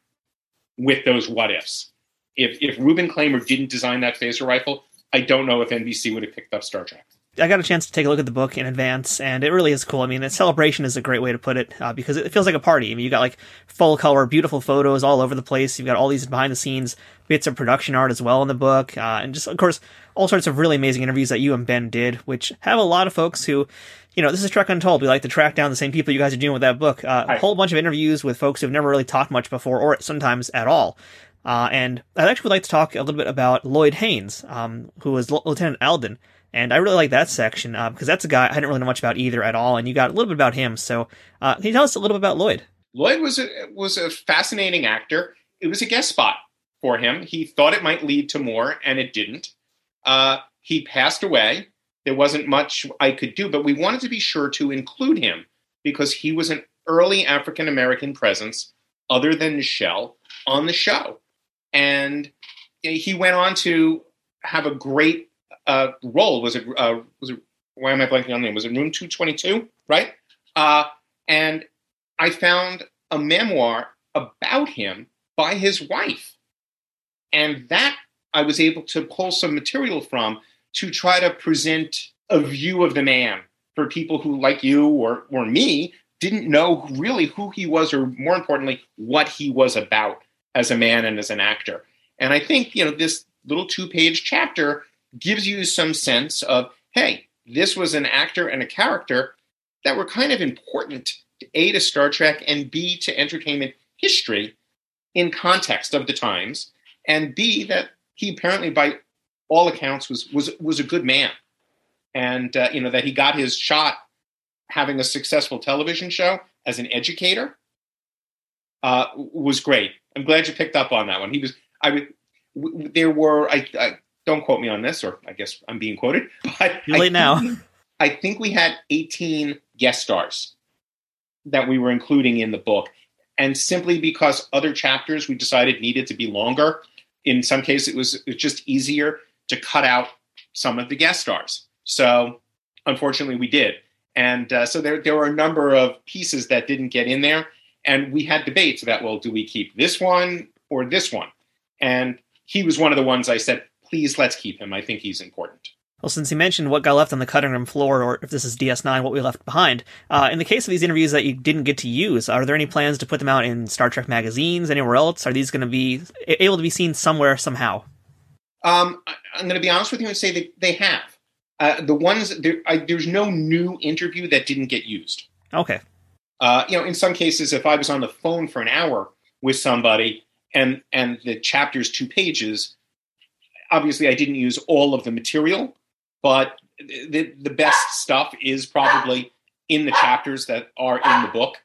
[0.78, 1.90] with those what ifs.
[2.36, 6.22] If if Reuben Klamer didn't design that phaser rifle, I don't know if NBC would
[6.22, 7.06] have picked up Star Trek.
[7.38, 9.50] I got a chance to take a look at the book in advance, and it
[9.52, 10.02] really is cool.
[10.02, 12.46] I mean, the celebration is a great way to put it uh, because it feels
[12.46, 12.90] like a party.
[12.90, 15.78] I mean, you got like full color, beautiful photos all over the place.
[15.78, 16.96] You've got all these behind the scenes
[17.26, 19.80] bits of production art as well in the book, uh, and just of course
[20.14, 23.06] all sorts of really amazing interviews that you and Ben did, which have a lot
[23.06, 23.66] of folks who.
[24.14, 25.00] You know, this is Trek Untold.
[25.00, 27.04] We like to track down the same people you guys are doing with that book.
[27.04, 29.96] Uh, a whole bunch of interviews with folks who've never really talked much before, or
[30.00, 30.98] sometimes at all.
[31.44, 34.90] Uh, and I actually would like to talk a little bit about Lloyd Haynes, um,
[35.02, 36.18] who was L- Lieutenant Alden.
[36.52, 38.86] And I really like that section uh, because that's a guy I didn't really know
[38.86, 39.76] much about either at all.
[39.76, 40.76] And you got a little bit about him.
[40.76, 41.08] So
[41.42, 42.62] uh, can you tell us a little bit about Lloyd?
[42.94, 45.36] Lloyd was a, was a fascinating actor.
[45.60, 46.36] It was a guest spot
[46.80, 47.22] for him.
[47.22, 49.48] He thought it might lead to more, and it didn't.
[50.06, 51.68] Uh, he passed away.
[52.04, 55.44] There wasn't much I could do, but we wanted to be sure to include him
[55.84, 58.72] because he was an early African American presence,
[59.10, 60.14] other than Nichelle,
[60.46, 61.20] on the show.
[61.72, 62.32] And
[62.82, 64.02] he went on to
[64.42, 65.27] have a great
[65.68, 66.42] uh, role.
[66.42, 66.66] Was it?
[66.76, 67.38] Uh, was it?
[67.74, 68.54] Why am I blanking on the name?
[68.54, 69.68] Was it Room Two Twenty Two?
[69.86, 70.14] Right.
[70.56, 70.84] Uh,
[71.28, 71.64] and
[72.18, 76.36] I found a memoir about him by his wife,
[77.32, 77.96] and that
[78.34, 80.40] I was able to pull some material from
[80.74, 83.40] to try to present a view of the man
[83.74, 88.06] for people who, like you or or me, didn't know really who he was, or
[88.06, 90.22] more importantly, what he was about
[90.54, 91.84] as a man and as an actor.
[92.18, 94.82] And I think you know this little two-page chapter
[95.18, 99.34] gives you some sense of, hey, this was an actor and a character
[99.84, 101.14] that were kind of important
[101.54, 104.56] a to Star Trek and b to entertainment history
[105.14, 106.72] in context of the times,
[107.06, 108.98] and b that he apparently, by
[109.48, 111.30] all accounts, was was was a good man,
[112.14, 113.94] and uh, you know that he got his shot
[114.70, 117.56] having a successful television show as an educator
[118.82, 119.92] uh, was great.
[120.14, 121.32] I'm glad you picked up on that one.
[121.32, 121.54] He was.
[121.82, 122.08] I.
[122.54, 123.48] There were.
[123.50, 123.98] I, I,
[124.28, 126.28] don't quote me on this, or I guess I'm being quoted.
[126.58, 127.40] But Too late now.
[127.98, 130.54] I think we had 18 guest stars
[131.46, 132.90] that we were including in the book,
[133.38, 136.82] and simply because other chapters we decided needed to be longer.
[137.24, 140.08] In some cases, it was, it was just easier to cut out
[140.52, 141.66] some of the guest stars.
[141.84, 142.40] So,
[142.84, 143.76] unfortunately, we did.
[144.14, 147.46] And uh, so there, there were a number of pieces that didn't get in there.
[147.86, 151.28] And we had debates about, well, do we keep this one or this one?
[151.80, 154.72] And he was one of the ones I said, please let's keep him.
[154.72, 155.68] I think he's important.
[156.02, 158.44] Well, since you mentioned what got left on the cutting room floor, or if this
[158.44, 161.34] is DS9, what we left behind, uh, in the case of these interviews that you
[161.34, 164.08] didn't get to use, are there any plans to put them out in Star Trek
[164.08, 165.26] magazines, anywhere else?
[165.26, 167.82] Are these going to be able to be seen somewhere, somehow?
[168.64, 169.02] Um,
[169.34, 171.18] I'm going to be honest with you and say that they have.
[171.60, 175.24] Uh, the ones there, I, there's no new interview that didn't get used.
[175.52, 175.80] Okay.
[176.40, 179.10] Uh, you know, in some cases, if I was on the phone for an hour
[179.42, 180.24] with somebody
[180.54, 182.76] and and the chapter's two pages,
[183.70, 185.76] obviously I didn't use all of the material,
[186.22, 189.32] but the the best stuff is probably
[189.68, 191.56] in the chapters that are in the book.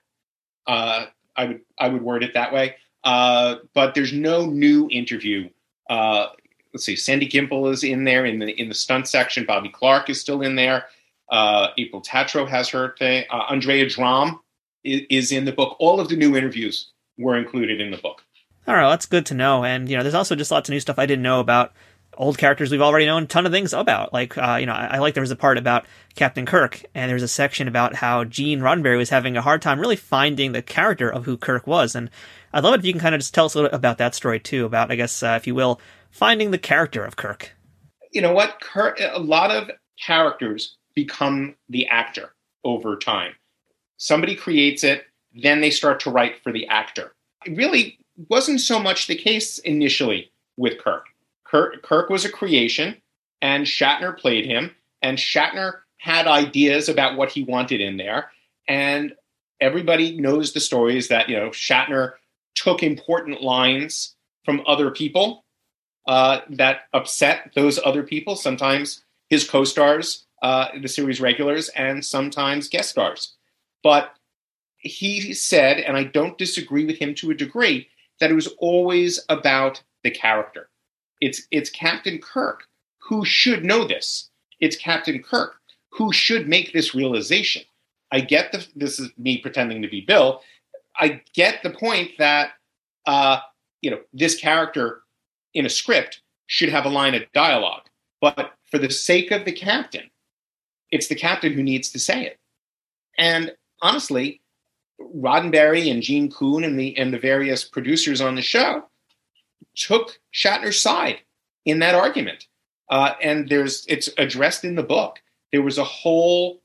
[0.68, 1.06] Uh,
[1.36, 2.76] I would I would word it that way.
[3.04, 5.50] Uh, but there's no new interview.
[5.90, 6.28] Uh,
[6.74, 9.46] let's see, Sandy Gimpel is in there in the in the stunt section.
[9.46, 10.86] Bobby Clark is still in there.
[11.30, 13.26] Uh, April Tatro has her thing.
[13.30, 14.40] Uh, Andrea Dromm
[14.84, 15.76] is, is in the book.
[15.80, 18.24] All of the new interviews were included in the book.
[18.68, 19.64] All right, that's good to know.
[19.66, 21.74] And you know, there's also just lots of new stuff I didn't know about
[22.18, 24.14] old characters we've already known a ton of things about.
[24.14, 25.85] Like, uh, you know, I, I, like there was a part about
[26.15, 29.61] Captain Kirk, and there was a section about how Gene Roddenberry was having a hard
[29.61, 31.95] time really finding the character of who Kirk was.
[31.95, 32.10] And
[32.53, 33.98] I'd love it if you can kind of just tell us a little bit about
[33.98, 35.80] that story too, about I guess uh, if you will,
[36.11, 37.52] finding the character of Kirk.
[38.11, 38.99] You know what, Kirk?
[38.99, 42.34] A lot of characters become the actor
[42.64, 43.34] over time.
[43.98, 47.14] Somebody creates it, then they start to write for the actor.
[47.45, 47.98] It really
[48.30, 51.07] wasn't so much the case initially with Kirk.
[51.54, 53.00] Kirk, Kirk was a creation,
[53.40, 58.32] and Shatner played him, and Shatner had ideas about what he wanted in there,
[58.68, 59.14] and
[59.62, 62.14] everybody knows the stories that you know Shatner
[62.56, 65.46] took important lines from other people
[66.08, 68.36] uh, that upset those other people.
[68.36, 73.36] Sometimes his co-stars, uh, the series regulars, and sometimes guest stars.
[73.84, 74.16] But
[74.78, 77.90] he said, and I don't disagree with him to a degree,
[78.20, 80.70] that it was always about the character.
[81.24, 82.68] It's it's Captain Kirk
[82.98, 84.30] who should know this.
[84.60, 85.56] It's Captain Kirk
[85.94, 87.64] who should make this realization.
[88.12, 90.41] I get the this is me pretending to be Bill.
[91.00, 92.52] I get the point that
[93.06, 93.40] uh,
[93.82, 95.04] you know this character
[95.54, 97.84] in a script should have a line of dialogue,
[98.20, 100.10] but for the sake of the captain,
[100.91, 102.38] it's the captain who needs to say it.
[103.18, 104.41] And honestly,
[105.00, 108.90] Roddenberry and Gene Coon and the and the various producers on the show
[109.76, 111.20] took Shatner's side
[111.66, 112.48] in that argument.
[112.90, 115.20] uh, and there's it's addressed in the book.
[115.52, 116.62] There was a whole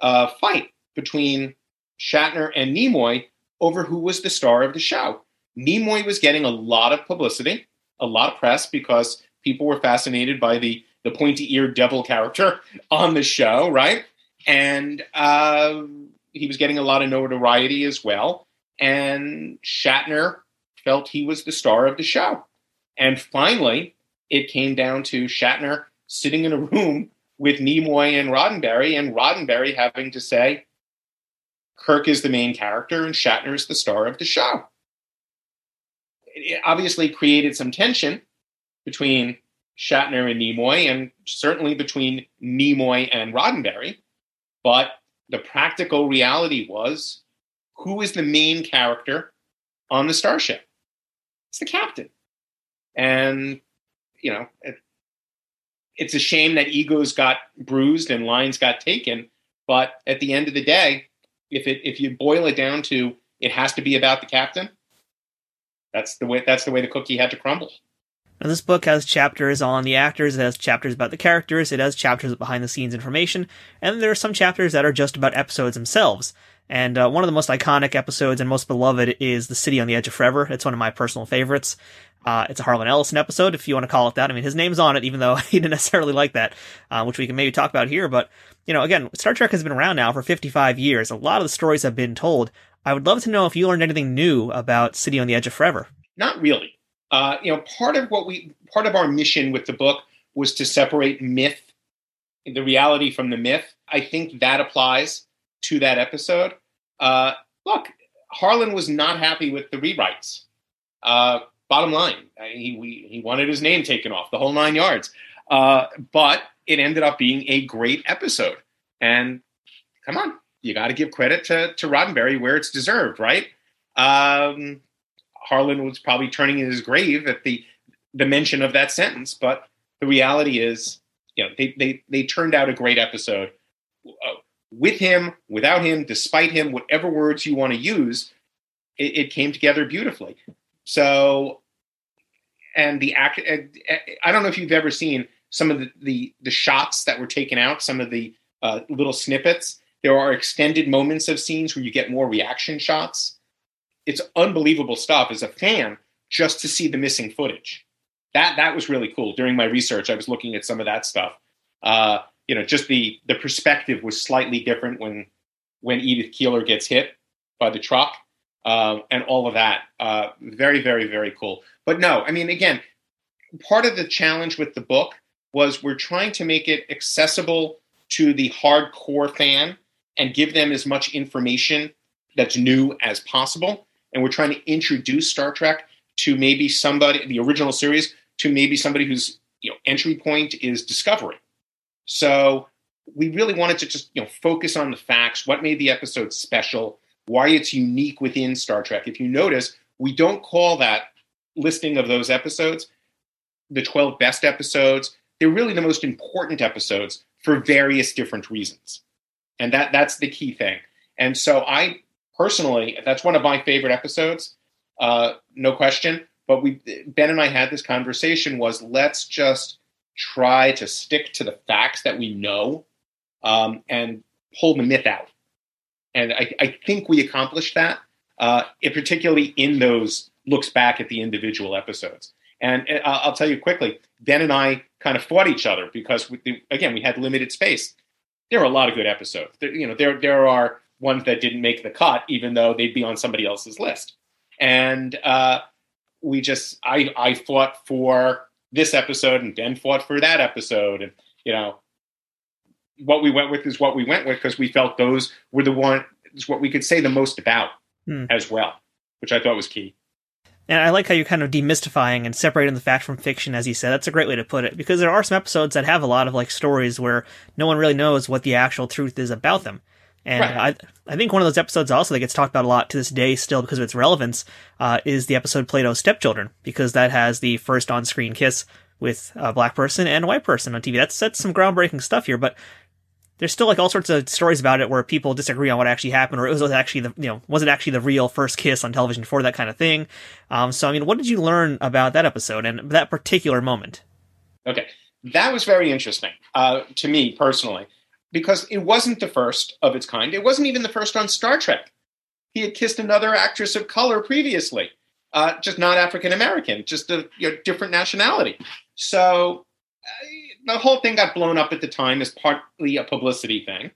[0.00, 1.54] uh, fight between
[2.00, 3.26] Shatner and Nimoy
[3.60, 5.22] over who was the star of the show.
[5.56, 7.66] Nimoy was getting a lot of publicity,
[8.00, 12.60] a lot of press because people were fascinated by the the pointy eared devil character
[12.90, 14.04] on the show, right?
[14.46, 15.82] And uh,
[16.32, 18.46] he was getting a lot of notoriety as well.
[18.78, 20.41] And Shatner
[20.84, 22.44] felt he was the star of the show.
[22.96, 23.94] And finally,
[24.30, 29.74] it came down to Shatner sitting in a room with Nimoy and Roddenberry, and Roddenberry
[29.74, 30.66] having to say,
[31.76, 34.64] Kirk is the main character and Shatner is the star of the show.
[36.34, 38.22] It obviously created some tension
[38.84, 39.38] between
[39.78, 43.98] Shatner and Nimoy, and certainly between Nimoy and Roddenberry.
[44.62, 44.90] But
[45.28, 47.22] the practical reality was
[47.76, 49.32] who is the main character
[49.90, 50.62] on the starship?
[51.52, 52.08] It's the captain.
[52.96, 53.60] And,
[54.22, 54.76] you know, it,
[55.96, 59.28] it's a shame that egos got bruised and lines got taken.
[59.66, 61.08] But at the end of the day,
[61.50, 64.70] if it if you boil it down to it has to be about the captain,
[65.92, 67.70] that's the way that's the way the cookie had to crumble.
[68.40, 71.78] Now, this book has chapters on the actors, it has chapters about the characters, it
[71.78, 73.46] has chapters of behind the scenes information,
[73.82, 76.32] and there are some chapters that are just about episodes themselves.
[76.68, 79.86] And uh, one of the most iconic episodes and most beloved is The City on
[79.86, 80.46] the Edge of Forever.
[80.50, 81.76] It's one of my personal favorites.
[82.24, 84.30] Uh, it's a Harlan Ellison episode, if you want to call it that.
[84.30, 86.54] I mean, his name's on it, even though he didn't necessarily like that,
[86.90, 88.08] uh, which we can maybe talk about here.
[88.08, 88.30] But,
[88.66, 91.10] you know, again, Star Trek has been around now for 55 years.
[91.10, 92.50] A lot of the stories have been told.
[92.84, 95.46] I would love to know if you learned anything new about City on the Edge
[95.46, 95.88] of Forever.
[96.16, 96.78] Not really.
[97.10, 100.02] Uh, you know, part of what we, part of our mission with the book
[100.34, 101.60] was to separate myth,
[102.46, 103.74] the reality from the myth.
[103.88, 105.26] I think that applies
[105.62, 106.54] to that episode.
[107.00, 107.32] Uh,
[107.64, 107.88] look,
[108.30, 110.44] Harlan was not happy with the rewrites.
[111.02, 115.10] Uh, bottom line, he we, he wanted his name taken off the whole nine yards.
[115.50, 118.56] Uh, but it ended up being a great episode.
[119.00, 119.40] And
[120.06, 123.46] come on, you got to give credit to to Roddenberry where it's deserved, right?
[123.96, 124.80] Um,
[125.36, 127.64] Harlan was probably turning in his grave at the
[128.14, 129.66] the mention of that sentence, but
[130.00, 131.00] the reality is,
[131.36, 133.52] you know, they they they turned out a great episode.
[134.74, 138.32] With him, without him, despite him, whatever words you want to use,
[138.96, 140.36] it, it came together beautifully.
[140.84, 141.60] So,
[142.74, 143.38] and the act,
[144.24, 147.26] I don't know if you've ever seen some of the, the, the shots that were
[147.26, 149.80] taken out, some of the uh, little snippets.
[150.02, 153.38] There are extended moments of scenes where you get more reaction shots.
[154.06, 155.98] It's unbelievable stuff as a fan
[156.30, 157.86] just to see the missing footage.
[158.32, 159.34] That that was really cool.
[159.34, 161.32] During my research, I was looking at some of that stuff.
[161.82, 162.20] Uh,
[162.52, 165.24] you know, just the the perspective was slightly different when
[165.80, 167.16] when Edith Keeler gets hit
[167.58, 168.14] by the truck
[168.66, 169.84] uh, and all of that.
[169.98, 171.62] Uh, very, very, very cool.
[171.86, 172.82] But no, I mean, again,
[173.66, 175.14] part of the challenge with the book
[175.54, 177.78] was we're trying to make it accessible
[178.10, 179.78] to the hardcore fan
[180.18, 181.90] and give them as much information
[182.36, 183.86] that's new as possible.
[184.12, 188.76] And we're trying to introduce Star Trek to maybe somebody, the original series, to maybe
[188.76, 191.36] somebody whose you know entry point is discovery.
[192.06, 192.68] So
[193.14, 196.32] we really wanted to just you know focus on the facts, what made the episode
[196.32, 199.06] special, why it's unique within Star Trek.
[199.06, 201.04] If you notice, we don't call that
[201.56, 202.88] listing of those episodes
[203.72, 205.16] the 12 best episodes.
[205.40, 209.00] They're really the most important episodes for various different reasons.
[209.58, 210.78] And that that's the key thing.
[211.18, 212.00] And so I
[212.36, 214.54] personally, that's one of my favorite episodes,
[215.00, 216.26] uh, no question.
[216.46, 219.78] But we Ben and I had this conversation was let's just
[220.16, 222.84] try to stick to the facts that we know
[223.42, 224.22] um, and
[224.60, 225.28] pull the myth out.
[226.14, 227.98] And I, I think we accomplished that,
[228.38, 232.34] uh, it, particularly in those looks back at the individual episodes.
[232.60, 236.30] And uh, I'll tell you quickly, Ben and I kind of fought each other because,
[236.30, 237.94] we, again, we had limited space.
[238.50, 239.56] There are a lot of good episodes.
[239.60, 242.94] There, you know, there there are ones that didn't make the cut, even though they'd
[242.94, 244.14] be on somebody else's list.
[244.60, 245.60] And uh,
[246.20, 251.02] we just, I, I fought for this episode and Ben fought for that episode.
[251.02, 251.12] And,
[251.44, 251.80] you know,
[252.98, 255.72] what we went with is what we went with because we felt those were the
[255.72, 256.04] one,
[256.34, 257.70] is what we could say the most about
[258.06, 258.24] hmm.
[258.30, 258.74] as well,
[259.20, 259.94] which I thought was key.
[260.68, 263.66] And I like how you're kind of demystifying and separating the fact from fiction, as
[263.66, 263.90] you said.
[263.90, 266.06] That's a great way to put it, because there are some episodes that have a
[266.06, 267.26] lot of like stories where
[267.56, 269.82] no one really knows what the actual truth is about them.
[270.24, 270.80] And right.
[271.06, 272.96] I, I think one of those episodes also that gets talked about a lot to
[272.96, 274.44] this day still because of its relevance
[274.78, 278.64] uh, is the episode Plato's Stepchildren, because that has the first on-screen kiss
[279.00, 280.94] with a black person and a white person on TV.
[280.94, 282.56] That's that's some groundbreaking stuff here, but
[283.38, 286.10] there's still like all sorts of stories about it where people disagree on what actually
[286.10, 288.84] happened, or it was actually the you know was it actually the real first kiss
[288.84, 290.06] on television for that kind of thing.
[290.50, 294.04] Um, so I mean, what did you learn about that episode and that particular moment?
[294.64, 294.86] Okay,
[295.32, 297.88] that was very interesting uh, to me personally
[298.32, 300.34] because it wasn't the first of its kind.
[300.34, 301.92] It wasn't even the first on Star Trek.
[302.54, 304.90] He had kissed another actress of color previously,
[305.32, 308.58] uh, just not African American, just a you know, different nationality.
[308.94, 309.64] So
[310.04, 310.26] uh,
[310.66, 313.90] the whole thing got blown up at the time as partly a publicity thing,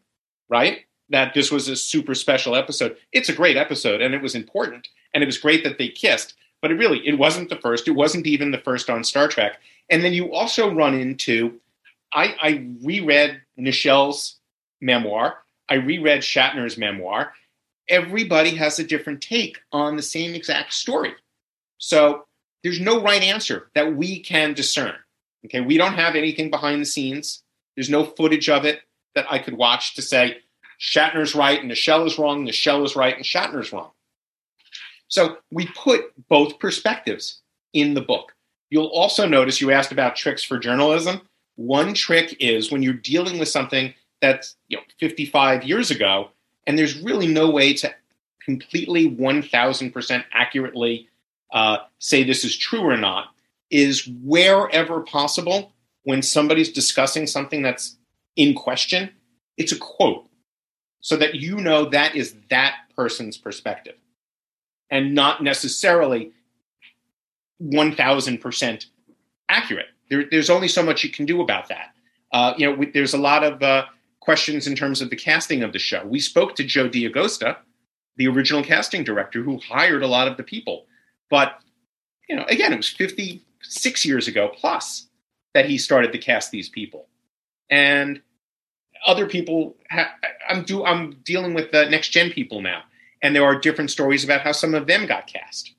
[0.48, 0.80] right?
[1.10, 2.96] That this was a super special episode.
[3.12, 6.34] It's a great episode and it was important and it was great that they kissed,
[6.60, 7.88] but it really it wasn't the first.
[7.88, 9.60] It wasn't even the first on Star Trek.
[9.88, 11.60] And then you also run into
[12.12, 14.36] I, I reread Nichelle's
[14.80, 15.38] memoir.
[15.68, 17.32] I reread Shatner's memoir.
[17.88, 21.12] Everybody has a different take on the same exact story.
[21.78, 22.24] So
[22.62, 24.94] there's no right answer that we can discern.
[25.44, 27.42] Okay, we don't have anything behind the scenes.
[27.76, 28.80] There's no footage of it
[29.14, 30.38] that I could watch to say
[30.80, 33.90] Shatner's right and Nichelle is wrong, Nichelle is right and Shatner's wrong.
[35.08, 37.40] So we put both perspectives
[37.72, 38.32] in the book.
[38.70, 41.20] You'll also notice you asked about tricks for journalism.
[41.56, 46.30] One trick is when you're dealing with something that's you know 55 years ago,
[46.66, 47.92] and there's really no way to
[48.44, 51.08] completely 1,000% accurately
[51.52, 53.34] uh, say this is true or not,
[53.70, 55.72] is wherever possible
[56.04, 57.96] when somebody's discussing something that's
[58.36, 59.10] in question,
[59.56, 60.28] it's a quote
[61.00, 63.96] so that you know that is that person's perspective
[64.90, 66.32] and not necessarily
[67.62, 68.86] 1000%
[69.48, 69.86] accurate.
[70.10, 71.94] There, there's only so much you can do about that.
[72.32, 73.86] Uh, you know, we, there's a lot of uh,
[74.20, 76.04] questions in terms of the casting of the show.
[76.04, 77.56] We spoke to Joe D'Agosta,
[78.16, 80.86] the original casting director, who hired a lot of the people.
[81.30, 81.58] But
[82.28, 85.06] you know, again, it was 56 years ago plus
[85.54, 87.08] that he started to cast these people,
[87.70, 88.20] and
[89.06, 89.76] other people.
[89.90, 90.14] Ha-
[90.48, 92.82] I'm do I'm dealing with the next gen people now,
[93.22, 95.75] and there are different stories about how some of them got cast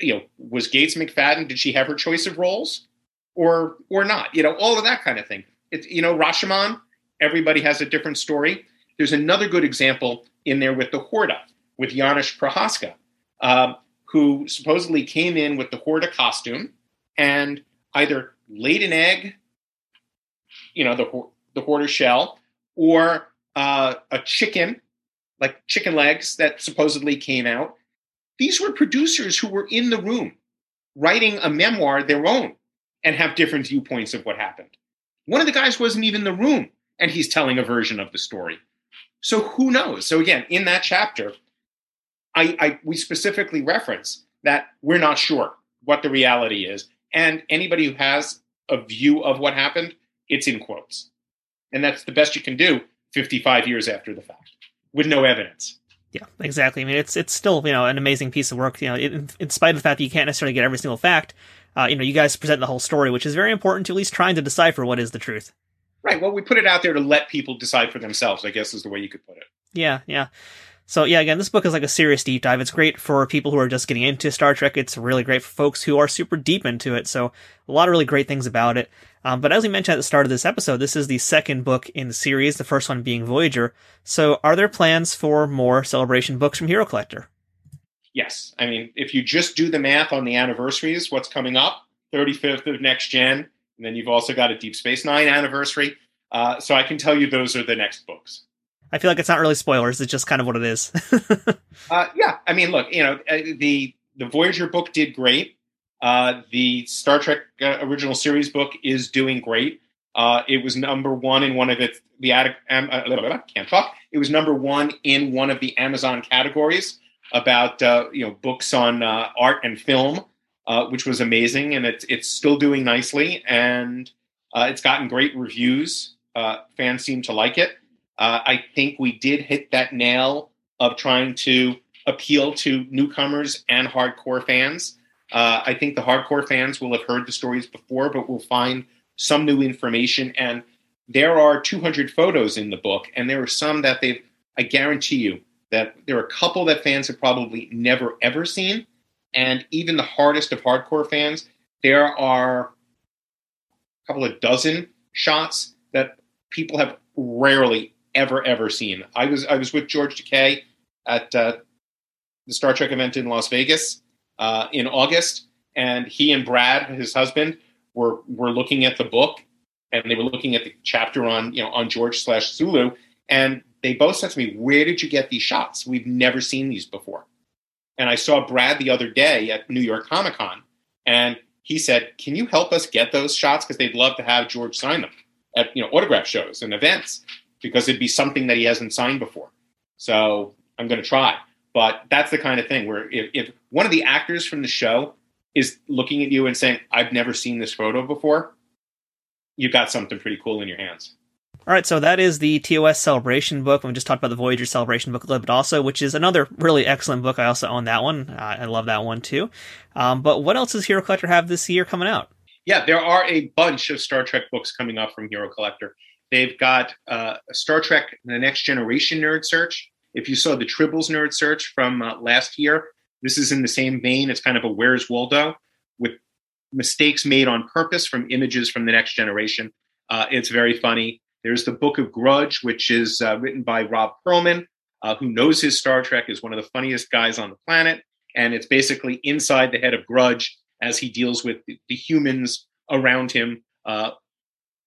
[0.00, 1.48] you know, was Gates McFadden?
[1.48, 2.86] Did she have her choice of roles,
[3.34, 4.34] or or not?
[4.34, 5.44] You know, all of that kind of thing.
[5.70, 6.80] It's you know, Rashomon.
[7.20, 8.66] Everybody has a different story.
[8.98, 11.38] There's another good example in there with the Horta,
[11.78, 12.94] with Janos Prohaska,
[13.40, 16.72] um, who supposedly came in with the Horta costume
[17.18, 17.62] and
[17.94, 19.34] either laid an egg,
[20.74, 21.22] you know, the
[21.54, 22.38] the Horta shell,
[22.74, 24.80] or uh, a chicken,
[25.40, 27.76] like chicken legs that supposedly came out
[28.38, 30.36] these were producers who were in the room
[30.94, 32.56] writing a memoir their own
[33.04, 34.70] and have different viewpoints of what happened.
[35.26, 38.12] One of the guys wasn't even in the room and he's telling a version of
[38.12, 38.58] the story.
[39.20, 40.06] So who knows?
[40.06, 41.32] So again, in that chapter,
[42.34, 45.54] I, I we specifically reference that we're not sure
[45.84, 46.88] what the reality is.
[47.12, 49.94] And anybody who has a view of what happened,
[50.28, 51.10] it's in quotes.
[51.72, 52.80] And that's the best you can do
[53.14, 54.50] 55 years after the fact
[54.92, 55.80] with no evidence.
[56.16, 56.82] Yeah, exactly.
[56.82, 58.80] I mean, it's it's still you know an amazing piece of work.
[58.80, 60.96] You know, in, in spite of the fact that you can't necessarily get every single
[60.96, 61.34] fact,
[61.76, 63.96] uh, you know, you guys present the whole story, which is very important to at
[63.96, 65.52] least trying to decipher what is the truth.
[66.02, 66.20] Right.
[66.20, 68.44] Well, we put it out there to let people decide for themselves.
[68.44, 69.44] I guess is the way you could put it.
[69.74, 70.28] Yeah, yeah.
[70.88, 72.60] So yeah, again, this book is like a serious deep dive.
[72.60, 74.76] It's great for people who are just getting into Star Trek.
[74.76, 77.08] It's really great for folks who are super deep into it.
[77.08, 77.32] So
[77.68, 78.88] a lot of really great things about it.
[79.24, 81.64] Um, but as we mentioned at the start of this episode, this is the second
[81.64, 83.74] book in the series, the first one being Voyager.
[84.04, 87.28] So are there plans for more celebration books from Hero Collector?
[88.14, 88.54] Yes.
[88.56, 91.82] I mean, if you just do the math on the anniversaries, what's coming up?
[92.14, 93.48] 35th of next gen.
[93.76, 95.96] And then you've also got a Deep Space Nine anniversary.
[96.30, 98.44] Uh, so I can tell you those are the next books.
[98.92, 100.92] I feel like it's not really spoilers; it's just kind of what it is.
[101.90, 105.58] uh, yeah, I mean, look, you know, uh, the the Voyager book did great.
[106.02, 109.80] Uh, the Star Trek uh, original series book is doing great.
[110.14, 113.94] Uh, it was number one in one of its the um, can't talk.
[114.12, 116.98] It was number one in one of the Amazon categories
[117.32, 117.80] about
[118.14, 120.24] you know books on art and film,
[120.90, 124.10] which was amazing, and it's it's still doing nicely, and
[124.54, 126.14] it's gotten great reviews.
[126.76, 127.76] fans seem to like it.
[128.18, 131.76] Uh, I think we did hit that nail of trying to
[132.06, 134.98] appeal to newcomers and hardcore fans.
[135.32, 138.84] Uh, I think the hardcore fans will have heard the stories before, but will find
[139.16, 140.32] some new information.
[140.36, 140.62] And
[141.08, 144.22] there are 200 photos in the book, and there are some that they've,
[144.56, 145.40] I guarantee you,
[145.70, 148.86] that there are a couple that fans have probably never ever seen.
[149.34, 151.48] And even the hardest of hardcore fans,
[151.82, 156.18] there are a couple of dozen shots that
[156.50, 159.04] people have rarely ever ever seen.
[159.14, 160.62] I was I was with George Takei
[161.06, 161.58] at uh,
[162.46, 164.02] the Star Trek event in Las Vegas
[164.38, 167.58] uh, in August, and he and Brad, his husband,
[167.94, 169.38] were were looking at the book,
[169.92, 172.90] and they were looking at the chapter on you know on George slash Sulu,
[173.28, 175.86] and they both said to me, "Where did you get these shots?
[175.86, 177.26] We've never seen these before."
[177.98, 180.62] And I saw Brad the other day at New York Comic Con,
[181.04, 183.64] and he said, "Can you help us get those shots?
[183.64, 185.10] Because they'd love to have George sign them
[185.56, 187.24] at you know autograph shows and events
[187.62, 189.50] because it'd be something that he hasn't signed before."
[189.96, 191.36] So I'm going to try.
[191.74, 194.68] But that's the kind of thing where if, if one of the actors from the
[194.68, 195.14] show
[195.54, 198.54] is looking at you and saying, "I've never seen this photo before,"
[199.56, 201.16] you've got something pretty cool in your hands.
[201.66, 203.82] All right, so that is the TOS Celebration book.
[203.82, 206.46] We just talked about the Voyager Celebration book a little bit also, which is another
[206.58, 207.40] really excellent book.
[207.40, 208.30] I also own that one.
[208.30, 209.50] Uh, I love that one too.
[209.96, 212.30] Um, but what else does Hero Collector have this year coming out?
[212.66, 215.96] Yeah, there are a bunch of Star Trek books coming up from Hero Collector.
[216.30, 219.90] They've got uh, Star Trek The Next Generation Nerd Search.
[220.14, 222.88] If you saw the Tribbles Nerd Search from uh, last year,
[223.22, 224.30] this is in the same vein.
[224.30, 225.54] It's kind of a Where's Waldo
[225.98, 226.12] with
[226.72, 229.72] mistakes made on purpose from images from the next generation.
[230.10, 231.20] Uh, it's very funny.
[231.44, 234.66] There's the Book of Grudge, which is uh, written by Rob Perlman,
[235.02, 238.02] uh, who knows his Star Trek, is one of the funniest guys on the planet.
[238.34, 243.32] And it's basically inside the head of Grudge as he deals with the, humans around
[243.32, 243.62] him.
[243.84, 244.10] Uh,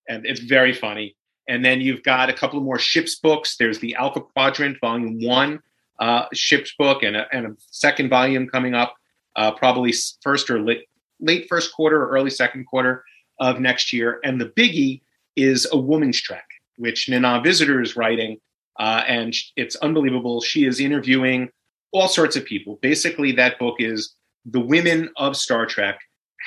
[0.07, 1.15] and it's very funny.
[1.49, 3.57] And then you've got a couple more ships books.
[3.57, 5.61] There's the Alpha Quadrant, Volume One
[5.99, 8.95] uh, ships book, and a, and a second volume coming up,
[9.35, 10.85] uh, probably first or late,
[11.19, 13.03] late first quarter or early second quarter
[13.39, 14.19] of next year.
[14.23, 15.01] And the biggie
[15.35, 16.47] is A Woman's Trek,
[16.77, 18.39] which Nana Visitor is writing.
[18.79, 20.41] Uh, and it's unbelievable.
[20.41, 21.49] She is interviewing
[21.91, 22.77] all sorts of people.
[22.81, 24.13] Basically, that book is
[24.45, 25.99] the women of Star Trek,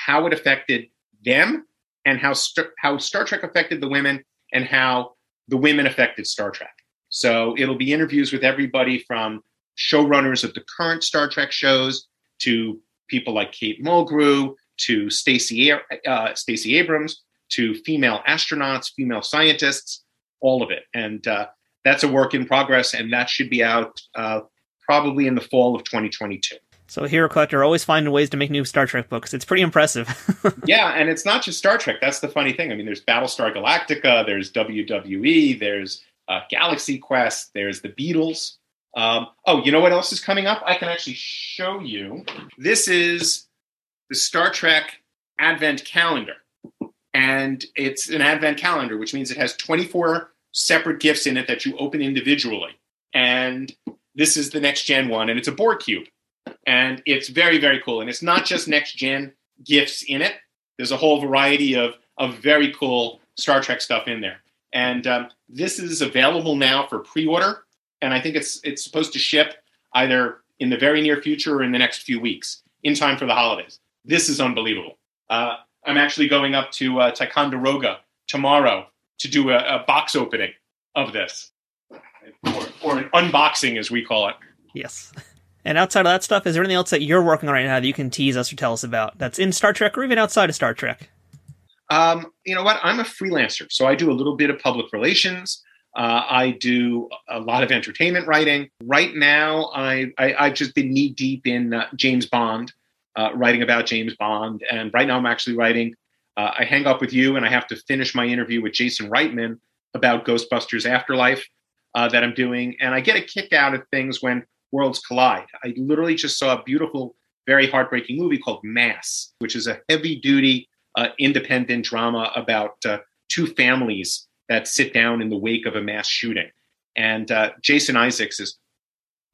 [0.07, 0.87] how it affected
[1.25, 1.67] them,
[2.05, 4.23] and how, st- how Star Trek affected the women,
[4.53, 5.13] and how
[5.47, 6.73] the women affected Star Trek.
[7.09, 9.41] So it'll be interviews with everybody from
[9.77, 12.07] showrunners of the current Star Trek shows
[12.39, 20.03] to people like Kate Mulgrew to Stacey uh, Stacey Abrams to female astronauts, female scientists,
[20.41, 20.83] all of it.
[20.93, 21.47] And uh,
[21.85, 24.41] that's a work in progress, and that should be out uh,
[24.85, 26.55] probably in the fall of 2022.
[26.93, 29.33] So Hero Collector always finding ways to make new Star Trek books.
[29.33, 30.07] It's pretty impressive.
[30.67, 31.95] yeah, and it's not just Star Trek.
[31.99, 32.71] That's the funny thing.
[32.71, 38.57] I mean, there's Battlestar Galactica, there's WWE, there's uh, Galaxy Quest, there's the Beatles.
[38.95, 40.61] Um, oh, you know what else is coming up?
[40.67, 42.25] I can actually show you.
[42.59, 43.47] This is
[44.11, 45.01] the Star Trek
[45.39, 46.35] Advent Calendar
[47.15, 51.65] and it's an advent calendar which means it has 24 separate gifts in it that
[51.65, 52.71] you open individually
[53.13, 53.75] and
[54.15, 56.05] this is the next gen one and it's a Borg cube
[56.67, 58.01] and it's very very cool.
[58.01, 59.33] And it's not just next gen
[59.63, 60.33] gifts in it.
[60.77, 64.37] There's a whole variety of of very cool star trek stuff in there.
[64.71, 67.63] And um, this is available now for pre-order.
[68.01, 69.55] And i think it's it's supposed to ship
[69.93, 73.25] either in the very near future or in the next few weeks in time for
[73.25, 73.79] the holidays.
[74.05, 74.97] This is unbelievable.
[75.29, 78.87] Uh, I'm actually going up to uh, Ticonderoga tomorrow
[79.19, 80.51] to do a, a box opening
[80.95, 81.51] of this,
[82.45, 84.35] or, or, an unboxing as we call it.
[84.73, 85.11] Yes.
[85.65, 87.79] And outside of that stuff, is there anything else that you're working on right now
[87.79, 90.17] that you can tease us or tell us about that's in Star Trek or even
[90.17, 91.09] outside of Star Trek?
[91.89, 92.79] Um, you know what?
[92.83, 95.61] I'm a freelancer, so I do a little bit of public relations.
[95.95, 98.69] Uh, I do a lot of entertainment writing.
[98.83, 102.73] Right now, I, I have just been knee deep in uh, James Bond
[103.15, 104.63] uh, writing about James Bond.
[104.71, 105.93] And right now, I'm actually writing.
[106.35, 109.09] Uh, I hang up with you, and I have to finish my interview with Jason
[109.09, 109.59] Reitman
[109.93, 111.47] about Ghostbusters Afterlife
[111.93, 112.75] uh, that I'm doing.
[112.79, 114.43] And I get a kick out of things when
[114.73, 115.45] worlds collide.
[115.63, 117.15] I literally just saw a beautiful,
[117.47, 122.97] very heartbreaking movie called Mass, which is a heavy duty uh, independent drama about uh,
[123.29, 126.49] two families that sit down in the wake of a mass shooting.
[126.97, 128.57] And uh, Jason Isaacs is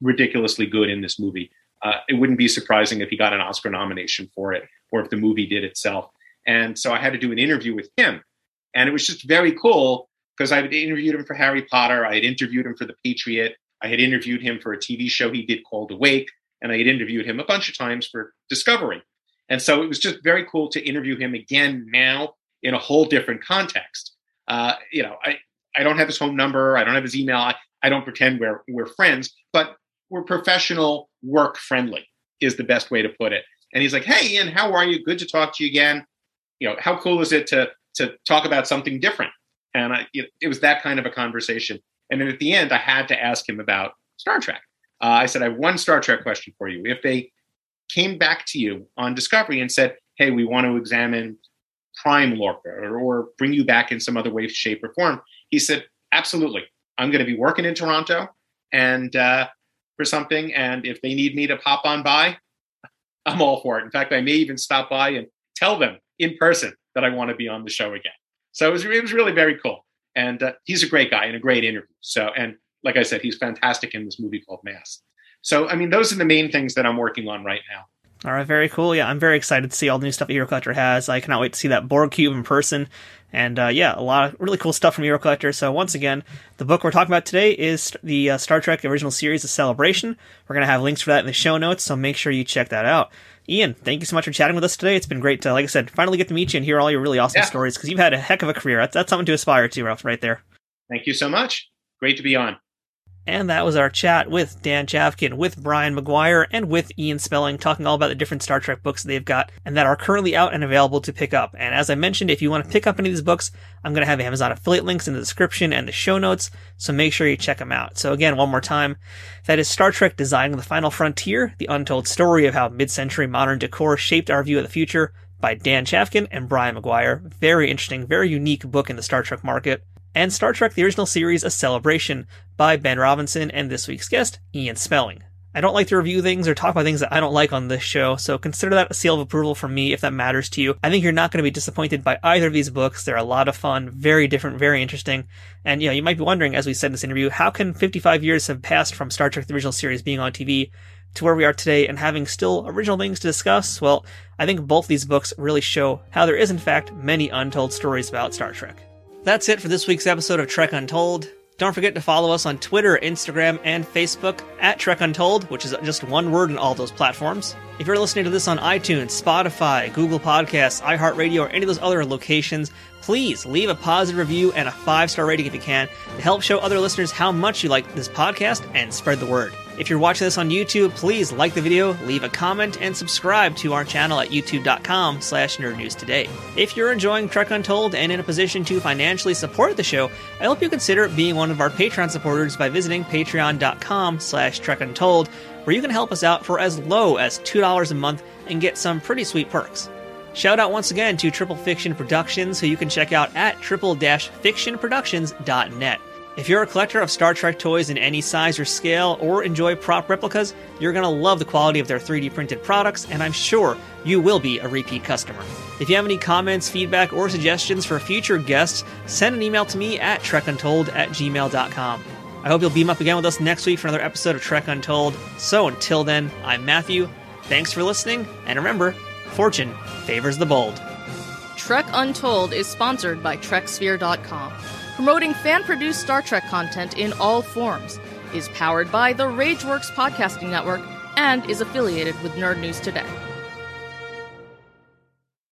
[0.00, 1.50] ridiculously good in this movie
[1.82, 5.10] uh, it wouldn't be surprising if he got an Oscar nomination for it or if
[5.10, 6.10] the movie did itself.
[6.46, 8.22] And so I had to do an interview with him.
[8.74, 12.06] And it was just very cool because I had interviewed him for Harry Potter.
[12.06, 13.56] I had interviewed him for The Patriot.
[13.82, 16.30] I had interviewed him for a TV show he did called Awake.
[16.62, 19.02] And I had interviewed him a bunch of times for Discovery.
[19.48, 23.06] And so it was just very cool to interview him again now in a whole
[23.06, 24.12] different context.
[24.46, 25.38] Uh, you know, I,
[25.76, 26.76] I don't have his home number.
[26.76, 27.38] I don't have his email.
[27.38, 29.76] I, I don't pretend we're, we're friends, but
[30.10, 32.06] we're professional work friendly
[32.40, 33.44] is the best way to put it.
[33.72, 35.04] And he's like, "Hey, Ian, how are you?
[35.04, 36.04] Good to talk to you again.
[36.58, 39.32] You know, how cool is it to to talk about something different?"
[39.74, 41.78] And I, it, it was that kind of a conversation.
[42.10, 44.62] And then at the end, I had to ask him about Star Trek.
[45.02, 46.82] Uh, I said, "I have one Star Trek question for you.
[46.84, 47.32] If they
[47.92, 51.38] came back to you on Discovery and said, "Hey, we want to examine
[52.02, 55.20] Prime Lorca or, or bring you back in some other way, shape, or form,"
[55.50, 56.64] he said, "Absolutely.
[56.98, 58.28] I'm going to be working in Toronto,
[58.72, 59.48] and uh,
[59.96, 62.36] for something, and if they need me to pop on by,
[63.26, 63.84] I'm all for it.
[63.84, 65.26] In fact, I may even stop by and
[65.56, 68.12] tell them in person that I want to be on the show again.
[68.52, 69.84] So it was, it was really very cool.
[70.16, 71.88] And uh, he's a great guy and a great interview.
[72.00, 75.02] So, and like I said, he's fantastic in this movie called Mass.
[75.42, 77.84] So, I mean, those are the main things that I'm working on right now.
[78.24, 78.94] All right, very cool.
[78.94, 81.08] Yeah, I'm very excited to see all the new stuff Hero Collector has.
[81.08, 82.86] I cannot wait to see that Borg cube in person.
[83.32, 85.52] And uh, yeah, a lot of really cool stuff from Hero Collector.
[85.52, 86.22] So once again,
[86.58, 90.18] the book we're talking about today is the uh, Star Trek original series, The Celebration.
[90.48, 92.68] We're gonna have links for that in the show notes, so make sure you check
[92.70, 93.10] that out.
[93.48, 94.96] Ian, thank you so much for chatting with us today.
[94.96, 96.90] It's been great to, like I said, finally get to meet you and hear all
[96.90, 97.46] your really awesome Yeah.
[97.46, 98.78] stories because you've had a heck of a career.
[98.78, 100.42] That's, that's something to aspire to, Ralph, right there.
[100.90, 101.68] Thank you so much.
[102.00, 102.56] Great to be on.
[103.26, 107.58] And that was our chat with Dan Chavkin, with Brian McGuire, and with Ian Spelling,
[107.58, 110.52] talking all about the different Star Trek books they've got and that are currently out
[110.52, 111.54] and available to pick up.
[111.56, 113.52] And as I mentioned, if you want to pick up any of these books,
[113.84, 116.92] I'm going to have Amazon affiliate links in the description and the show notes, so
[116.92, 117.98] make sure you check them out.
[117.98, 118.96] So again, one more time,
[119.46, 123.58] that is Star Trek Designing the Final Frontier, the untold story of how mid-century modern
[123.58, 127.22] decor shaped our view of the future by Dan Chavkin and Brian McGuire.
[127.22, 129.84] Very interesting, very unique book in the Star Trek market
[130.14, 132.26] and Star Trek The Original Series A Celebration
[132.56, 135.22] by Ben Robinson and this week's guest, Ian Spelling.
[135.52, 137.66] I don't like to review things or talk about things that I don't like on
[137.66, 140.62] this show, so consider that a seal of approval from me if that matters to
[140.62, 140.76] you.
[140.80, 143.04] I think you're not going to be disappointed by either of these books.
[143.04, 145.24] They're a lot of fun, very different, very interesting.
[145.64, 147.74] And, you know, you might be wondering, as we said in this interview, how can
[147.74, 150.70] 55 years have passed from Star Trek The Original Series being on TV
[151.14, 153.80] to where we are today and having still original things to discuss?
[153.80, 154.06] Well,
[154.38, 158.08] I think both these books really show how there is, in fact, many untold stories
[158.08, 158.89] about Star Trek.
[159.22, 161.28] That's it for this week's episode of Trek Untold.
[161.58, 165.76] Don't forget to follow us on Twitter, Instagram, and Facebook at Trek Untold, which is
[165.84, 167.54] just one word in all those platforms.
[167.78, 171.78] If you're listening to this on iTunes, Spotify, Google Podcasts, iHeartRadio, or any of those
[171.82, 172.70] other locations,
[173.02, 175.86] please leave a positive review and a five star rating if you can
[176.16, 179.52] to help show other listeners how much you like this podcast and spread the word.
[179.80, 183.56] If you're watching this on YouTube, please like the video, leave a comment, and subscribe
[183.56, 186.28] to our channel at youtube.com slash nerdnewstoday.
[186.54, 190.44] If you're enjoying Trek Untold and in a position to financially support the show, I
[190.44, 195.28] hope you consider being one of our Patreon supporters by visiting patreon.com slash trekuntold,
[195.64, 198.76] where you can help us out for as low as $2 a month and get
[198.76, 199.88] some pretty sweet perks.
[200.34, 206.00] Shout out once again to Triple Fiction Productions, who you can check out at triple-fictionproductions.net.
[206.36, 209.74] If you're a collector of Star Trek toys in any size or scale, or enjoy
[209.74, 213.32] prop replicas, you're going to love the quality of their 3D printed products, and I'm
[213.32, 215.42] sure you will be a repeat customer.
[215.80, 219.76] If you have any comments, feedback, or suggestions for future guests, send an email to
[219.76, 222.04] me at trekuntold at gmail.com.
[222.42, 224.68] I hope you'll beam up again with us next week for another episode of Trek
[224.68, 225.14] Untold.
[225.36, 227.08] So until then, I'm Matthew.
[227.44, 228.92] Thanks for listening, and remember,
[229.32, 229.74] fortune
[230.04, 230.80] favors the bold.
[231.56, 234.52] Trek Untold is sponsored by TrekSphere.com,
[235.00, 237.98] promoting fan produced Star Trek content in all forms,
[238.34, 240.82] is powered by the Rageworks Podcasting Network,
[241.16, 243.06] and is affiliated with Nerd News Today.